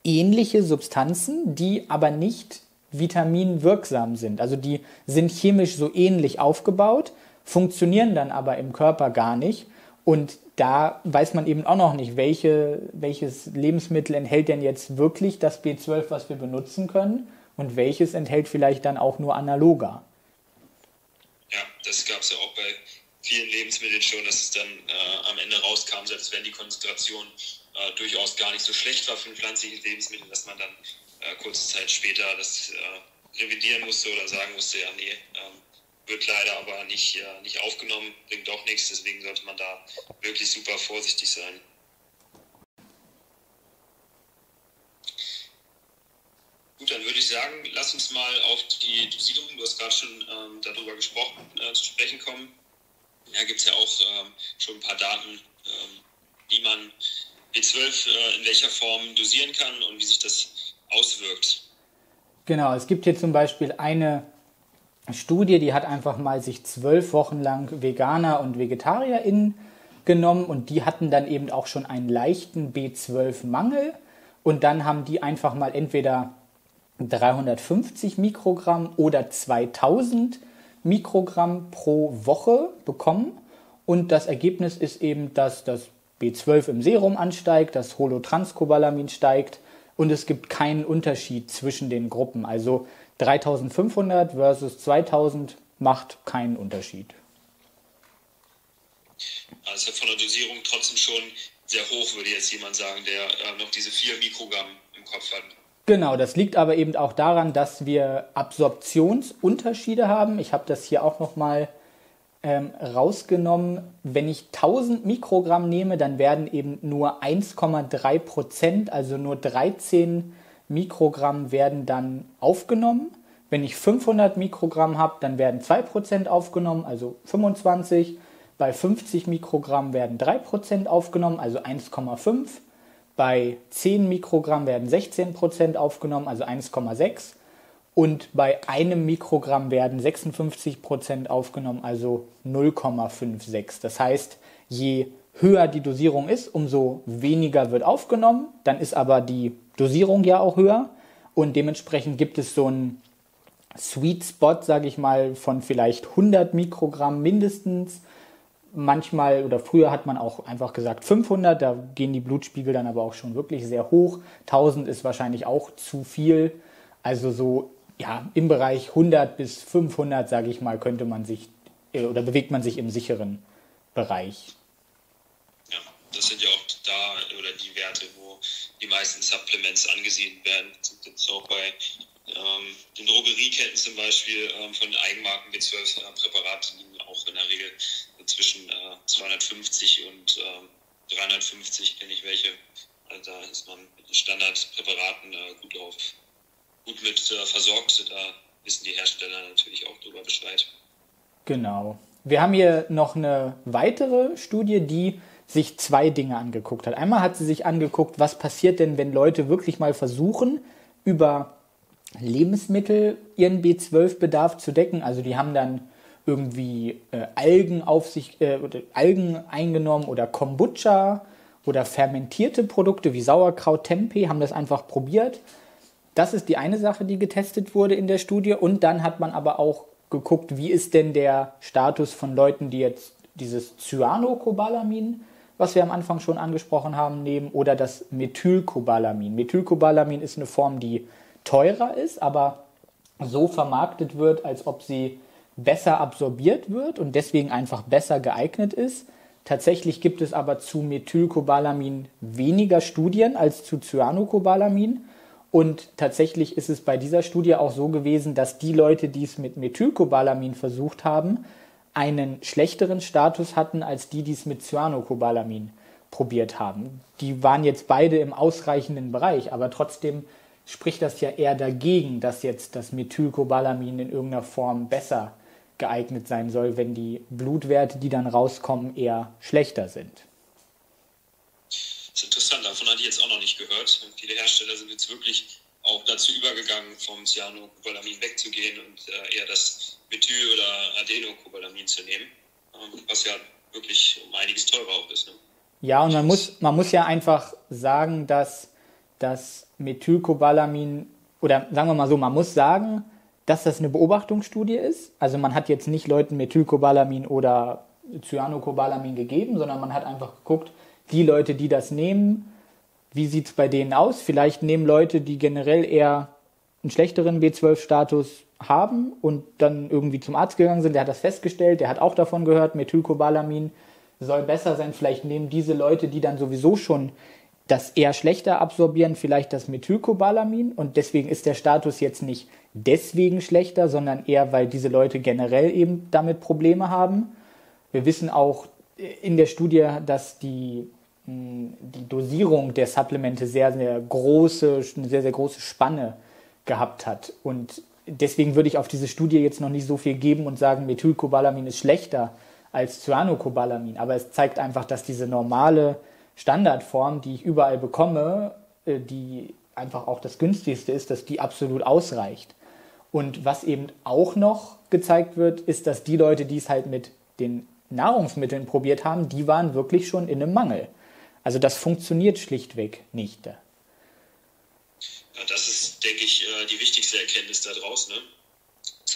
vitaminähnliche 0.05 0.63
Substanzen, 0.63 1.55
die 1.55 1.89
aber 1.89 2.11
nicht 2.11 2.61
vitaminwirksam 2.91 4.17
sind. 4.17 4.41
Also 4.41 4.57
die 4.57 4.81
sind 5.07 5.31
chemisch 5.31 5.77
so 5.77 5.95
ähnlich 5.95 6.41
aufgebaut, 6.41 7.13
funktionieren 7.45 8.15
dann 8.15 8.31
aber 8.31 8.57
im 8.57 8.73
Körper 8.73 9.11
gar 9.11 9.37
nicht. 9.37 9.67
Und 10.05 10.39
da 10.57 11.01
weiß 11.05 11.35
man 11.35 11.47
eben 11.47 11.67
auch 11.67 11.77
noch 11.77 11.93
nicht, 11.93 12.17
welche, 12.17 12.81
welches 12.93 13.47
Lebensmittel 13.47 14.15
enthält 14.15 14.49
denn 14.49 14.63
jetzt 14.63 14.97
wirklich 14.97 15.39
das 15.39 15.63
B12, 15.63 16.07
was 16.09 16.29
wir 16.31 16.37
benutzen 16.37 16.87
können 16.87 17.29
und 17.57 17.77
welches 17.77 18.15
enthält 18.15 18.49
vielleicht 18.49 18.85
dann 18.87 18.97
auch 18.97 19.19
nur 19.19 19.35
analoger. 19.35 20.03
Ja, 21.51 21.61
das 21.85 22.07
gab 22.07 22.21
es 22.21 22.31
ja 22.31 22.39
auch 22.39 22.55
bei 22.55 22.63
vielen 23.23 23.51
Lebensmitteln 23.51 24.01
schon, 24.01 24.25
dass 24.25 24.35
es 24.35 24.51
dann 24.53 24.67
äh, 24.67 25.31
am 25.31 25.39
Ende 25.39 25.61
rauskam, 25.61 26.07
selbst 26.07 26.33
wenn 26.33 26.43
die 26.45 26.51
Konzentration 26.51 27.27
äh, 27.79 27.93
durchaus 27.93 28.37
gar 28.37 28.53
nicht 28.53 28.65
so 28.65 28.73
schlecht 28.73 29.07
war 29.09 29.17
für 29.17 29.31
ein 29.31 29.37
pflanzliches 29.37 29.85
Lebensmittel, 29.85 30.29
dass 30.29 30.47
man 30.47 30.59
dann 30.59 30.77
äh, 31.21 31.35
kurze 31.37 31.75
Zeit 31.75 31.91
später 31.91 32.37
das 32.37 32.71
äh, 32.71 33.41
revidieren 33.43 33.85
musste 33.85 34.13
oder 34.13 34.27
sagen 34.29 34.53
musste, 34.55 34.79
ja, 34.79 34.91
nee, 34.97 35.11
ähm, 35.11 35.63
wird 36.07 36.27
leider 36.27 36.59
aber 36.59 36.85
nicht, 36.85 37.17
äh, 37.17 37.41
nicht 37.43 37.61
aufgenommen, 37.61 38.15
bringt 38.29 38.49
doch 38.49 38.65
nichts, 38.65 38.89
deswegen 38.89 39.23
sollte 39.23 39.45
man 39.45 39.57
da 39.57 39.87
wirklich 40.23 40.51
super 40.51 40.79
vorsichtig 40.79 41.31
sein. 41.31 41.61
Gut, 46.79 46.91
dann 46.93 47.05
würde 47.05 47.19
ich 47.19 47.27
sagen, 47.27 47.69
lass 47.73 47.93
uns 47.93 48.11
mal 48.13 48.43
auf 48.43 48.63
die 48.79 49.11
Dosierung, 49.11 49.57
du 49.57 49.63
hast 49.65 49.79
gerade 49.79 49.93
schon 49.93 50.29
ähm, 50.31 50.61
darüber 50.63 50.95
gesprochen, 50.95 51.51
äh, 51.59 51.73
zu 51.73 51.87
sprechen 51.87 52.21
kommen. 52.21 52.57
Ja, 53.33 53.45
gibt 53.45 53.59
es 53.59 53.67
ja 53.67 53.73
auch 53.75 54.01
ähm, 54.01 54.33
schon 54.59 54.77
ein 54.77 54.81
paar 54.81 54.97
Daten, 54.97 55.41
ähm, 55.67 56.01
wie 56.49 56.61
man 56.63 56.93
B12 57.59 58.09
äh, 58.09 58.39
in 58.39 58.47
welcher 58.47 58.69
Form 58.69 59.03
dosieren 59.17 59.53
kann 59.53 59.73
und 59.91 59.99
wie 59.99 60.05
sich 60.05 60.19
das 60.19 60.75
auswirkt. 60.91 61.63
Genau, 62.47 62.75
es 62.75 62.87
gibt 62.87 63.05
hier 63.05 63.17
zum 63.17 63.33
Beispiel 63.33 63.75
eine 63.77 64.25
Studie, 65.13 65.59
die 65.59 65.73
hat 65.73 65.85
einfach 65.85 66.19
mal 66.19 66.43
sich 66.43 66.65
zwölf 66.65 67.13
Wochen 67.13 67.43
lang 67.43 67.83
Veganer 67.83 68.41
und 68.41 68.59
VegetarierInnen 68.59 69.55
genommen 70.05 70.45
und 70.45 70.71
die 70.71 70.85
hatten 70.85 71.11
dann 71.11 71.27
eben 71.27 71.51
auch 71.51 71.67
schon 71.67 71.85
einen 71.85 72.09
leichten 72.09 72.73
B12-Mangel 72.73 73.95
und 74.43 74.65
dann 74.65 74.85
haben 74.85 75.05
die 75.05 75.23
einfach 75.23 75.55
mal 75.55 75.75
entweder 75.75 76.35
350 77.01 78.19
Mikrogramm 78.19 78.93
oder 78.97 79.31
2000 79.31 80.39
Mikrogramm 80.85 81.71
pro 81.71 82.13
Woche 82.25 82.71
bekommen 82.85 83.39
und 83.85 84.13
das 84.13 84.27
Ergebnis 84.27 84.77
ist 84.77 85.03
eben, 85.03 85.35
dass 85.35 85.65
das 85.65 85.89
B12 86.21 86.69
im 86.69 86.83
Serum 86.83 87.17
ansteigt, 87.17 87.77
das 87.77 87.99
Holotranscobalamin 87.99 89.09
steigt 89.09 89.61
und 89.97 90.11
es 90.11 90.27
gibt 90.27 90.51
keinen 90.51 90.85
Unterschied 90.85 91.51
zwischen 91.51 91.91
den 91.91 92.11
Gruppen. 92.11 92.45
Also 92.45 92.89
3500 93.19 94.33
versus 94.33 94.79
2000 94.79 95.57
macht 95.79 96.19
keinen 96.25 96.57
Unterschied. 96.57 97.15
Also 99.67 99.93
von 99.93 100.09
der 100.09 100.17
Dosierung 100.17 100.57
trotzdem 100.65 100.97
schon 100.97 101.23
sehr 101.67 101.83
hoch, 101.83 102.17
würde 102.17 102.31
jetzt 102.31 102.53
jemand 102.53 102.77
sagen, 102.77 103.01
der 103.05 103.25
äh, 103.25 103.59
noch 103.59 103.71
diese 103.71 103.91
4 103.91 104.19
Mikrogramm 104.19 104.67
im 104.97 105.05
Kopf 105.05 105.33
hat. 105.33 105.43
Genau, 105.87 106.17
das 106.17 106.37
liegt 106.37 106.57
aber 106.57 106.77
eben 106.77 106.97
auch 106.97 107.13
daran, 107.13 107.53
dass 107.53 107.87
wir 107.87 108.29
Absorptionsunterschiede 108.35 110.09
haben. 110.09 110.39
Ich 110.39 110.53
habe 110.53 110.65
das 110.67 110.85
hier 110.85 111.03
auch 111.03 111.19
nochmal 111.19 111.69
ähm, 112.43 112.71
rausgenommen. 112.81 113.81
Wenn 114.03 114.29
ich 114.29 114.47
1000 114.53 115.05
Mikrogramm 115.05 115.69
nehme, 115.69 115.97
dann 115.97 116.19
werden 116.19 116.47
eben 116.47 116.79
nur 116.83 117.23
1,3 117.23 118.19
Prozent, 118.19 118.93
also 118.93 119.17
nur 119.17 119.37
13 119.37 120.33
Mikrogramm 120.69 121.51
werden 121.51 121.87
dann 121.87 122.27
aufgenommen. 122.41 123.11
Wenn 123.51 123.65
ich 123.65 123.77
500 123.77 124.37
Mikrogramm 124.37 124.99
habe, 124.99 125.15
dann 125.21 125.39
werden 125.39 125.61
2 125.61 125.83
Prozent 125.83 126.29
aufgenommen, 126.29 126.85
also 126.85 127.17
25. 127.25 128.19
Bei 128.59 128.73
50 128.73 129.27
Mikrogramm 129.27 129.93
werden 129.93 130.19
3 130.19 130.39
Prozent 130.39 130.89
aufgenommen, 130.89 131.41
also 131.41 131.61
1,5. 131.61 132.49
Bei 133.17 133.57
10 133.71 134.09
Mikrogramm 134.09 134.67
werden 134.67 134.89
16 134.89 135.33
Prozent 135.33 135.77
aufgenommen, 135.77 136.29
also 136.29 136.45
1,6. 136.45 137.35
Und 137.99 138.29
bei 138.33 138.61
einem 138.69 139.07
Mikrogramm 139.07 139.73
werden 139.73 139.99
56 139.99 140.83
Prozent 140.83 141.31
aufgenommen, 141.31 141.81
also 141.83 142.29
0,56. 142.47 143.83
Das 143.83 143.99
heißt, 143.99 144.39
je 144.69 145.09
höher 145.41 145.67
die 145.67 145.81
Dosierung 145.81 146.29
ist, 146.29 146.47
umso 146.47 147.03
weniger 147.07 147.73
wird 147.73 147.83
aufgenommen. 147.83 148.51
Dann 148.63 148.79
ist 148.79 148.95
aber 148.95 149.21
die 149.21 149.57
Dosierung 149.77 150.23
ja 150.23 150.39
auch 150.39 150.57
höher 150.57 150.91
und 151.35 151.57
dementsprechend 151.57 152.19
gibt 152.19 152.39
es 152.39 152.55
so 152.55 152.67
einen 152.67 153.03
Sweet 153.77 154.23
Spot, 154.23 154.63
sage 154.63 154.87
ich 154.87 154.97
mal, 154.97 155.35
von 155.35 155.61
vielleicht 155.61 156.11
100 156.11 156.55
Mikrogramm 156.55 157.21
mindestens. 157.21 158.03
Manchmal 158.73 159.43
oder 159.43 159.59
früher 159.59 159.91
hat 159.91 160.07
man 160.07 160.17
auch 160.17 160.47
einfach 160.47 160.73
gesagt 160.73 161.05
500, 161.05 161.61
da 161.61 161.75
gehen 161.97 162.13
die 162.13 162.21
Blutspiegel 162.21 162.73
dann 162.73 162.87
aber 162.87 163.03
auch 163.03 163.15
schon 163.15 163.35
wirklich 163.35 163.67
sehr 163.67 163.91
hoch. 163.91 164.21
1000 164.43 164.87
ist 164.87 165.03
wahrscheinlich 165.03 165.47
auch 165.47 165.75
zu 165.75 166.05
viel. 166.05 166.53
Also 167.03 167.33
so 167.33 167.71
ja, 168.01 168.31
im 168.35 168.49
Bereich 168.49 168.91
100 168.91 169.37
bis 169.37 169.63
500, 169.63 170.29
sage 170.29 170.51
ich 170.51 170.61
mal, 170.61 170.79
könnte 170.79 171.05
man 171.05 171.25
sich 171.25 171.49
äh, 171.93 172.05
oder 172.05 172.23
bewegt 172.23 172.51
man 172.51 172.63
sich 172.63 172.79
im 172.79 172.91
sicheren 172.91 173.43
Bereich. 173.95 174.55
Ja, 175.71 175.79
das 176.13 176.29
sind 176.29 176.43
ja 176.43 176.49
auch 176.49 176.65
da 176.85 177.37
oder 177.39 177.53
die 177.53 177.75
Werte, 177.75 178.07
wo 178.17 178.39
die 178.81 178.87
meisten 178.87 179.23
Supplements 179.23 179.89
angesiedelt 179.89 180.45
werden. 180.45 180.73
Das 180.79 180.91
sind 180.91 181.07
jetzt 181.07 181.31
auch 181.31 181.47
bei 181.49 181.75
ähm, 182.35 182.77
den 182.97 183.07
Drogerieketten 183.07 183.77
zum 183.77 183.97
Beispiel 183.97 184.51
ähm, 184.59 184.75
von 184.75 184.95
Eigenmarken 184.95 185.53
B12-Präparaten 185.53 186.79
liegen 186.79 187.01
auch 187.03 187.27
in 187.27 187.35
der 187.35 187.49
Regel 187.49 187.73
zwischen 188.27 188.69
äh, 188.69 188.97
250 189.07 190.07
und 190.07 190.39
äh, 190.39 191.15
350 191.17 191.99
kenne 191.99 192.13
ich 192.13 192.23
welche. 192.23 192.51
Also 193.09 193.31
da 193.31 193.41
ist 193.41 193.67
man 193.67 193.81
mit 193.97 194.07
den 194.07 194.15
Standardpräparaten 194.15 195.33
äh, 195.33 195.55
gut 195.63 195.79
auf, 195.79 195.97
gut 196.89 197.03
mit 197.03 197.19
äh, 197.31 197.47
versorgt. 197.47 198.11
Da 198.11 198.17
wissen 198.65 198.85
die 198.85 198.93
Hersteller 198.93 199.49
natürlich 199.51 199.87
auch 199.87 199.97
darüber 200.03 200.23
Bescheid. 200.23 200.67
Genau. 201.45 201.99
Wir 202.25 202.43
haben 202.43 202.53
hier 202.53 202.87
noch 202.89 203.17
eine 203.17 203.55
weitere 203.65 204.37
Studie, 204.37 204.81
die 204.81 205.21
sich 205.47 205.79
zwei 205.79 206.11
Dinge 206.11 206.37
angeguckt 206.37 206.87
hat. 206.87 206.95
Einmal 206.95 207.21
hat 207.21 207.37
sie 207.37 207.47
sich 207.47 207.65
angeguckt, 207.65 208.19
was 208.19 208.39
passiert 208.39 208.81
denn, 208.81 208.99
wenn 208.99 209.13
Leute 209.13 209.49
wirklich 209.49 209.79
mal 209.79 209.95
versuchen, 209.95 210.61
über 211.05 211.57
Lebensmittel 212.21 213.17
ihren 213.37 213.63
B12-Bedarf 213.63 214.59
zu 214.59 214.73
decken. 214.73 215.03
Also 215.03 215.23
die 215.23 215.37
haben 215.37 215.55
dann 215.55 215.89
irgendwie 216.27 217.01
äh, 217.13 217.27
Algen 217.35 217.83
auf 217.83 218.11
sich, 218.11 218.41
äh, 218.41 218.59
Algen 218.93 219.43
eingenommen 219.51 220.05
oder 220.05 220.27
Kombucha 220.27 221.25
oder 221.65 221.87
fermentierte 221.87 222.65
Produkte 222.65 223.15
wie 223.15 223.23
Sauerkraut, 223.23 223.85
Tempeh, 223.85 224.29
haben 224.29 224.41
das 224.41 224.53
einfach 224.53 224.87
probiert. 224.87 225.41
Das 226.19 226.35
ist 226.35 226.49
die 226.49 226.57
eine 226.57 226.79
Sache, 226.79 227.05
die 227.05 227.19
getestet 227.19 227.75
wurde 227.75 227.95
in 227.95 228.09
der 228.09 228.19
Studie. 228.19 228.55
Und 228.55 228.83
dann 228.83 229.03
hat 229.03 229.21
man 229.21 229.31
aber 229.31 229.61
auch 229.61 229.85
geguckt, 230.11 230.57
wie 230.57 230.71
ist 230.71 230.95
denn 230.95 231.13
der 231.13 231.53
Status 231.61 232.13
von 232.13 232.35
Leuten, 232.35 232.71
die 232.71 232.81
jetzt 232.81 233.13
dieses 233.35 233.77
Cyanocobalamin 233.77 235.21
was 235.59 235.75
wir 235.75 235.83
am 235.83 235.91
Anfang 235.91 236.21
schon 236.21 236.39
angesprochen 236.39 236.97
haben, 236.97 237.23
nehmen 237.25 237.51
oder 237.53 237.77
das 237.77 238.07
Methylcobalamin. 238.11 239.35
Methylcobalamin 239.35 240.23
ist 240.23 240.39
eine 240.39 240.47
Form, 240.47 240.79
die 240.79 241.07
teurer 241.45 241.97
ist, 241.97 242.23
aber 242.23 242.61
so 243.21 243.49
vermarktet 243.49 244.17
wird, 244.17 244.45
als 244.45 244.67
ob 244.67 244.83
sie 244.83 245.19
besser 245.57 246.01
absorbiert 246.01 246.71
wird 246.71 247.01
und 247.01 247.13
deswegen 247.17 247.51
einfach 247.51 247.83
besser 247.83 248.21
geeignet 248.21 248.73
ist. 248.73 249.09
Tatsächlich 249.45 250.01
gibt 250.01 250.23
es 250.23 250.33
aber 250.33 250.61
zu 250.61 250.79
Methylcobalamin 250.79 252.07
weniger 252.21 252.81
Studien 252.81 253.37
als 253.37 253.65
zu 253.65 253.79
Cyanocobalamin. 253.79 255.05
Und 255.51 255.89
tatsächlich 255.97 256.57
ist 256.57 256.69
es 256.69 256.81
bei 256.83 256.97
dieser 256.97 257.23
Studie 257.23 257.55
auch 257.55 257.73
so 257.73 257.89
gewesen, 257.89 258.35
dass 258.35 258.59
die 258.59 258.73
Leute, 258.73 259.09
die 259.09 259.25
es 259.25 259.39
mit 259.39 259.57
Methylcobalamin 259.57 260.55
versucht 260.55 261.05
haben, 261.05 261.45
einen 261.95 262.39
schlechteren 262.43 263.01
Status 263.01 263.57
hatten 263.57 263.83
als 263.83 264.09
die, 264.09 264.23
die 264.23 264.33
es 264.33 264.47
mit 264.47 264.63
Cyanocobalamin 264.63 265.71
probiert 266.11 266.59
haben. 266.59 267.01
Die 267.21 267.43
waren 267.43 267.65
jetzt 267.65 267.87
beide 267.87 268.19
im 268.19 268.33
ausreichenden 268.33 269.11
Bereich, 269.11 269.53
aber 269.53 269.71
trotzdem 269.71 270.25
spricht 270.67 271.01
das 271.01 271.21
ja 271.21 271.31
eher 271.31 271.55
dagegen, 271.55 272.21
dass 272.21 272.43
jetzt 272.43 272.77
das 272.77 272.93
Methylcobalamin 272.93 273.99
in 273.99 274.13
irgendeiner 274.13 274.43
Form 274.43 274.89
besser 274.89 275.33
geeignet 275.79 276.29
sein 276.29 276.51
soll, 276.51 276.77
wenn 276.77 276.95
die 276.95 277.23
Blutwerte, 277.31 277.99
die 277.99 278.11
dann 278.11 278.27
rauskommen, 278.27 278.97
eher 278.97 279.33
schlechter 279.41 279.89
sind. 279.89 280.25
Ist 282.19 282.25
interessant, 282.25 282.65
davon 282.65 282.89
hatte 282.89 282.99
ich 282.99 283.05
jetzt 283.05 283.23
auch 283.23 283.29
noch 283.29 283.39
nicht 283.39 283.57
gehört. 283.57 284.11
Viele 284.17 284.35
Hersteller 284.35 284.77
sind 284.77 284.91
jetzt 284.91 285.09
wirklich 285.09 285.61
auch 285.85 286.03
dazu 286.05 286.33
übergegangen, 286.33 286.91
vom 286.99 287.25
Cyanocobalamin 287.25 288.21
wegzugehen 288.21 288.77
und 288.81 289.09
äh, 289.09 289.39
eher 289.39 289.47
das 289.47 289.99
Methyl- 290.11 290.53
oder 290.53 291.01
Adenocobalamin 291.01 291.87
zu 291.87 292.03
nehmen, 292.03 292.25
ähm, 292.75 293.01
was 293.09 293.25
ja 293.25 293.35
wirklich 293.73 294.21
um 294.27 294.35
einiges 294.35 294.67
teurer 294.67 294.91
auch 294.99 295.09
ist. 295.13 295.29
Ne? 295.29 295.35
Ja, 295.83 296.03
und 296.03 296.13
man 296.13 296.27
muss, 296.27 296.61
man 296.61 296.75
muss 296.75 296.91
ja 296.91 297.05
einfach 297.05 297.55
sagen, 297.71 298.27
dass 298.27 298.73
das 299.21 299.69
Methylcobalamin, 299.79 301.09
oder 301.41 301.69
sagen 301.71 301.89
wir 301.89 301.95
mal 301.95 302.09
so, 302.09 302.17
man 302.17 302.35
muss 302.35 302.53
sagen, 302.53 303.05
dass 303.47 303.63
das 303.63 303.79
eine 303.79 303.91
Beobachtungsstudie 303.91 304.75
ist. 304.75 305.13
Also 305.21 305.39
man 305.39 305.55
hat 305.55 305.69
jetzt 305.69 305.87
nicht 305.87 306.09
Leuten 306.09 306.37
Methylcobalamin 306.37 307.29
oder 307.29 307.87
Cyanocobalamin 308.29 309.15
gegeben, 309.15 309.57
sondern 309.57 309.79
man 309.79 309.95
hat 309.95 310.05
einfach 310.05 310.35
geguckt, 310.39 310.73
die 311.11 311.23
Leute, 311.23 311.55
die 311.55 311.69
das 311.69 311.91
nehmen, 311.91 312.53
wie 313.13 313.27
sieht 313.27 313.47
es 313.47 313.53
bei 313.53 313.69
denen 313.69 313.93
aus? 313.93 314.21
Vielleicht 314.21 314.63
nehmen 314.63 314.87
Leute, 314.87 315.21
die 315.21 315.39
generell 315.39 315.85
eher 315.85 316.29
einen 316.83 316.91
schlechteren 316.91 317.41
B12-Status 317.41 318.45
haben 318.61 319.13
und 319.23 319.45
dann 319.59 319.91
irgendwie 319.91 320.21
zum 320.21 320.37
Arzt 320.37 320.57
gegangen 320.57 320.83
sind, 320.83 320.95
der 320.95 321.03
hat 321.03 321.09
das 321.09 321.21
festgestellt, 321.21 321.81
der 321.81 321.89
hat 321.89 322.01
auch 322.01 322.15
davon 322.15 322.45
gehört, 322.45 322.75
Methylcobalamin 322.75 323.71
soll 324.21 324.43
besser 324.43 324.77
sein. 324.77 324.93
Vielleicht 324.93 325.25
nehmen 325.25 325.49
diese 325.49 325.75
Leute, 325.75 326.09
die 326.09 326.21
dann 326.21 326.39
sowieso 326.39 326.77
schon 326.77 327.13
das 327.69 327.91
eher 327.91 328.15
schlechter 328.15 328.61
absorbieren, 328.61 329.15
vielleicht 329.15 329.53
das 329.53 329.69
Methylcobalamin 329.69 330.73
und 330.73 330.97
deswegen 330.97 331.29
ist 331.29 331.47
der 331.47 331.55
Status 331.55 332.01
jetzt 332.01 332.23
nicht 332.23 332.49
deswegen 332.73 333.41
schlechter, 333.41 333.89
sondern 333.89 334.25
eher, 334.27 334.53
weil 334.53 334.67
diese 334.67 334.89
Leute 334.89 335.21
generell 335.21 335.71
eben 335.71 336.09
damit 336.11 336.41
Probleme 336.41 336.91
haben. 336.91 337.29
Wir 337.93 338.07
wissen 338.07 338.31
auch 338.31 338.67
in 339.23 339.37
der 339.37 339.47
Studie, 339.47 339.87
dass 340.05 340.39
die, 340.39 340.91
die 341.31 342.09
Dosierung 342.09 342.73
der 342.73 342.87
Supplemente 342.87 343.47
sehr, 343.47 343.73
sehr 343.73 344.01
große, 344.01 344.83
eine 344.97 345.09
sehr, 345.09 345.21
sehr 345.21 345.33
große 345.33 345.61
Spanne 345.61 346.15
gehabt 346.65 347.07
hat. 347.07 347.35
Und 347.43 347.83
deswegen 348.07 348.55
würde 348.55 348.69
ich 348.69 348.79
auf 348.79 348.89
diese 348.89 349.09
Studie 349.09 349.39
jetzt 349.39 349.61
noch 349.61 349.69
nicht 349.69 349.87
so 349.87 349.99
viel 349.99 350.15
geben 350.15 350.47
und 350.47 350.59
sagen, 350.59 350.87
Methylcobalamin 350.87 351.67
ist 351.67 351.79
schlechter 351.79 352.33
als 352.73 353.03
Cyanocobalamin. 353.03 353.99
Aber 353.99 354.15
es 354.15 354.33
zeigt 354.33 354.59
einfach, 354.59 354.87
dass 354.87 355.03
diese 355.03 355.27
normale 355.27 355.97
Standardform, 356.35 357.21
die 357.21 357.35
ich 357.35 357.45
überall 357.45 357.77
bekomme, 357.77 358.55
äh, 358.87 358.99
die 358.99 359.55
einfach 359.75 360.07
auch 360.07 360.21
das 360.21 360.39
günstigste 360.39 360.93
ist, 360.93 361.11
dass 361.11 361.27
die 361.27 361.41
absolut 361.41 361.83
ausreicht. 361.83 362.55
Und 363.13 363.45
was 363.45 363.65
eben 363.65 363.89
auch 364.05 364.35
noch 364.35 364.77
gezeigt 364.89 365.37
wird, 365.37 365.61
ist, 365.61 365.87
dass 365.87 366.05
die 366.05 366.17
Leute, 366.17 366.47
die 366.47 366.57
es 366.57 366.71
halt 366.71 366.87
mit 366.87 367.11
den 367.39 367.69
Nahrungsmitteln 367.91 368.67
probiert 368.67 369.05
haben, 369.05 369.29
die 369.29 369.47
waren 369.47 369.75
wirklich 369.75 370.09
schon 370.09 370.29
in 370.29 370.43
einem 370.43 370.55
Mangel. 370.55 370.89
Also 371.45 371.59
das 371.59 371.77
funktioniert 371.79 372.39
schlichtweg 372.39 373.05
nicht. 373.13 373.47
Ja, 373.47 373.61
das 375.49 375.69
ist, 375.69 376.05
denke 376.05 376.25
ich, 376.25 376.47
äh, 376.47 376.67
die 376.67 376.81
wichtigste 376.81 377.21
Erkenntnis 377.21 377.63
daraus. 377.63 378.09
Ne? 378.09 378.17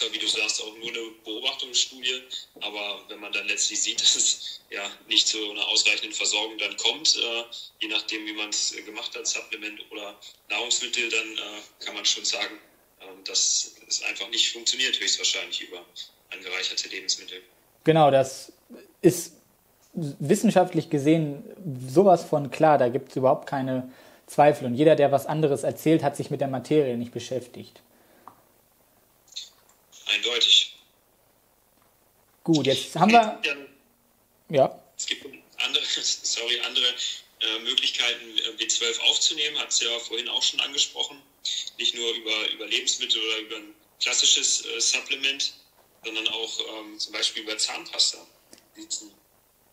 zwar, 0.03 0.13
wie 0.13 0.19
du 0.19 0.27
sagst, 0.27 0.61
auch 0.61 0.75
nur 0.77 0.89
eine 0.89 1.11
Beobachtungsstudie, 1.23 2.21
aber 2.61 3.03
wenn 3.07 3.19
man 3.19 3.31
dann 3.31 3.47
letztlich 3.47 3.81
sieht, 3.81 4.01
dass 4.01 4.15
es 4.15 4.61
ja 4.69 4.89
nicht 5.07 5.27
zu 5.27 5.51
einer 5.51 5.67
ausreichenden 5.67 6.13
Versorgung 6.13 6.57
dann 6.57 6.75
kommt, 6.77 7.15
äh, 7.15 7.43
je 7.81 7.87
nachdem, 7.87 8.25
wie 8.25 8.33
man 8.33 8.49
es 8.49 8.75
gemacht 8.85 9.15
hat, 9.15 9.27
Supplement 9.27 9.79
oder 9.91 10.19
Nahrungsmittel, 10.49 11.09
dann 11.09 11.37
äh, 11.37 11.85
kann 11.85 11.95
man 11.95 12.05
schon 12.05 12.25
sagen, 12.25 12.59
äh, 12.99 13.05
dass 13.25 13.75
es 13.87 14.03
einfach 14.03 14.29
nicht 14.29 14.51
funktioniert, 14.51 14.99
höchstwahrscheinlich 14.99 15.61
über 15.61 15.85
angereicherte 16.31 16.89
Lebensmittel. 16.89 17.41
Genau, 17.83 18.09
das 18.09 18.51
ist 19.01 19.33
wissenschaftlich 19.93 20.89
gesehen 20.89 21.43
sowas 21.87 22.23
von 22.23 22.49
klar, 22.49 22.77
da 22.77 22.89
gibt 22.89 23.09
es 23.09 23.15
überhaupt 23.15 23.47
keine 23.47 23.91
Zweifel. 24.27 24.65
Und 24.65 24.75
jeder, 24.75 24.95
der 24.95 25.11
was 25.11 25.25
anderes 25.25 25.63
erzählt, 25.63 26.03
hat 26.03 26.15
sich 26.15 26.31
mit 26.31 26.41
der 26.41 26.47
Materie 26.47 26.97
nicht 26.97 27.11
beschäftigt. 27.11 27.81
Eindeutig. 30.07 30.75
Gut, 32.43 32.65
jetzt 32.65 32.95
haben 32.95 33.11
wir. 33.11 33.39
Ja. 34.49 34.79
Es 34.97 35.05
gibt 35.05 35.25
andere, 35.65 35.83
sorry, 36.01 36.59
andere 36.65 36.85
äh, 36.85 37.59
Möglichkeiten, 37.63 38.25
B12 38.57 38.99
aufzunehmen, 39.09 39.57
hat 39.59 39.69
es 39.69 39.81
ja 39.81 39.99
vorhin 39.99 40.27
auch 40.29 40.41
schon 40.41 40.59
angesprochen. 40.61 41.21
Nicht 41.77 41.95
nur 41.95 42.13
über, 42.13 42.49
über 42.51 42.67
Lebensmittel 42.67 43.21
oder 43.21 43.37
über 43.39 43.55
ein 43.57 43.75
klassisches 44.01 44.65
äh, 44.65 44.79
Supplement, 44.79 45.53
sondern 46.03 46.27
auch 46.29 46.59
ähm, 46.79 46.99
zum 46.99 47.13
Beispiel 47.13 47.43
über 47.43 47.57
Zahnpasta. 47.57 48.25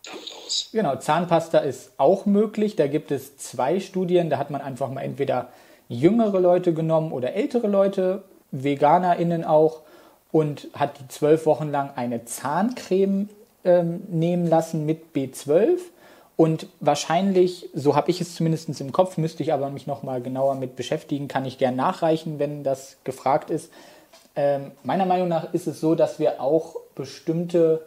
Damit 0.03 0.31
aus? 0.45 0.69
Genau, 0.71 0.95
Zahnpasta 0.95 1.59
ist 1.59 1.91
auch 1.97 2.25
möglich. 2.25 2.75
Da 2.75 2.87
gibt 2.87 3.11
es 3.11 3.37
zwei 3.37 3.79
Studien. 3.79 4.29
Da 4.29 4.37
hat 4.37 4.49
man 4.49 4.61
einfach 4.61 4.89
mal 4.89 5.01
entweder 5.01 5.49
jüngere 5.89 6.39
Leute 6.39 6.73
genommen 6.73 7.11
oder 7.11 7.33
ältere 7.33 7.67
Leute, 7.67 8.23
VeganerInnen 8.51 9.43
auch 9.43 9.81
und 10.31 10.69
hat 10.73 10.99
die 10.99 11.07
zwölf 11.09 11.45
Wochen 11.45 11.69
lang 11.69 11.91
eine 11.95 12.25
Zahncreme 12.25 13.29
ähm, 13.63 14.03
nehmen 14.09 14.47
lassen 14.47 14.85
mit 14.85 15.13
B12. 15.13 15.79
Und 16.37 16.67
wahrscheinlich, 16.79 17.69
so 17.73 17.95
habe 17.95 18.09
ich 18.09 18.21
es 18.21 18.35
zumindest 18.35 18.81
im 18.81 18.91
Kopf, 18.91 19.17
müsste 19.17 19.43
ich 19.43 19.53
aber 19.53 19.69
mich 19.69 19.85
nochmal 19.85 20.21
genauer 20.21 20.55
mit 20.55 20.75
beschäftigen, 20.75 21.27
kann 21.27 21.45
ich 21.45 21.57
gern 21.57 21.75
nachreichen, 21.75 22.39
wenn 22.39 22.63
das 22.63 22.97
gefragt 23.03 23.49
ist. 23.51 23.71
Ähm, 24.35 24.71
meiner 24.83 25.05
Meinung 25.05 25.27
nach 25.27 25.53
ist 25.53 25.67
es 25.67 25.81
so, 25.81 25.93
dass 25.93 26.17
wir 26.17 26.41
auch 26.41 26.77
bestimmte 26.95 27.85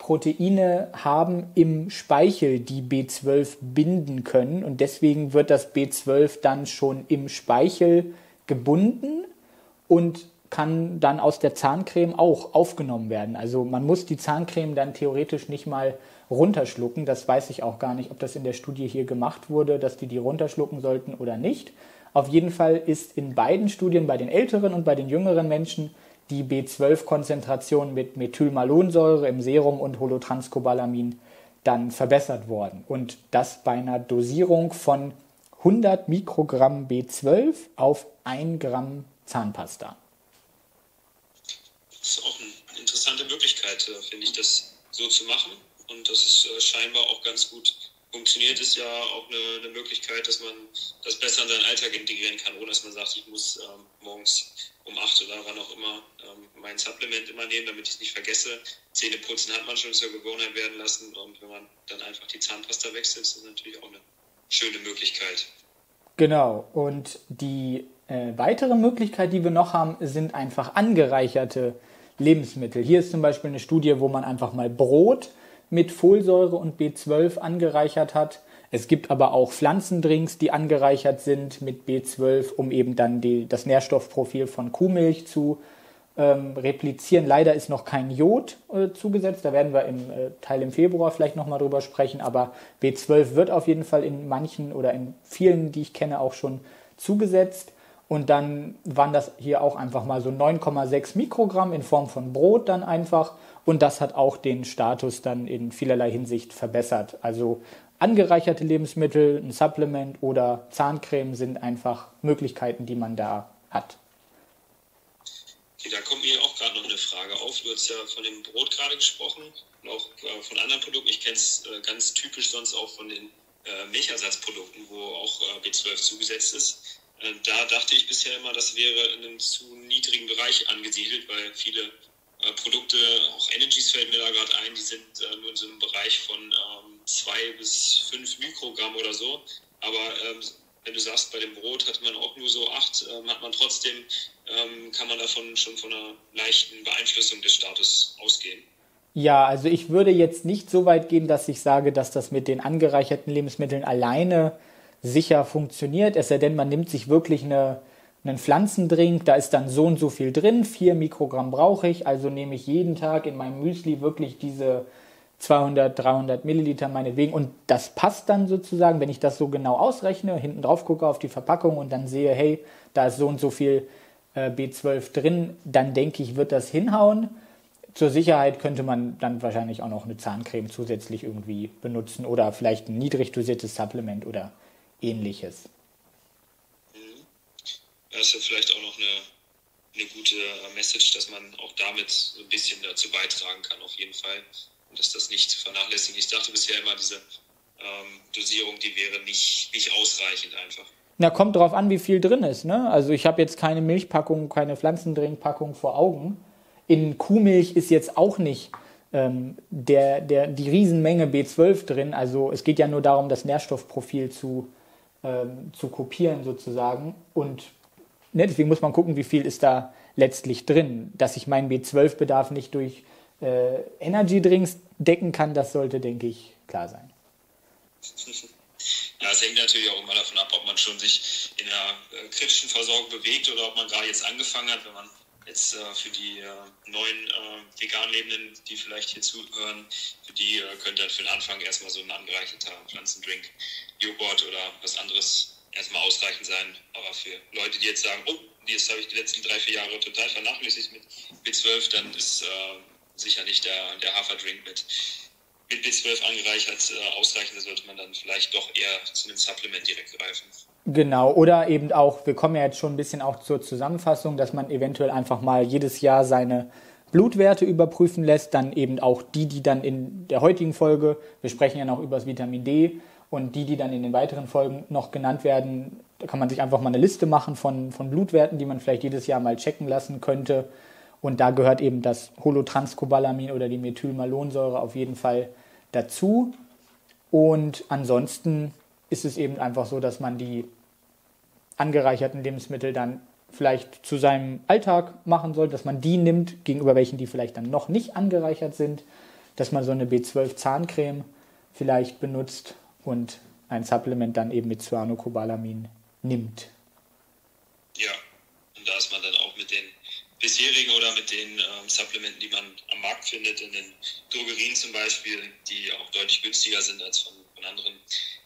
Proteine 0.00 0.88
haben 0.94 1.50
im 1.54 1.90
Speichel, 1.90 2.58
die 2.58 2.80
B12 2.80 3.58
binden 3.60 4.24
können. 4.24 4.64
Und 4.64 4.80
deswegen 4.80 5.34
wird 5.34 5.50
das 5.50 5.74
B12 5.74 6.40
dann 6.40 6.64
schon 6.64 7.04
im 7.08 7.28
Speichel 7.28 8.14
gebunden 8.46 9.26
und 9.88 10.26
kann 10.48 11.00
dann 11.00 11.20
aus 11.20 11.38
der 11.38 11.54
Zahncreme 11.54 12.18
auch 12.18 12.54
aufgenommen 12.54 13.10
werden. 13.10 13.36
Also 13.36 13.62
man 13.62 13.84
muss 13.84 14.06
die 14.06 14.16
Zahncreme 14.16 14.74
dann 14.74 14.94
theoretisch 14.94 15.50
nicht 15.50 15.66
mal 15.66 15.94
runterschlucken. 16.30 17.04
Das 17.04 17.28
weiß 17.28 17.50
ich 17.50 17.62
auch 17.62 17.78
gar 17.78 17.94
nicht, 17.94 18.10
ob 18.10 18.18
das 18.18 18.34
in 18.36 18.42
der 18.42 18.54
Studie 18.54 18.88
hier 18.88 19.04
gemacht 19.04 19.50
wurde, 19.50 19.78
dass 19.78 19.98
die 19.98 20.06
die 20.06 20.18
runterschlucken 20.18 20.80
sollten 20.80 21.12
oder 21.12 21.36
nicht. 21.36 21.72
Auf 22.14 22.26
jeden 22.26 22.50
Fall 22.50 22.76
ist 22.76 23.18
in 23.18 23.34
beiden 23.34 23.68
Studien, 23.68 24.06
bei 24.06 24.16
den 24.16 24.30
älteren 24.30 24.72
und 24.72 24.84
bei 24.84 24.94
den 24.94 25.10
jüngeren 25.10 25.46
Menschen, 25.46 25.90
die 26.30 26.44
B12-Konzentration 26.44 27.92
mit 27.92 28.16
Methylmalonsäure 28.16 29.28
im 29.28 29.42
Serum 29.42 29.80
und 29.80 30.00
Holotranscobalamin 30.00 31.20
dann 31.64 31.90
verbessert 31.90 32.48
worden. 32.48 32.84
Und 32.88 33.18
das 33.30 33.62
bei 33.62 33.72
einer 33.72 33.98
Dosierung 33.98 34.72
von 34.72 35.12
100 35.58 36.08
Mikrogramm 36.08 36.88
B12 36.88 37.54
auf 37.76 38.06
1 38.24 38.60
Gramm 38.60 39.04
Zahnpasta 39.26 39.96
ist 42.02 42.22
auch 42.24 42.38
eine 42.40 42.80
interessante 42.80 43.24
Möglichkeit, 43.24 43.88
äh, 43.88 44.02
finde 44.02 44.26
ich, 44.26 44.32
das 44.32 44.74
so 44.90 45.06
zu 45.08 45.24
machen. 45.24 45.52
Und 45.88 46.08
das 46.08 46.22
ist 46.22 46.46
äh, 46.46 46.60
scheinbar 46.60 47.02
auch 47.04 47.22
ganz 47.22 47.50
gut 47.50 47.74
funktioniert, 48.12 48.58
ist 48.60 48.76
ja 48.76 49.02
auch 49.14 49.28
eine, 49.28 49.60
eine, 49.60 49.68
Möglichkeit, 49.68 50.26
dass 50.26 50.40
man 50.40 50.52
das 51.04 51.16
besser 51.16 51.42
in 51.42 51.48
seinen 51.48 51.64
Alltag 51.66 51.94
integrieren 51.94 52.36
kann, 52.38 52.56
ohne 52.56 52.66
dass 52.66 52.82
man 52.82 52.92
sagt, 52.92 53.16
ich 53.16 53.26
muss 53.28 53.58
ähm, 53.58 53.86
morgens 54.00 54.69
um 54.84 54.98
8 54.98 55.22
oder 55.26 55.36
wann 55.46 55.58
auch 55.58 55.76
immer 55.76 56.02
ähm, 56.24 56.46
mein 56.60 56.78
Supplement 56.78 57.28
immer 57.28 57.46
nehmen, 57.46 57.66
damit 57.66 57.86
ich 57.86 57.94
es 57.94 58.00
nicht 58.00 58.12
vergesse. 58.12 58.48
Zähne 58.92 59.18
putzen 59.18 59.52
hat 59.54 59.66
man 59.66 59.76
schon 59.76 59.92
zur 59.92 60.10
Gewohnheit 60.12 60.54
werden 60.54 60.78
lassen 60.78 61.14
und 61.14 61.40
wenn 61.42 61.48
man 61.48 61.66
dann 61.88 62.00
einfach 62.02 62.26
die 62.26 62.40
Zahnpasta 62.40 62.92
wechselt, 62.94 63.24
ist 63.24 63.36
das 63.36 63.44
natürlich 63.44 63.82
auch 63.82 63.88
eine 63.88 64.00
schöne 64.48 64.78
Möglichkeit. 64.78 65.46
Genau, 66.16 66.68
und 66.74 67.18
die 67.28 67.86
äh, 68.08 68.32
weitere 68.36 68.74
Möglichkeit, 68.74 69.32
die 69.32 69.42
wir 69.42 69.50
noch 69.50 69.72
haben, 69.72 69.96
sind 70.00 70.34
einfach 70.34 70.74
angereicherte 70.74 71.74
Lebensmittel. 72.18 72.82
Hier 72.82 73.00
ist 73.00 73.10
zum 73.10 73.22
Beispiel 73.22 73.48
eine 73.48 73.60
Studie, 73.60 73.98
wo 73.98 74.08
man 74.08 74.24
einfach 74.24 74.52
mal 74.52 74.68
Brot 74.68 75.30
mit 75.70 75.92
Folsäure 75.92 76.56
und 76.56 76.78
B12 76.78 77.38
angereichert 77.38 78.14
hat. 78.14 78.40
Es 78.70 78.86
gibt 78.86 79.10
aber 79.10 79.32
auch 79.32 79.52
Pflanzendrinks, 79.52 80.38
die 80.38 80.52
angereichert 80.52 81.20
sind 81.20 81.60
mit 81.60 81.88
B12, 81.88 82.52
um 82.54 82.70
eben 82.70 82.94
dann 82.94 83.20
die, 83.20 83.48
das 83.48 83.66
Nährstoffprofil 83.66 84.46
von 84.46 84.70
Kuhmilch 84.70 85.26
zu 85.26 85.58
ähm, 86.16 86.56
replizieren. 86.56 87.26
Leider 87.26 87.54
ist 87.54 87.68
noch 87.68 87.84
kein 87.84 88.10
Jod 88.10 88.58
äh, 88.72 88.90
zugesetzt, 88.92 89.44
da 89.44 89.52
werden 89.52 89.72
wir 89.72 89.86
im 89.86 89.98
äh, 90.10 90.30
Teil 90.40 90.62
im 90.62 90.70
Februar 90.70 91.10
vielleicht 91.10 91.34
nochmal 91.34 91.58
drüber 91.58 91.80
sprechen, 91.80 92.20
aber 92.20 92.52
B12 92.80 93.34
wird 93.34 93.50
auf 93.50 93.66
jeden 93.66 93.84
Fall 93.84 94.04
in 94.04 94.28
manchen 94.28 94.72
oder 94.72 94.92
in 94.92 95.14
vielen, 95.24 95.72
die 95.72 95.82
ich 95.82 95.92
kenne, 95.92 96.20
auch 96.20 96.34
schon 96.34 96.60
zugesetzt. 96.96 97.72
Und 98.06 98.28
dann 98.28 98.74
waren 98.84 99.12
das 99.12 99.30
hier 99.38 99.62
auch 99.62 99.76
einfach 99.76 100.04
mal 100.04 100.20
so 100.20 100.30
9,6 100.30 101.16
Mikrogramm 101.16 101.72
in 101.72 101.82
Form 101.82 102.08
von 102.08 102.32
Brot 102.32 102.68
dann 102.68 102.82
einfach. 102.82 103.34
Und 103.64 103.82
das 103.82 104.00
hat 104.00 104.16
auch 104.16 104.36
den 104.36 104.64
Status 104.64 105.22
dann 105.22 105.46
in 105.46 105.70
vielerlei 105.70 106.10
Hinsicht 106.10 106.52
verbessert. 106.52 107.18
Also 107.22 107.60
angereicherte 108.00 108.64
Lebensmittel, 108.64 109.38
ein 109.38 109.52
Supplement 109.52 110.16
oder 110.22 110.66
Zahncreme 110.72 111.34
sind 111.36 111.58
einfach 111.58 112.08
Möglichkeiten, 112.22 112.86
die 112.86 112.96
man 112.96 113.14
da 113.14 113.54
hat. 113.70 113.96
Okay, 115.78 115.90
da 115.90 116.00
kommt 116.02 116.22
mir 116.22 116.40
auch 116.42 116.56
gerade 116.56 116.76
noch 116.76 116.84
eine 116.84 116.98
Frage 116.98 117.34
auf. 117.40 117.60
Du 117.60 117.70
hast 117.72 117.88
ja 117.88 117.96
von 118.14 118.24
dem 118.24 118.42
Brot 118.42 118.70
gerade 118.70 118.96
gesprochen 118.96 119.44
und 119.82 119.88
auch 119.88 120.08
äh, 120.22 120.42
von 120.42 120.58
anderen 120.58 120.80
Produkten. 120.82 121.08
Ich 121.08 121.20
kenne 121.20 121.36
es 121.36 121.64
äh, 121.66 121.80
ganz 121.82 122.12
typisch 122.12 122.50
sonst 122.50 122.74
auch 122.74 122.88
von 122.96 123.08
den 123.08 123.30
äh, 123.64 123.86
Milchersatzprodukten, 123.90 124.86
wo 124.88 124.98
auch 124.98 125.40
äh, 125.42 125.68
B12 125.68 125.96
zugesetzt 125.96 126.54
ist. 126.54 126.96
Da 127.44 127.66
dachte 127.66 127.94
ich 127.94 128.08
bisher 128.08 128.34
immer, 128.38 128.50
das 128.54 128.74
wäre 128.74 129.08
in 129.08 129.24
einem 129.26 129.38
zu 129.38 129.76
niedrigen 129.76 130.26
Bereich 130.26 130.66
angesiedelt, 130.70 131.28
weil 131.28 131.52
viele 131.52 131.92
Produkte, 132.62 132.96
auch 133.36 133.50
Energies 133.52 133.90
fällt 133.90 134.10
mir 134.10 134.20
da 134.20 134.30
gerade 134.30 134.56
ein, 134.64 134.74
die 134.74 134.80
sind 134.80 135.04
nur 135.42 135.50
in 135.50 135.56
so 135.56 135.66
einem 135.66 135.78
Bereich 135.78 136.18
von 136.20 136.40
ähm, 136.40 136.89
zwei 137.04 137.52
bis 137.58 138.08
fünf 138.10 138.38
Mikrogramm 138.38 138.94
oder 138.96 139.12
so. 139.12 139.40
Aber 139.80 139.96
ähm, 140.30 140.40
wenn 140.84 140.94
du 140.94 141.00
sagst, 141.00 141.32
bei 141.32 141.38
dem 141.38 141.54
Brot 141.54 141.86
hat 141.88 142.00
man 142.02 142.14
auch 142.16 142.36
nur 142.36 142.48
so 142.48 142.68
acht, 142.70 143.06
ähm, 143.10 143.28
hat 143.28 143.42
man 143.42 143.52
trotzdem, 143.52 143.92
ähm, 144.48 144.92
kann 144.92 145.08
man 145.08 145.18
davon 145.18 145.56
schon 145.56 145.76
von 145.76 145.92
einer 145.92 146.14
leichten 146.34 146.82
Beeinflussung 146.84 147.40
des 147.42 147.54
Status 147.54 148.16
ausgehen. 148.22 148.62
Ja, 149.12 149.46
also 149.46 149.68
ich 149.68 149.88
würde 149.88 150.10
jetzt 150.10 150.44
nicht 150.44 150.70
so 150.70 150.84
weit 150.84 151.08
gehen, 151.08 151.26
dass 151.26 151.48
ich 151.48 151.60
sage, 151.60 151.92
dass 151.92 152.12
das 152.12 152.30
mit 152.30 152.46
den 152.46 152.60
angereicherten 152.60 153.32
Lebensmitteln 153.32 153.84
alleine 153.84 154.52
sicher 155.02 155.44
funktioniert. 155.44 156.16
Es 156.16 156.28
sei 156.28 156.38
denn, 156.38 156.54
man 156.54 156.68
nimmt 156.68 156.88
sich 156.88 157.08
wirklich 157.08 157.42
eine, 157.42 157.82
einen 158.24 158.38
Pflanzendrink, 158.38 159.24
da 159.24 159.34
ist 159.34 159.50
dann 159.50 159.68
so 159.68 159.84
und 159.84 159.98
so 159.98 160.10
viel 160.10 160.32
drin, 160.32 160.64
vier 160.64 160.94
Mikrogramm 160.94 161.50
brauche 161.50 161.88
ich, 161.88 162.06
also 162.06 162.30
nehme 162.30 162.54
ich 162.54 162.66
jeden 162.66 162.96
Tag 162.96 163.26
in 163.26 163.36
meinem 163.36 163.60
Müsli 163.60 164.00
wirklich 164.00 164.38
diese 164.38 164.86
200, 165.40 165.98
300 165.98 166.44
Milliliter 166.44 166.88
meinetwegen 166.88 167.32
und 167.32 167.50
das 167.66 167.94
passt 167.94 168.28
dann 168.28 168.46
sozusagen, 168.46 169.00
wenn 169.00 169.08
ich 169.08 169.20
das 169.20 169.38
so 169.38 169.48
genau 169.48 169.76
ausrechne, 169.76 170.36
hinten 170.36 170.60
drauf 170.60 170.84
gucke 170.84 171.06
auf 171.06 171.18
die 171.18 171.28
Verpackung 171.28 171.78
und 171.78 171.90
dann 171.90 172.06
sehe, 172.06 172.34
hey, 172.34 172.62
da 172.92 173.06
ist 173.06 173.16
so 173.16 173.26
und 173.26 173.40
so 173.40 173.50
viel 173.50 173.88
äh, 174.34 174.50
B12 174.50 175.12
drin, 175.12 175.56
dann 175.64 175.94
denke 175.94 176.22
ich, 176.22 176.36
wird 176.36 176.52
das 176.52 176.68
hinhauen. 176.70 177.30
Zur 177.94 178.10
Sicherheit 178.10 178.60
könnte 178.60 178.82
man 178.82 179.18
dann 179.18 179.40
wahrscheinlich 179.40 179.82
auch 179.82 179.88
noch 179.88 180.04
eine 180.04 180.18
Zahncreme 180.18 180.70
zusätzlich 180.70 181.24
irgendwie 181.24 181.68
benutzen 181.80 182.26
oder 182.26 182.52
vielleicht 182.52 182.88
ein 182.88 182.98
niedrig 182.98 183.32
dosiertes 183.32 183.74
Supplement 183.74 184.26
oder 184.26 184.52
ähnliches. 185.00 185.70
Das 188.12 188.20
ist 188.20 188.34
ja 188.34 188.40
vielleicht 188.40 188.72
auch 188.76 188.82
noch 188.82 188.96
eine, 188.98 189.22
eine 189.94 190.04
gute 190.10 190.36
Message, 190.74 191.14
dass 191.14 191.30
man 191.30 191.42
auch 191.64 191.72
damit 191.72 192.34
ein 192.38 192.48
bisschen 192.48 192.78
dazu 192.82 193.10
beitragen 193.10 193.62
kann, 193.62 193.80
auf 193.80 193.94
jeden 193.94 194.12
Fall. 194.12 194.42
Dass 194.96 195.12
das 195.12 195.30
nicht 195.30 195.50
zu 195.50 195.58
vernachlässigen. 195.60 196.18
Ich 196.18 196.28
dachte 196.28 196.50
bisher 196.50 196.80
immer, 196.80 196.96
diese 196.96 197.14
ähm, 197.14 198.20
Dosierung, 198.34 198.74
die 198.78 198.94
wäre 198.96 199.22
nicht, 199.24 199.70
nicht 199.72 199.90
ausreichend 200.00 200.54
einfach. 200.56 200.84
Na, 201.18 201.30
kommt 201.30 201.56
drauf 201.56 201.74
an, 201.74 201.90
wie 201.90 201.98
viel 201.98 202.20
drin 202.20 202.42
ist. 202.42 202.64
Ne? 202.64 202.90
Also 202.90 203.12
ich 203.12 203.26
habe 203.26 203.42
jetzt 203.42 203.58
keine 203.58 203.82
Milchpackung, 203.82 204.48
keine 204.48 204.76
Pflanzendrinkpackung 204.76 205.74
vor 205.74 205.98
Augen. 205.98 206.42
In 206.86 207.18
Kuhmilch 207.18 207.76
ist 207.76 207.90
jetzt 207.90 208.16
auch 208.16 208.38
nicht 208.38 208.70
ähm, 209.12 209.56
der, 209.70 210.20
der, 210.20 210.46
die 210.46 210.70
Riesenmenge 210.70 211.26
B12 211.26 211.84
drin. 211.84 212.14
Also 212.14 212.50
es 212.52 212.64
geht 212.64 212.78
ja 212.78 212.88
nur 212.88 213.02
darum, 213.02 213.28
das 213.28 213.44
Nährstoffprofil 213.44 214.30
zu, 214.30 214.68
ähm, 215.22 215.72
zu 215.72 215.88
kopieren 215.88 216.42
sozusagen. 216.42 217.14
Und 217.34 217.64
ne, 218.32 218.46
deswegen 218.46 218.68
muss 218.68 218.80
man 218.80 218.92
gucken, 218.92 219.16
wie 219.16 219.24
viel 219.24 219.44
ist 219.44 219.62
da 219.62 219.92
letztlich 220.16 220.66
drin. 220.66 221.12
Dass 221.18 221.36
ich 221.36 221.46
meinen 221.46 221.70
B12-Bedarf 221.70 222.50
nicht 222.50 222.74
durch 222.74 223.04
äh, 223.40 223.80
Energy 224.00 224.40
Drinks 224.40 224.78
decken 224.98 225.32
kann, 225.32 225.54
das 225.54 225.72
sollte, 225.72 226.00
denke 226.00 226.26
ich, 226.26 226.54
klar 226.66 226.88
sein. 226.88 227.12
Ja, 229.22 229.30
es 229.32 229.42
hängt 229.42 229.56
natürlich 229.56 229.90
auch 229.90 230.02
immer 230.02 230.14
davon 230.14 230.38
ab, 230.38 230.50
ob 230.54 230.66
man 230.66 230.78
schon 230.78 230.98
sich 230.98 231.52
in 231.58 231.66
der 231.66 232.18
äh, 232.18 232.28
kritischen 232.28 232.70
Versorgung 232.70 233.10
bewegt 233.10 233.50
oder 233.50 233.68
ob 233.68 233.76
man 233.76 233.86
gerade 233.86 234.06
jetzt 234.06 234.24
angefangen 234.24 234.70
hat, 234.70 234.82
wenn 234.86 234.94
man 234.94 235.10
jetzt 235.46 235.74
äh, 235.74 235.94
für 235.94 236.08
die 236.08 236.38
äh, 236.38 236.46
neuen 236.86 237.26
äh, 237.26 237.80
vegan 237.82 238.10
Lebenden, 238.10 238.58
die 238.68 238.76
vielleicht 238.76 239.10
hier 239.10 239.20
zuhören, 239.20 239.84
für 240.22 240.32
die 240.32 240.58
äh, 240.58 240.76
könnte 240.82 241.02
dann 241.02 241.10
für 241.10 241.22
den 241.22 241.32
Anfang 241.32 241.60
erstmal 241.60 241.90
so 241.90 242.00
ein 242.00 242.10
angereicherter 242.10 242.72
Pflanzendrink, 242.88 243.50
Joghurt 243.98 244.42
oder 244.46 244.72
was 244.80 244.96
anderes 244.96 245.58
erstmal 245.72 246.02
ausreichend 246.02 246.46
sein. 246.46 246.76
Aber 246.94 247.12
für 247.12 247.38
Leute, 247.52 247.78
die 247.78 247.86
jetzt 247.86 248.02
sagen, 248.02 248.22
oh, 248.26 248.38
das 248.72 248.88
habe 248.88 249.00
ich 249.00 249.08
die 249.08 249.16
letzten 249.16 249.42
drei, 249.42 249.58
vier 249.58 249.74
Jahre 249.74 250.00
total 250.00 250.28
vernachlässigt 250.28 250.92
mit 250.92 251.02
B12, 251.44 251.90
dann 251.90 252.14
ist 252.14 252.42
äh, 252.42 252.46
sicherlich 253.20 253.60
der, 253.60 253.96
der 254.02 254.14
Haferdrink 254.14 254.64
mit, 254.66 254.84
mit 255.70 255.84
B12 255.84 256.22
angereichert 256.28 256.92
äh, 256.92 257.18
ausreichend. 257.18 257.56
Da 257.56 257.60
sollte 257.60 257.86
man 257.86 257.96
dann 257.96 258.12
vielleicht 258.14 258.54
doch 258.54 258.68
eher 258.74 259.04
zu 259.12 259.28
einem 259.28 259.36
Supplement 259.36 259.86
direkt 259.86 260.18
greifen. 260.18 260.46
Genau, 260.86 261.32
oder 261.32 261.68
eben 261.68 261.92
auch, 261.92 262.26
wir 262.26 262.34
kommen 262.34 262.56
ja 262.56 262.62
jetzt 262.62 262.78
schon 262.78 262.94
ein 262.94 262.96
bisschen 262.96 263.20
auch 263.20 263.40
zur 263.40 263.60
Zusammenfassung, 263.60 264.36
dass 264.36 264.52
man 264.52 264.70
eventuell 264.70 265.10
einfach 265.10 265.42
mal 265.42 265.62
jedes 265.62 266.00
Jahr 266.00 266.24
seine 266.24 266.70
Blutwerte 267.12 267.64
überprüfen 267.64 268.24
lässt, 268.24 268.54
dann 268.54 268.72
eben 268.72 268.98
auch 269.00 269.22
die, 269.22 269.46
die 269.46 269.62
dann 269.62 269.82
in 269.84 270.28
der 270.28 270.40
heutigen 270.40 270.72
Folge, 270.72 271.16
wir 271.42 271.50
sprechen 271.50 271.78
ja 271.78 271.84
noch 271.84 272.00
über 272.00 272.16
das 272.16 272.26
Vitamin 272.26 272.64
D 272.64 273.00
und 273.30 273.54
die, 273.56 273.64
die 273.64 273.76
dann 273.76 273.92
in 273.92 274.02
den 274.02 274.12
weiteren 274.12 274.46
Folgen 274.46 274.84
noch 274.88 275.10
genannt 275.10 275.44
werden, 275.44 276.00
da 276.18 276.26
kann 276.26 276.38
man 276.38 276.48
sich 276.48 276.60
einfach 276.62 276.80
mal 276.80 276.88
eine 276.88 276.98
Liste 276.98 277.26
machen 277.26 277.56
von, 277.56 277.92
von 277.92 278.10
Blutwerten, 278.10 278.58
die 278.58 278.66
man 278.66 278.80
vielleicht 278.80 279.02
jedes 279.02 279.26
Jahr 279.26 279.40
mal 279.40 279.56
checken 279.56 279.88
lassen 279.88 280.20
könnte. 280.20 280.68
Und 281.22 281.40
da 281.40 281.50
gehört 281.50 281.80
eben 281.80 282.02
das 282.02 282.30
Holotranscobalamin 282.42 283.50
oder 283.50 283.68
die 283.68 283.78
Methylmalonsäure 283.78 284.80
auf 284.80 284.96
jeden 284.96 285.16
Fall 285.16 285.48
dazu. 285.92 286.54
Und 287.30 287.84
ansonsten 287.88 288.72
ist 289.10 289.24
es 289.24 289.36
eben 289.36 289.58
einfach 289.58 289.86
so, 289.86 290.00
dass 290.00 290.20
man 290.20 290.38
die 290.38 290.64
angereicherten 291.76 292.42
Lebensmittel 292.42 292.92
dann 292.92 293.20
vielleicht 293.52 294.06
zu 294.06 294.16
seinem 294.16 294.60
Alltag 294.66 295.26
machen 295.26 295.54
soll, 295.54 295.68
dass 295.68 295.84
man 295.84 296.00
die 296.00 296.16
nimmt 296.16 296.64
gegenüber 296.64 296.94
welchen, 296.94 297.18
die 297.18 297.26
vielleicht 297.26 297.56
dann 297.56 297.70
noch 297.70 297.88
nicht 297.88 298.16
angereichert 298.16 298.74
sind, 298.74 299.02
dass 299.56 299.72
man 299.72 299.84
so 299.84 299.90
eine 299.90 300.06
B12 300.06 300.56
Zahncreme 300.56 301.24
vielleicht 301.72 302.20
benutzt 302.20 302.74
und 303.04 303.38
ein 303.68 303.84
Supplement 303.84 304.36
dann 304.36 304.50
eben 304.50 304.68
mit 304.68 304.82
Cyanocobalamin 304.82 305.88
nimmt. 306.22 306.68
Ja, 307.96 308.10
und 308.76 308.88
da 308.88 308.96
ist 308.96 309.12
man 309.12 309.20
dann 309.22 309.34
auch 309.34 309.56
mit 309.56 309.70
den 309.70 309.84
bisherigen 310.40 310.90
oder 310.92 311.14
mit 311.14 311.30
den 311.30 311.58
ähm, 311.58 311.88
Supplementen, 311.88 312.40
die 312.40 312.48
man 312.48 312.64
am 312.92 313.00
Markt 313.00 313.28
findet, 313.28 313.60
in 313.60 313.72
den 313.72 313.94
Drogerien 314.30 314.74
zum 314.74 314.92
Beispiel, 314.92 315.52
die 315.68 315.92
auch 315.92 316.10
deutlich 316.10 316.42
günstiger 316.42 316.80
sind 316.82 317.02
als 317.02 317.20
von, 317.20 317.34
von 317.54 317.64
anderen 317.64 318.00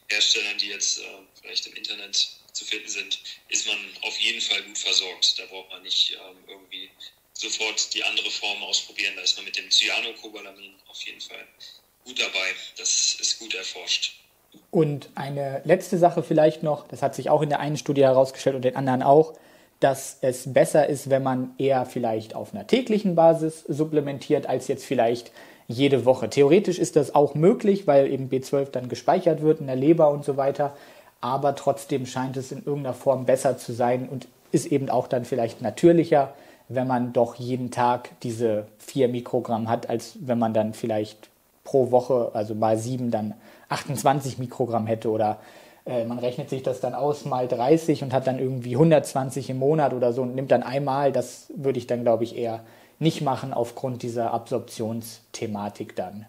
Herstellern, 0.09 0.59
die 0.59 0.69
jetzt 0.69 0.99
äh, 0.99 1.03
vielleicht 1.41 1.67
im 1.67 1.75
Internet 1.75 2.29
zu 2.53 2.65
finden 2.65 2.89
sind, 2.89 3.19
ist 3.49 3.67
man 3.67 3.77
auf 4.03 4.17
jeden 4.19 4.41
Fall 4.41 4.63
gut 4.63 4.79
versorgt. 4.79 5.39
Da 5.39 5.45
braucht 5.47 5.71
man 5.71 5.83
nicht 5.83 6.13
ähm, 6.13 6.37
irgendwie 6.47 6.91
sofort 7.33 7.93
die 7.95 8.05
andere 8.05 8.31
Form 8.31 8.63
ausprobieren. 8.63 9.15
Da 9.17 9.23
ist 9.23 9.37
man 9.37 9.45
mit 9.45 9.57
dem 9.57 9.71
Cyanocobalamin 9.71 10.75
auf 10.89 11.01
jeden 11.03 11.21
Fall 11.21 11.47
gut 12.05 12.21
dabei. 12.21 12.55
Das 12.77 13.17
ist 13.21 13.39
gut 13.39 13.55
erforscht. 13.55 14.21
Und 14.71 15.09
eine 15.17 15.63
letzte 15.65 15.99
Sache 15.99 16.23
vielleicht 16.23 16.63
noch, 16.63 16.87
das 16.87 17.03
hat 17.03 17.15
sich 17.15 17.29
auch 17.29 17.43
in 17.43 17.49
der 17.49 17.61
einen 17.61 17.77
Studie 17.77 18.03
herausgestellt 18.03 18.55
und 18.55 18.63
den 18.63 18.77
anderen 18.77 19.03
auch, 19.03 19.37
dass 19.85 20.17
es 20.23 20.51
besser 20.51 20.89
ist, 20.89 21.11
wenn 21.11 21.23
man 21.23 21.51
eher 21.59 21.85
vielleicht 21.85 22.35
auf 22.35 22.55
einer 22.55 22.67
täglichen 22.67 23.15
Basis 23.15 23.65
supplementiert, 23.69 24.47
als 24.49 24.67
jetzt 24.67 24.87
vielleicht 24.87 25.31
jede 25.69 26.07
Woche. 26.07 26.31
Theoretisch 26.31 26.79
ist 26.79 26.97
das 26.97 27.15
auch 27.15 27.35
möglich, 27.35 27.87
weil 27.87 28.11
eben 28.11 28.31
B12 28.31 28.71
dann 28.71 28.89
gespeichert 28.89 29.43
wird 29.43 29.61
in 29.61 29.67
der 29.67 29.77
Leber 29.77 30.11
und 30.11 30.25
so 30.25 30.39
weiter. 30.39 30.75
Aber 31.21 31.55
trotzdem 31.55 32.07
scheint 32.07 32.39
es 32.39 32.51
in 32.51 32.65
irgendeiner 32.65 32.95
Form 32.95 33.27
besser 33.27 33.59
zu 33.59 33.75
sein 33.75 34.09
und 34.09 34.27
ist 34.53 34.65
eben 34.73 34.89
auch 34.89 35.07
dann 35.07 35.27
vielleicht 35.27 35.61
natürlicher, 35.61 36.33
wenn 36.71 36.87
man 36.87 37.13
doch 37.13 37.35
jeden 37.35 37.71
Tag 37.71 38.09
diese 38.23 38.65
4 38.79 39.09
Mikrogramm 39.09 39.69
hat, 39.69 39.91
als 39.91 40.17
wenn 40.19 40.39
man 40.39 40.55
dann 40.55 40.73
vielleicht 40.73 41.29
pro 41.63 41.91
Woche, 41.91 42.31
also 42.33 42.55
mal 42.55 42.79
7, 42.79 43.11
dann 43.11 43.35
28 43.69 44.39
Mikrogramm 44.39 44.87
hätte 44.87 45.11
oder 45.11 45.41
äh, 45.87 46.05
man 46.05 46.19
rechnet 46.19 46.49
sich 46.49 46.63
das 46.63 46.81
dann 46.81 46.95
aus 46.95 47.25
mal 47.25 47.47
30 47.47 48.03
und 48.03 48.13
hat 48.13 48.27
dann 48.27 48.39
irgendwie 48.39 48.75
120 48.75 49.51
im 49.51 49.59
Monat 49.59 49.93
oder 49.93 50.13
so 50.13 50.23
und 50.23 50.35
nimmt 50.35 50.51
dann 50.51 50.63
einmal. 50.63 51.13
Das 51.13 51.47
würde 51.55 51.79
ich 51.79 51.87
dann, 51.87 52.03
glaube 52.03 52.25
ich, 52.25 52.37
eher 52.37 52.65
nicht 52.99 53.21
machen 53.21 53.53
aufgrund 53.53 54.03
dieser 54.03 54.33
Absorptionsthematik 54.33 55.95
dann. 55.95 56.27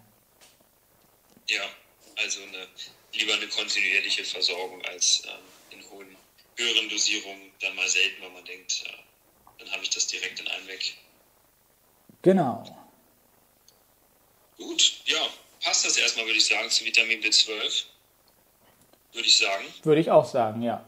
Ja, 1.48 1.62
also 2.16 2.40
eine, 2.42 2.66
lieber 3.14 3.34
eine 3.34 3.46
kontinuierliche 3.46 4.24
Versorgung 4.24 4.82
als 4.86 5.22
ähm, 5.26 5.78
in 5.78 5.90
hohen, 5.90 6.16
höheren 6.56 6.88
Dosierungen 6.88 7.52
dann 7.60 7.74
mal 7.76 7.88
selten, 7.88 8.22
weil 8.22 8.30
man 8.30 8.44
denkt, 8.44 8.84
äh, 8.86 8.90
dann 9.58 9.70
habe 9.72 9.82
ich 9.82 9.90
das 9.90 10.06
direkt 10.06 10.40
in 10.40 10.48
einem 10.48 10.66
weg. 10.66 10.96
Genau. 12.22 12.64
Gut, 14.58 15.00
ja, 15.06 15.28
passt 15.62 15.86
das 15.86 15.96
erstmal, 15.96 16.26
würde 16.26 16.38
ich 16.38 16.46
sagen, 16.46 16.68
zu 16.68 16.84
Vitamin 16.84 17.20
B12. 17.22 17.84
Würde 19.12 19.26
ich 19.26 19.38
sagen. 19.38 19.64
Würde 19.82 20.00
ich 20.00 20.10
auch 20.10 20.24
sagen, 20.24 20.62
ja. 20.62 20.84